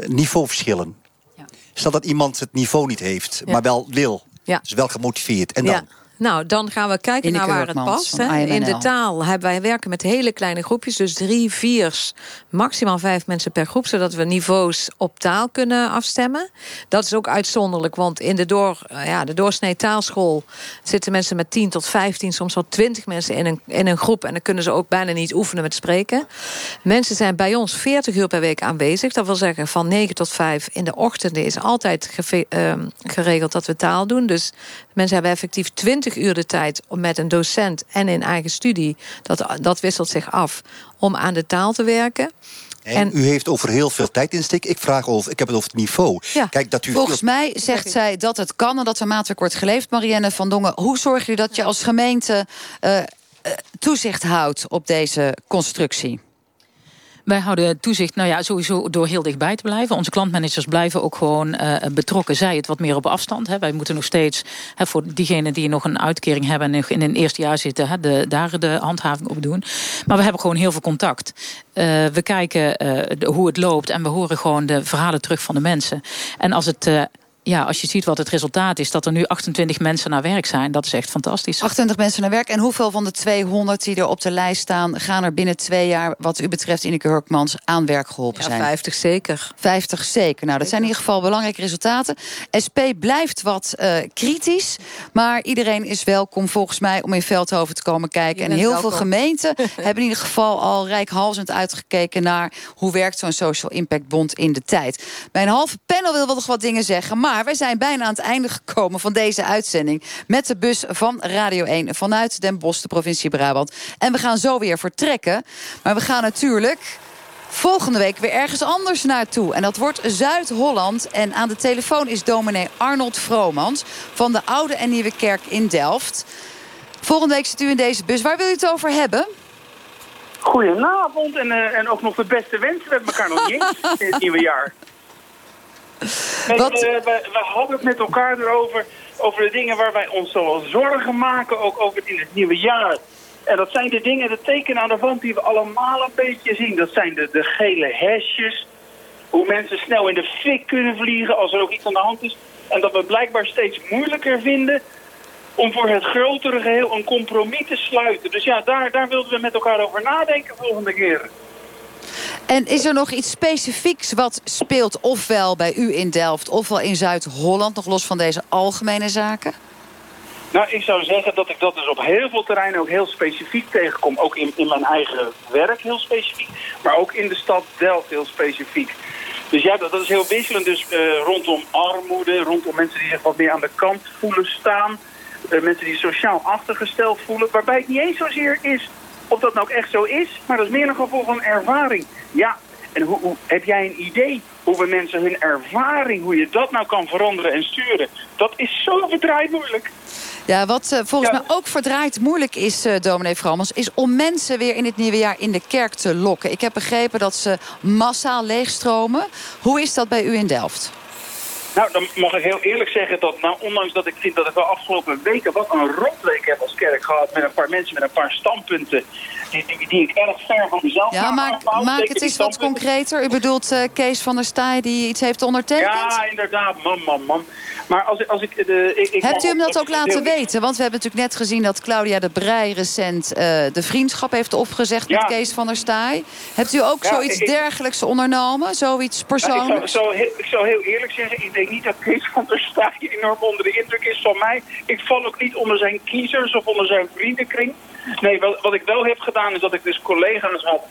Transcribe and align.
niveauverschillen. 0.06 0.96
Ja. 1.36 1.44
Stel 1.72 1.90
dat 1.90 2.04
iemand 2.04 2.40
het 2.40 2.52
niveau 2.52 2.86
niet 2.86 3.00
heeft, 3.00 3.42
ja. 3.44 3.52
maar 3.52 3.62
wel 3.62 3.86
wil. 3.90 4.22
Ja. 4.44 4.58
Dus 4.62 4.72
wel 4.72 4.88
gemotiveerd. 4.88 5.52
En 5.52 5.64
dan? 5.64 5.88
Nou, 6.16 6.46
dan 6.46 6.70
gaan 6.70 6.88
we 6.88 6.98
kijken 6.98 7.32
naar 7.32 7.46
waar 7.46 7.66
het 7.66 7.84
past. 7.84 8.16
Hè. 8.16 8.38
In 8.38 8.62
de 8.62 8.78
taal 8.78 9.24
hebben 9.24 9.48
wij 9.48 9.60
werken 9.60 9.90
met 9.90 10.02
hele 10.02 10.32
kleine 10.32 10.62
groepjes. 10.62 10.96
Dus 10.96 11.14
drie, 11.14 11.52
vier, 11.52 12.12
maximaal 12.50 12.98
vijf 12.98 13.26
mensen 13.26 13.52
per 13.52 13.66
groep. 13.66 13.86
Zodat 13.86 14.14
we 14.14 14.24
niveaus 14.24 14.90
op 14.96 15.18
taal 15.18 15.48
kunnen 15.48 15.90
afstemmen. 15.90 16.50
Dat 16.88 17.04
is 17.04 17.14
ook 17.14 17.28
uitzonderlijk. 17.28 17.96
Want 17.96 18.20
in 18.20 18.36
de, 18.36 18.46
door, 18.46 18.78
ja, 18.88 19.24
de 19.24 19.34
doorsnee 19.34 19.76
taalschool 19.76 20.44
zitten 20.82 21.12
mensen 21.12 21.36
met 21.36 21.50
10 21.50 21.70
tot 21.70 21.86
15, 21.86 22.32
soms 22.32 22.54
wel 22.54 22.66
20 22.68 23.06
mensen 23.06 23.34
in 23.34 23.46
een, 23.46 23.60
in 23.66 23.86
een 23.86 23.98
groep. 23.98 24.24
En 24.24 24.30
dan 24.30 24.42
kunnen 24.42 24.62
ze 24.62 24.70
ook 24.70 24.88
bijna 24.88 25.12
niet 25.12 25.34
oefenen 25.34 25.62
met 25.62 25.74
spreken. 25.74 26.26
Mensen 26.82 27.16
zijn 27.16 27.36
bij 27.36 27.54
ons 27.54 27.74
40 27.74 28.14
uur 28.14 28.26
per 28.26 28.40
week 28.40 28.62
aanwezig. 28.62 29.12
Dat 29.12 29.26
wil 29.26 29.36
zeggen 29.36 29.68
van 29.68 29.88
9 29.88 30.14
tot 30.14 30.28
5 30.28 30.68
in 30.72 30.84
de 30.84 30.94
ochtenden 30.94 31.44
is 31.44 31.60
altijd 31.60 32.18
uh, 32.30 32.72
geregeld 33.02 33.52
dat 33.52 33.66
we 33.66 33.76
taal 33.76 34.06
doen. 34.06 34.26
Dus 34.26 34.52
Mensen 34.94 35.14
hebben 35.14 35.32
effectief 35.32 35.68
20 35.68 36.16
uur 36.16 36.34
de 36.34 36.46
tijd 36.46 36.82
om 36.88 37.00
met 37.00 37.18
een 37.18 37.28
docent 37.28 37.84
en 37.92 38.08
in 38.08 38.22
eigen 38.22 38.50
studie, 38.50 38.96
dat, 39.22 39.46
dat 39.60 39.80
wisselt 39.80 40.08
zich 40.08 40.32
af, 40.32 40.62
om 40.98 41.16
aan 41.16 41.34
de 41.34 41.46
taal 41.46 41.72
te 41.72 41.82
werken. 41.82 42.30
En, 42.82 43.10
u 43.12 43.24
heeft 43.24 43.48
over 43.48 43.68
heel 43.68 43.90
veel 43.90 44.10
tijd 44.10 44.32
insteek. 44.32 44.64
Ik 44.64 44.78
vraag 44.78 45.08
over, 45.08 45.30
ik 45.30 45.38
heb 45.38 45.48
het 45.48 45.56
over 45.56 45.70
het 45.70 45.78
niveau. 45.78 46.18
Ja. 46.32 46.46
Kijk, 46.46 46.70
dat 46.70 46.86
u 46.86 46.92
Volgens 46.92 47.20
mij 47.20 47.52
zegt 47.54 47.90
zij 47.90 48.16
dat 48.16 48.36
het 48.36 48.56
kan 48.56 48.78
en 48.78 48.84
dat 48.84 49.00
er 49.00 49.06
maatwerk 49.06 49.38
wordt 49.38 49.54
geleefd. 49.54 49.90
Marianne 49.90 50.30
van 50.30 50.48
Dongen, 50.48 50.72
hoe 50.74 50.98
zorg 50.98 51.26
je 51.26 51.36
dat 51.36 51.56
je 51.56 51.64
als 51.64 51.82
gemeente 51.82 52.46
uh, 52.80 52.98
toezicht 53.78 54.22
houdt 54.22 54.68
op 54.68 54.86
deze 54.86 55.36
constructie? 55.46 56.20
Wij 57.24 57.38
houden 57.38 57.80
toezicht, 57.80 58.14
nou 58.14 58.28
ja, 58.28 58.42
sowieso 58.42 58.90
door 58.90 59.06
heel 59.06 59.22
dichtbij 59.22 59.56
te 59.56 59.62
blijven. 59.62 59.96
Onze 59.96 60.10
klantmanagers 60.10 60.64
blijven 60.64 61.02
ook 61.02 61.16
gewoon 61.16 61.48
uh, 61.48 61.76
betrokken. 61.92 62.36
Zij 62.36 62.56
het 62.56 62.66
wat 62.66 62.78
meer 62.78 62.96
op 62.96 63.06
afstand. 63.06 63.46
Hè. 63.46 63.58
Wij 63.58 63.72
moeten 63.72 63.94
nog 63.94 64.04
steeds, 64.04 64.44
hè, 64.74 64.86
voor 64.86 65.02
diegenen 65.14 65.52
die 65.52 65.68
nog 65.68 65.84
een 65.84 66.00
uitkering 66.00 66.46
hebben... 66.46 66.74
en 66.74 66.84
in 66.88 67.02
een 67.02 67.14
eerste 67.14 67.42
jaar 67.42 67.58
zitten, 67.58 67.88
hè, 67.88 68.00
de, 68.00 68.24
daar 68.28 68.58
de 68.58 68.78
handhaving 68.80 69.28
op 69.28 69.42
doen. 69.42 69.62
Maar 70.06 70.16
we 70.16 70.22
hebben 70.22 70.40
gewoon 70.40 70.56
heel 70.56 70.72
veel 70.72 70.80
contact. 70.80 71.32
Uh, 71.74 71.84
we 72.06 72.22
kijken 72.22 72.78
de, 73.18 73.26
hoe 73.26 73.46
het 73.46 73.56
loopt 73.56 73.90
en 73.90 74.02
we 74.02 74.08
horen 74.08 74.38
gewoon 74.38 74.66
de 74.66 74.84
verhalen 74.84 75.20
terug 75.20 75.42
van 75.42 75.54
de 75.54 75.60
mensen. 75.60 76.00
En 76.38 76.52
als 76.52 76.66
het 76.66 76.88
ja, 77.44 77.62
als 77.62 77.80
je 77.80 77.86
ziet 77.86 78.04
wat 78.04 78.18
het 78.18 78.28
resultaat 78.28 78.78
is, 78.78 78.90
dat 78.90 79.06
er 79.06 79.12
nu 79.12 79.24
28 79.24 79.78
mensen 79.78 80.10
naar 80.10 80.22
werk 80.22 80.46
zijn, 80.46 80.72
dat 80.72 80.86
is 80.86 80.92
echt 80.92 81.10
fantastisch. 81.10 81.62
28 81.62 81.96
mensen 81.96 82.20
naar 82.20 82.30
werk. 82.30 82.48
En 82.48 82.58
hoeveel 82.58 82.90
van 82.90 83.04
de 83.04 83.10
200 83.10 83.84
die 83.84 83.96
er 83.96 84.06
op 84.06 84.20
de 84.20 84.30
lijst 84.30 84.60
staan, 84.60 85.00
gaan 85.00 85.24
er 85.24 85.34
binnen 85.34 85.56
twee 85.56 85.88
jaar, 85.88 86.14
wat 86.18 86.40
u 86.40 86.48
betreft, 86.48 86.84
Ineke 86.84 87.08
Hurkmans, 87.08 87.56
aan 87.64 87.86
werk 87.86 88.08
geholpen 88.08 88.42
ja, 88.42 88.48
zijn? 88.48 88.60
50 88.60 88.94
zeker. 88.94 89.52
50 89.56 90.04
zeker. 90.04 90.46
Nou, 90.46 90.58
dat 90.58 90.68
zijn 90.68 90.80
in 90.80 90.86
ieder 90.86 91.02
geval 91.02 91.20
belangrijke 91.20 91.60
resultaten. 91.60 92.16
SP 92.64 92.78
blijft 92.98 93.42
wat 93.42 93.74
uh, 93.76 93.96
kritisch, 94.12 94.76
maar 95.12 95.42
iedereen 95.42 95.84
is 95.84 96.04
welkom 96.04 96.48
volgens 96.48 96.78
mij 96.78 97.02
om 97.02 97.12
in 97.12 97.22
Veldhoven 97.22 97.74
te 97.74 97.82
komen 97.82 98.08
kijken. 98.08 98.44
En 98.44 98.50
heel 98.50 98.70
welkom. 98.70 98.90
veel 98.90 98.98
gemeenten 98.98 99.54
hebben 99.82 100.02
in 100.02 100.08
ieder 100.08 100.24
geval 100.24 100.60
al 100.60 100.88
rijkhalsend 100.88 101.50
uitgekeken 101.50 102.22
naar 102.22 102.52
hoe 102.74 102.92
werkt 102.92 103.18
zo'n 103.18 103.32
Social 103.32 103.70
Impact 103.70 104.08
Bond 104.08 104.32
in 104.32 104.52
de 104.52 104.60
tijd. 104.60 105.04
Mijn 105.32 105.48
halve 105.48 105.78
panel 105.86 106.12
wil 106.12 106.26
wel 106.26 106.34
nog 106.34 106.46
wat 106.46 106.60
dingen 106.60 106.84
zeggen, 106.84 107.20
maar 107.20 107.33
maar 107.34 107.44
wij 107.44 107.54
zijn 107.54 107.78
bijna 107.78 108.04
aan 108.04 108.10
het 108.10 108.18
einde 108.18 108.48
gekomen 108.48 109.00
van 109.00 109.12
deze 109.12 109.44
uitzending... 109.44 110.02
met 110.26 110.46
de 110.46 110.56
bus 110.56 110.84
van 110.88 111.20
Radio 111.20 111.64
1 111.64 111.94
vanuit 111.94 112.40
Den 112.40 112.58
Bosch, 112.58 112.82
de 112.82 112.88
provincie 112.88 113.30
Brabant. 113.30 113.72
En 113.98 114.12
we 114.12 114.18
gaan 114.18 114.36
zo 114.36 114.58
weer 114.58 114.78
vertrekken. 114.78 115.44
Maar 115.82 115.94
we 115.94 116.00
gaan 116.00 116.22
natuurlijk 116.22 116.98
volgende 117.48 117.98
week 117.98 118.16
weer 118.16 118.30
ergens 118.30 118.62
anders 118.62 119.04
naartoe. 119.04 119.54
En 119.54 119.62
dat 119.62 119.76
wordt 119.76 120.00
Zuid-Holland. 120.04 121.10
En 121.10 121.34
aan 121.34 121.48
de 121.48 121.56
telefoon 121.56 122.08
is 122.08 122.24
dominee 122.24 122.68
Arnold 122.76 123.18
Vromans... 123.18 123.84
van 124.12 124.32
de 124.32 124.40
Oude 124.44 124.74
en 124.74 124.90
Nieuwe 124.90 125.16
Kerk 125.16 125.40
in 125.48 125.66
Delft. 125.66 126.24
Volgende 127.00 127.34
week 127.34 127.46
zit 127.46 127.60
u 127.60 127.68
in 127.68 127.76
deze 127.76 128.04
bus. 128.04 128.22
Waar 128.22 128.36
wil 128.36 128.46
u 128.46 128.50
het 128.50 128.66
over 128.66 128.90
hebben? 128.90 129.26
Goedenavond 130.40 131.36
en, 131.36 131.46
uh, 131.46 131.78
en 131.78 131.88
ook 131.88 132.02
nog 132.02 132.14
de 132.14 132.24
beste 132.24 132.58
wensen. 132.58 132.88
We 132.88 132.94
hebben 132.94 133.14
elkaar 133.14 133.28
nog 133.28 133.46
niet 133.48 133.62
eens 133.62 134.00
in 134.06 134.12
het 134.12 134.20
nieuwe 134.20 134.40
jaar. 134.40 134.72
Kijk, 136.46 136.58
Wat? 136.58 136.82
Uh, 136.82 136.90
we, 136.90 137.28
we, 137.32 137.38
hadden 137.42 137.76
het 137.76 137.84
met 137.84 137.98
elkaar 137.98 138.38
erover, 138.38 138.86
over 139.16 139.42
de 139.42 139.50
dingen 139.50 139.76
waar 139.76 139.92
wij 139.92 140.08
ons 140.08 140.30
zo 140.30 140.62
zorgen 140.66 141.18
maken, 141.18 141.60
ook 141.60 141.80
over 141.80 142.02
in 142.04 142.18
het 142.18 142.34
nieuwe 142.34 142.56
jaar. 142.56 142.96
En 143.44 143.56
dat 143.56 143.70
zijn 143.70 143.90
de 143.90 144.00
dingen, 144.00 144.28
de 144.28 144.38
tekenen 144.42 144.82
aan 144.82 144.88
de 144.88 144.96
wand 144.96 145.20
die 145.20 145.34
we 145.34 145.40
allemaal 145.40 146.02
een 146.02 146.12
beetje 146.14 146.54
zien. 146.54 146.76
Dat 146.76 146.92
zijn 146.92 147.14
de, 147.14 147.28
de 147.32 147.42
gele 147.42 147.94
hesjes, 147.94 148.66
hoe 149.30 149.46
mensen 149.46 149.78
snel 149.78 150.08
in 150.08 150.14
de 150.14 150.22
fik 150.40 150.66
kunnen 150.66 150.96
vliegen 150.96 151.36
als 151.36 151.52
er 151.52 151.60
ook 151.60 151.72
iets 151.72 151.86
aan 151.86 151.92
de 151.92 151.98
hand 151.98 152.22
is. 152.22 152.36
En 152.68 152.80
dat 152.80 152.92
we 152.92 153.04
blijkbaar 153.04 153.46
steeds 153.46 153.80
moeilijker 153.90 154.40
vinden 154.40 154.82
om 155.54 155.72
voor 155.72 155.88
het 155.88 156.04
grotere 156.04 156.60
geheel 156.60 156.94
een 156.94 157.04
compromis 157.04 157.66
te 157.66 157.76
sluiten. 157.76 158.30
Dus 158.30 158.44
ja, 158.44 158.60
daar, 158.60 158.90
daar 158.90 159.08
wilden 159.08 159.32
we 159.32 159.38
met 159.38 159.54
elkaar 159.54 159.80
over 159.80 160.02
nadenken 160.02 160.56
volgende 160.56 160.92
keer. 160.92 161.30
En 162.46 162.66
is 162.66 162.84
er 162.84 162.94
nog 162.94 163.10
iets 163.10 163.30
specifieks 163.30 164.12
wat 164.12 164.40
speelt 164.44 165.00
ofwel 165.00 165.56
bij 165.56 165.74
u 165.74 165.96
in 165.96 166.10
Delft... 166.10 166.48
ofwel 166.48 166.80
in 166.80 166.96
Zuid-Holland, 166.96 167.74
nog 167.74 167.86
los 167.86 168.06
van 168.06 168.18
deze 168.18 168.42
algemene 168.48 169.08
zaken? 169.08 169.52
Nou, 170.52 170.68
ik 170.68 170.82
zou 170.82 171.04
zeggen 171.04 171.34
dat 171.34 171.48
ik 171.48 171.58
dat 171.58 171.74
dus 171.74 171.88
op 171.88 172.00
heel 172.00 172.28
veel 172.28 172.42
terreinen 172.42 172.80
ook 172.80 172.88
heel 172.88 173.06
specifiek 173.06 173.70
tegenkom. 173.70 174.18
Ook 174.18 174.36
in, 174.36 174.52
in 174.56 174.68
mijn 174.68 174.84
eigen 174.84 175.32
werk 175.50 175.80
heel 175.80 175.98
specifiek, 175.98 176.48
maar 176.82 176.96
ook 176.96 177.12
in 177.12 177.28
de 177.28 177.34
stad 177.34 177.64
Delft 177.78 178.10
heel 178.10 178.24
specifiek. 178.24 178.94
Dus 179.48 179.62
ja, 179.62 179.76
dat, 179.76 179.90
dat 179.90 180.02
is 180.02 180.08
heel 180.08 180.26
wisselend. 180.28 180.64
Dus 180.64 180.86
uh, 180.90 181.18
rondom 181.24 181.62
armoede, 181.70 182.38
rondom 182.38 182.74
mensen 182.74 182.98
die 183.00 183.08
zich 183.08 183.22
wat 183.22 183.36
meer 183.36 183.50
aan 183.50 183.60
de 183.60 183.70
kant 183.74 184.02
voelen 184.18 184.46
staan... 184.46 184.98
Uh, 185.50 185.62
mensen 185.62 185.84
die 185.84 185.96
sociaal 185.96 186.40
achtergesteld 186.44 187.18
voelen, 187.26 187.48
waarbij 187.52 187.76
het 187.76 187.88
niet 187.88 188.00
eens 188.00 188.18
zozeer 188.18 188.58
is 188.62 188.88
of 189.28 189.40
dat 189.40 189.54
nou 189.54 189.66
ook 189.66 189.72
echt 189.72 189.90
zo 189.90 190.02
is, 190.02 190.40
maar 190.46 190.56
dat 190.56 190.66
is 190.66 190.72
meer 190.72 190.88
een 190.88 190.94
gevolg 190.94 191.24
van 191.24 191.42
ervaring. 191.42 192.06
Ja, 192.30 192.56
en 192.92 193.02
hoe, 193.02 193.18
hoe, 193.20 193.36
heb 193.46 193.64
jij 193.64 193.84
een 193.84 194.02
idee 194.02 194.42
hoe 194.64 194.78
we 194.78 194.86
mensen 194.86 195.22
hun 195.22 195.40
ervaring, 195.40 196.22
hoe 196.22 196.36
je 196.36 196.48
dat 196.50 196.70
nou 196.70 196.86
kan 196.86 197.06
veranderen 197.06 197.52
en 197.52 197.62
sturen? 197.62 198.08
Dat 198.36 198.52
is 198.56 198.82
zo 198.84 199.06
verdraaid 199.08 199.50
moeilijk. 199.50 199.90
Ja, 200.46 200.66
wat 200.66 200.90
uh, 200.92 201.00
volgens 201.04 201.30
ja. 201.30 201.38
mij 201.38 201.56
ook 201.56 201.66
verdraaid 201.66 202.20
moeilijk 202.20 202.56
is, 202.56 202.86
uh, 202.86 202.98
dominee 203.00 203.34
is 203.74 203.88
om 203.94 204.16
mensen 204.16 204.58
weer 204.58 204.76
in 204.76 204.84
het 204.84 204.96
nieuwe 204.96 205.18
jaar 205.18 205.36
in 205.38 205.52
de 205.52 205.60
kerk 205.68 205.94
te 205.94 206.14
lokken. 206.14 206.50
Ik 206.50 206.60
heb 206.60 206.72
begrepen 206.72 207.18
dat 207.18 207.34
ze 207.34 207.58
massaal 207.80 208.44
leegstromen. 208.44 209.26
Hoe 209.60 209.80
is 209.80 209.94
dat 209.94 210.08
bij 210.08 210.24
u 210.24 210.34
in 210.34 210.46
Delft? 210.46 210.92
Nou, 211.74 211.92
dan 211.92 212.06
mag 212.14 212.32
ik 212.32 212.42
heel 212.42 212.60
eerlijk 212.60 212.90
zeggen 212.90 213.20
dat, 213.20 213.40
nou, 213.40 213.56
ondanks 213.60 213.92
dat 213.92 214.06
ik 214.06 214.14
vind 214.18 214.34
dat 214.34 214.48
ik 214.48 214.54
wel 214.54 214.64
afgelopen 214.64 215.20
weken 215.22 215.52
wat 215.52 215.72
een 215.72 215.94
rotweek 215.94 216.46
heb 216.46 216.60
als 216.60 216.74
kerk 216.74 217.04
gehad 217.04 217.34
met 217.34 217.42
een 217.42 217.52
paar 217.52 217.68
mensen 217.68 217.94
met 217.94 218.02
een 218.02 218.10
paar 218.10 218.32
standpunten 218.32 219.04
die, 219.54 219.78
die, 219.78 219.88
die 219.88 220.02
ik 220.02 220.16
erg 220.16 220.40
ver 220.46 220.66
van 220.68 220.78
mezelf 220.82 221.12
Ja, 221.12 221.30
maak, 221.30 221.62
maak 221.84 222.08
het 222.08 222.22
eens 222.22 222.36
wat 222.36 222.58
concreter. 222.58 223.24
U 223.24 223.28
bedoelt 223.28 223.72
uh, 223.72 223.82
Kees 223.92 224.22
van 224.22 224.34
der 224.34 224.44
Staaij 224.44 224.80
die 224.80 225.08
iets 225.08 225.20
heeft 225.20 225.42
ondertekend? 225.42 225.92
Ja, 225.92 226.24
inderdaad, 226.30 226.82
man, 226.82 227.00
man, 227.06 227.24
man. 227.24 227.44
Maar 227.86 228.02
als, 228.02 228.28
als 228.28 228.42
ik, 228.42 228.66
de, 228.66 228.92
ik, 228.96 229.08
ik 229.08 229.22
Hebt 229.22 229.44
u 229.44 229.48
hem 229.48 229.58
dat 229.58 229.78
ook 229.78 229.88
laten 229.88 230.22
weten? 230.22 230.60
Want 230.60 230.76
we 230.76 230.82
hebben 230.82 231.00
natuurlijk 231.00 231.28
net 231.28 231.36
gezien 231.36 231.62
dat 231.62 231.80
Claudia 231.80 232.18
de 232.18 232.30
Brij 232.30 232.72
recent 232.72 233.32
uh, 233.36 233.44
de 233.72 233.82
vriendschap 233.82 234.30
heeft 234.30 234.52
opgezegd 234.54 235.08
ja. 235.08 235.18
met 235.18 235.26
Kees 235.26 235.52
van 235.52 235.66
der 235.66 235.76
Staaij. 235.76 236.24
Hebt 236.54 236.72
u 236.72 236.82
ook 236.82 237.02
ja, 237.02 237.08
zoiets 237.08 237.38
ik, 237.38 237.46
dergelijks 237.46 238.02
ondernomen? 238.02 238.74
Zoiets 238.74 239.22
persoonlijks? 239.22 239.92
Ja, 239.92 240.00
ik, 240.00 240.16
zou, 240.16 240.16
ik 240.36 240.46
zou 240.46 240.66
heel 240.66 240.80
eerlijk 240.80 241.12
zeggen, 241.12 241.44
ik 241.44 241.52
denk 241.52 241.70
niet 241.70 241.84
dat 241.84 241.94
Kees 241.98 242.28
van 242.32 242.44
der 242.48 242.58
Staaij 242.58 242.92
enorm 242.98 243.36
onder 243.40 243.64
de 243.64 243.70
indruk 243.70 244.04
is 244.04 244.20
van 244.22 244.38
mij. 244.38 244.62
Ik 244.86 245.00
val 245.00 245.26
ook 245.26 245.40
niet 245.40 245.54
onder 245.54 245.78
zijn 245.78 246.00
kiezers 246.04 246.54
of 246.54 246.66
onder 246.66 246.86
zijn 246.86 247.08
vriendenkring. 247.14 247.74
Nee, 248.20 248.38
wat, 248.40 248.60
wat 248.60 248.74
ik 248.74 248.82
wel 248.82 249.04
heb 249.04 249.20
gedaan 249.20 249.54
is 249.54 249.60
dat 249.60 249.74
ik 249.74 249.82
dus 249.82 250.02
collega's 250.02 250.62
had 250.62 250.82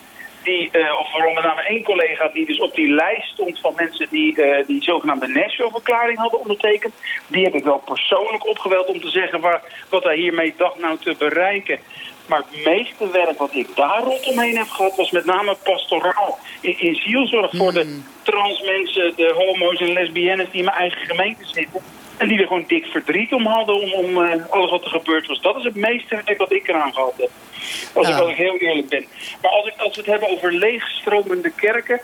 die, 0.44 0.70
uh, 0.72 1.00
of 1.00 1.12
vooral 1.12 1.34
met 1.34 1.44
name 1.44 1.62
één 1.62 1.84
collega 1.84 2.30
die 2.34 2.46
dus 2.46 2.60
op 2.60 2.76
die 2.76 2.94
lijst 2.94 3.32
stond 3.32 3.60
van 3.60 3.74
mensen 3.76 4.08
die 4.10 4.38
uh, 4.38 4.68
die 4.68 4.84
zogenaamde 4.84 5.28
Nashville-verklaring 5.28 6.18
hadden 6.18 6.40
ondertekend. 6.40 6.94
Die 7.28 7.44
heb 7.44 7.54
ik 7.54 7.64
wel 7.64 7.78
persoonlijk 7.78 8.48
opgeweld 8.48 8.88
om 8.88 9.02
te 9.02 9.10
zeggen 9.10 9.40
waar, 9.40 9.62
wat 9.90 10.04
hij 10.04 10.16
hiermee 10.16 10.54
dacht 10.58 10.80
nou 10.80 10.98
te 10.98 11.16
bereiken. 11.18 11.80
Maar 12.26 12.44
het 12.50 12.66
meeste 12.66 13.12
werk 13.12 13.38
wat 13.38 13.56
ik 13.56 13.76
daar 13.76 14.04
rondomheen 14.04 14.58
heb 14.58 14.68
gehad 14.68 14.96
was 14.96 15.12
met 15.12 15.26
name 15.26 15.56
pastoraal. 15.64 16.40
In, 16.62 16.80
in 16.80 16.96
zielzorg 16.96 17.52
voor 17.52 17.72
mm. 17.72 17.74
de 17.74 18.02
trans 18.22 18.62
mensen, 18.62 19.14
de 19.16 19.34
homo's 19.36 19.80
en 19.80 19.94
lesbiennes 19.94 20.50
die 20.50 20.60
in 20.60 20.66
mijn 20.66 20.78
eigen 20.78 21.06
gemeente 21.06 21.46
zitten. 21.46 21.82
En 22.24 22.30
die 22.30 22.40
er 22.40 22.48
gewoon 22.48 22.64
dik 22.68 22.86
verdriet 22.86 23.34
om 23.34 23.46
hadden 23.46 23.76
om, 23.76 23.94
om 23.94 24.18
uh, 24.18 24.32
alles 24.50 24.70
wat 24.70 24.84
er 24.84 24.90
gebeurd 24.90 25.28
was. 25.28 25.42
Dat 25.42 25.58
is 25.58 25.64
het 25.64 25.76
meeste 25.76 26.36
wat 26.38 26.52
ik 26.52 26.68
eraan 26.68 26.94
gehad 26.94 27.14
heb. 27.18 27.30
Als, 27.94 28.08
ja. 28.08 28.14
ik, 28.14 28.22
als 28.22 28.30
ik 28.30 28.36
heel 28.36 28.58
eerlijk 28.58 28.90
ben. 28.90 29.06
Maar 29.42 29.52
als, 29.52 29.68
ik, 29.68 29.74
als 29.78 29.96
we 29.96 30.02
het 30.02 30.10
hebben 30.10 30.30
over 30.30 30.54
leegstromende 30.54 31.50
kerken. 31.50 32.02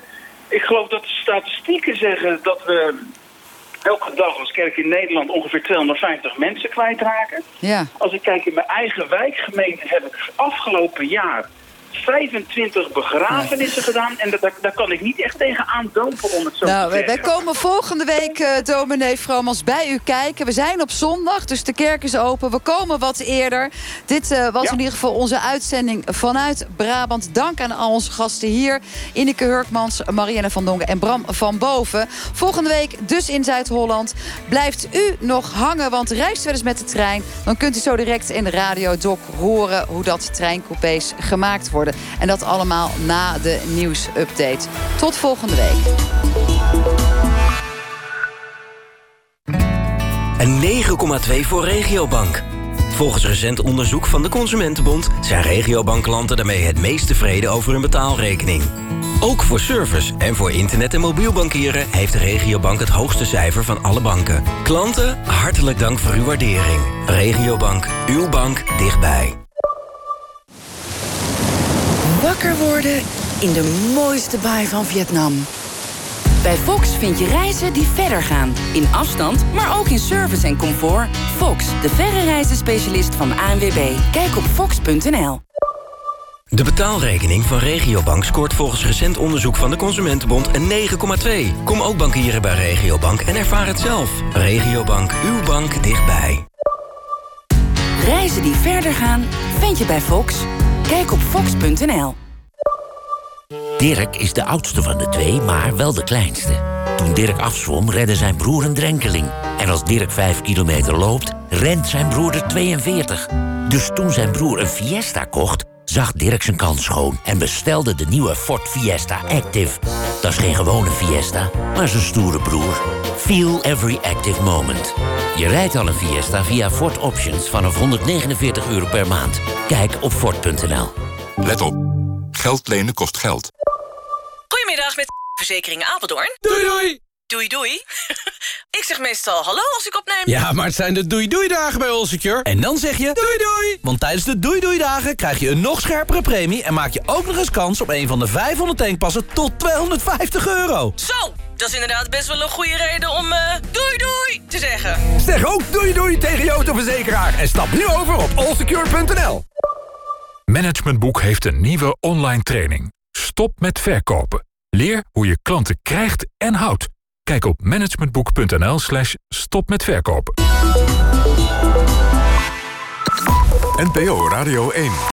Ik 0.48 0.62
geloof 0.62 0.88
dat 0.88 1.02
de 1.02 1.08
statistieken 1.08 1.98
zeggen 1.98 2.40
dat 2.44 2.64
we 2.66 3.00
elke 3.84 4.16
dag 4.16 4.38
als 4.40 4.52
kerk 4.52 4.78
in 4.78 4.88
Nederland 4.88 5.30
ongeveer 5.30 5.64
250 5.64 6.38
mensen 6.38 6.70
kwijtraken. 6.70 7.44
Ja. 7.60 7.86
Als 7.98 8.14
ik 8.14 8.22
kijk 8.22 8.46
in 8.46 8.54
mijn 8.54 8.68
eigen 8.68 9.10
wijkgemeente 9.10 9.84
heb 9.88 10.06
ik 10.06 10.32
afgelopen 10.36 11.08
jaar 11.08 11.50
25 11.92 12.92
begrafenissen 12.92 13.84
gedaan. 13.84 14.18
En 14.18 14.30
daar, 14.30 14.54
daar 14.62 14.74
kan 14.74 14.92
ik 14.92 15.02
niet 15.02 15.22
echt 15.22 15.38
tegen 15.38 15.68
aandopen 15.68 16.32
om 16.32 16.46
het 16.46 16.56
zo 16.56 16.66
nou, 16.66 16.90
te 16.90 16.98
zeggen. 16.98 17.22
Wij 17.22 17.34
komen 17.34 17.56
volgende 17.56 18.06
week, 18.06 18.40
uh, 18.40 18.50
dominee 18.64 19.20
Vromans, 19.20 19.64
bij 19.64 19.90
u 19.90 20.00
kijken. 20.04 20.46
We 20.46 20.52
zijn 20.52 20.82
op 20.82 20.92
zondag, 20.92 21.46
dus 21.46 21.64
de 21.64 21.74
kerk 21.74 22.04
is 22.04 22.18
open. 22.18 22.52
We 22.52 22.60
komen 22.60 23.00
wat 23.00 23.20
eerder. 23.20 23.70
Dit 24.06 24.32
uh, 24.32 24.50
was 24.50 24.64
ja. 24.64 24.72
in 24.72 24.78
ieder 24.78 24.94
geval 24.94 25.14
onze 25.14 25.40
uitzending 25.40 26.04
vanuit 26.06 26.68
Brabant. 26.76 27.36
Dank 27.36 27.62
aan 27.62 27.72
al 27.72 27.92
onze 27.92 28.12
gasten 28.12 28.48
hier. 28.48 28.80
Ineke 29.14 29.44
Hurkmans, 29.44 30.02
Marianne 30.12 30.50
van 30.50 30.66
Dongen 30.66 30.88
en 30.88 31.00
Bram 31.00 31.24
van 31.28 31.58
Boven. 31.58 32.08
Volgende 32.34 32.70
week 32.70 32.96
dus 33.00 33.30
in 33.30 33.44
Zuid-Holland. 33.44 34.14
Blijft 34.50 34.88
u 34.96 35.16
nog 35.20 35.54
hangen, 35.54 35.92
want 35.92 36.10
reist 36.10 36.44
wel 36.44 36.54
eens 36.54 36.64
met 36.64 36.78
de 36.78 36.84
trein. 36.84 37.24
Dan 37.46 37.58
kunt 37.58 37.78
u 37.78 37.80
zo 37.80 37.96
direct 37.96 38.30
in 38.30 38.44
de 38.44 38.50
radiodoc 38.50 39.20
horen 39.38 39.86
hoe 39.88 40.04
dat 40.04 40.34
treincoupés 40.34 41.14
gemaakt 41.20 41.72
worden. 41.72 41.89
En 42.20 42.28
dat 42.28 42.44
allemaal 42.44 42.92
na 43.06 43.38
de 43.38 43.62
nieuwsupdate. 43.76 44.68
Tot 44.98 45.18
volgende 45.18 45.56
week. 45.56 46.18
en 50.40 50.62
9,2 50.62 51.42
voor 51.42 51.66
Regiobank. 51.66 52.44
Volgens 52.90 53.26
recent 53.26 53.62
onderzoek 53.62 54.06
van 54.06 54.22
de 54.22 54.30
Consumentenbond... 54.30 55.08
zijn 55.22 55.42
Regiobank-klanten 55.42 56.38
daarmee 56.38 56.62
het 56.64 56.80
meest 56.80 57.08
tevreden 57.08 57.52
over 57.52 57.72
hun 57.72 57.82
betaalrekening. 57.82 58.64
Ook 59.20 59.42
voor 59.42 59.60
service 59.60 60.14
en 60.18 60.36
voor 60.36 60.52
internet- 60.52 60.94
en 60.94 61.00
mobiel 61.00 61.34
bankieren... 61.34 61.88
heeft 61.90 62.14
de 62.14 62.20
Regiobank 62.20 62.80
het 62.80 62.90
hoogste 62.90 63.26
cijfer 63.26 63.64
van 63.64 63.84
alle 63.84 64.02
banken. 64.02 64.44
Klanten, 64.64 65.18
hartelijk 65.26 65.80
dank 65.80 66.00
voor 66.00 66.14
uw 66.14 66.24
waardering. 66.24 66.82
Regiobank, 67.06 67.88
uw 68.08 68.30
bank 68.30 68.64
dichtbij. 68.78 69.39
Wakker 72.30 72.58
worden 72.58 73.02
in 73.40 73.54
de 73.54 73.92
mooiste 73.94 74.38
baai 74.38 74.68
van 74.68 74.86
Vietnam. 74.86 75.46
Bij 76.44 76.56
Fox 76.56 76.96
vind 76.96 77.20
je 77.20 77.26
reizen 77.26 77.74
die 77.74 77.88
verder 77.88 78.24
gaan. 78.24 78.54
In 78.74 78.88
afstand, 78.92 79.54
maar 79.54 79.80
ook 79.80 79.88
in 79.88 80.00
service 80.00 80.48
en 80.48 80.58
comfort. 80.58 81.18
Fox, 81.36 81.66
de 81.82 81.90
verre 81.90 82.24
reizenspecialist 82.24 83.16
van 83.16 83.38
ANWB. 83.38 83.98
Kijk 84.12 84.38
op 84.38 84.44
fox.nl. 84.44 85.42
De 86.46 86.64
betaalrekening 86.64 87.44
van 87.44 87.58
Regiobank 87.58 88.24
scoort 88.24 88.54
volgens 88.54 88.86
recent 88.86 89.18
onderzoek 89.18 89.56
van 89.56 89.70
de 89.70 89.78
Consumentenbond 89.78 90.50
een 90.56 90.70
9,2. 90.70 91.64
Kom 91.64 91.82
ook 91.82 91.98
bankieren 91.98 92.42
bij 92.42 92.56
Regiobank 92.56 93.22
en 93.22 93.36
ervaar 93.36 93.68
het 93.68 93.80
zelf. 93.80 94.10
Regiobank, 94.34 95.12
uw 95.26 95.44
bank 95.44 95.84
dichtbij. 95.84 96.48
Reizen 98.06 98.44
die 98.44 98.56
verder 98.56 98.94
gaan, 98.94 99.26
vind 99.60 99.78
je 99.78 99.86
bij 99.86 100.02
Fox. 100.02 100.36
Kijk 100.90 101.12
op 101.12 101.20
fox.nl. 101.20 102.16
Dirk 103.78 104.16
is 104.16 104.34
de 104.34 104.46
oudste 104.46 104.82
van 104.82 104.98
de 104.98 105.10
twee, 105.10 105.42
maar 105.42 105.76
wel 105.76 105.94
de 105.94 106.04
kleinste. 106.04 106.54
Toen 106.98 107.14
Dirk 107.14 107.40
afzwom, 107.40 107.90
redde 107.90 108.16
zijn 108.16 108.36
broer 108.36 108.66
een 108.66 108.74
drenkeling. 108.74 109.26
En 109.58 109.70
als 109.70 109.84
Dirk 109.84 110.12
5 110.12 110.42
kilometer 110.42 110.98
loopt, 110.98 111.32
rent 111.50 111.88
zijn 111.88 112.10
broer 112.10 112.36
er 112.36 112.48
42. 112.48 113.28
Dus 113.68 113.90
toen 113.94 114.12
zijn 114.12 114.32
broer 114.32 114.60
een 114.60 114.68
Fiesta 114.68 115.24
kocht, 115.24 115.66
zag 115.90 116.12
Dirk 116.12 116.44
zijn 116.44 116.56
kans 116.56 116.84
schoon... 116.84 117.20
en 117.24 117.38
bestelde 117.38 117.96
de 117.96 118.06
nieuwe 118.06 118.36
Ford 118.36 118.68
Fiesta 118.68 119.22
Active. 119.28 119.80
Dat 120.22 120.32
is 120.32 120.38
geen 120.38 120.56
gewone 120.56 120.90
Fiesta, 120.90 121.52
maar 121.76 121.88
zijn 121.88 122.04
stoere 122.04 122.42
broer. 122.42 122.82
Feel 123.18 123.64
every 123.64 123.96
active 123.96 124.42
moment. 124.42 124.94
Je 125.38 125.48
rijdt 125.48 125.76
al 125.76 125.88
een 125.88 125.94
Fiesta 125.94 126.44
via 126.44 126.72
Ford 126.72 126.98
Options 126.98 127.50
vanaf 127.50 127.78
149 127.78 128.70
euro 128.70 128.86
per 128.86 129.08
maand. 129.08 129.42
Kijk 129.68 129.98
op 130.02 130.12
Ford.nl. 130.12 130.94
Let 131.36 131.62
op. 131.62 131.76
Geld 132.32 132.68
lenen 132.68 132.94
kost 132.94 133.18
geld. 133.18 133.52
Goedemiddag 134.48 134.96
met 134.96 135.06
verzekering 135.36 135.84
Apeldoorn. 135.84 136.38
Doei 136.40 136.62
doei! 136.62 137.09
Doei 137.30 137.48
doei. 137.48 137.72
ik 138.80 138.84
zeg 138.84 139.00
meestal 139.00 139.44
hallo 139.44 139.62
als 139.76 139.86
ik 139.86 139.98
opneem. 139.98 140.22
Ja, 140.26 140.52
maar 140.52 140.66
het 140.66 140.76
zijn 140.76 140.94
de 140.94 141.08
doei 141.08 141.28
doei 141.28 141.48
dagen 141.48 141.80
bij 141.80 141.90
Allsecure. 141.90 142.44
En 142.44 142.62
dan 142.62 142.78
zeg 142.78 142.98
je 142.98 143.14
doei 143.14 143.38
doei! 143.38 143.78
Want 143.82 144.00
tijdens 144.00 144.24
de 144.24 144.40
doei 144.40 144.60
doei 144.60 144.78
dagen 144.78 145.16
krijg 145.16 145.40
je 145.40 145.50
een 145.50 145.62
nog 145.62 145.82
scherpere 145.82 146.22
premie... 146.22 146.64
en 146.64 146.74
maak 146.74 146.92
je 146.92 147.02
ook 147.06 147.26
nog 147.26 147.38
eens 147.38 147.50
kans 147.52 147.82
op 147.82 147.90
een 147.90 148.08
van 148.08 148.20
de 148.20 148.28
500 148.28 148.78
tankpassen 148.78 149.28
tot 149.34 149.60
250 149.60 150.48
euro. 150.48 150.94
Zo, 150.96 151.34
dat 151.56 151.68
is 151.68 151.74
inderdaad 151.74 152.10
best 152.10 152.28
wel 152.28 152.42
een 152.42 152.50
goede 152.50 152.78
reden 152.78 153.10
om 153.10 153.32
eh, 153.32 153.56
doei 153.72 153.98
doei 153.98 154.42
te 154.48 154.58
zeggen. 154.58 155.22
Zeg 155.22 155.46
ook 155.46 155.72
doei 155.72 155.94
doei 155.94 156.18
tegen 156.18 156.44
je 156.44 156.52
autoverzekeraar... 156.52 157.40
en 157.40 157.48
stap 157.48 157.72
nu 157.72 157.88
over 157.88 158.16
op 158.16 158.30
allsecure.nl. 158.36 159.44
Managementboek 160.46 161.22
heeft 161.22 161.46
een 161.46 161.62
nieuwe 161.62 161.98
online 162.00 162.44
training. 162.44 162.94
Stop 163.12 163.60
met 163.60 163.80
verkopen. 163.80 164.46
Leer 164.70 165.04
hoe 165.12 165.28
je 165.28 165.38
klanten 165.42 165.80
krijgt 165.82 166.28
en 166.38 166.54
houdt. 166.54 166.88
Kijk 167.30 167.46
op 167.46 167.64
managementboek.nl 167.64 168.80
slash 168.80 169.14
stop 169.28 169.70
met 169.70 169.84
verkopen. 169.84 170.34
NPO 173.76 174.30
Radio 174.30 174.70
1. 174.70 174.92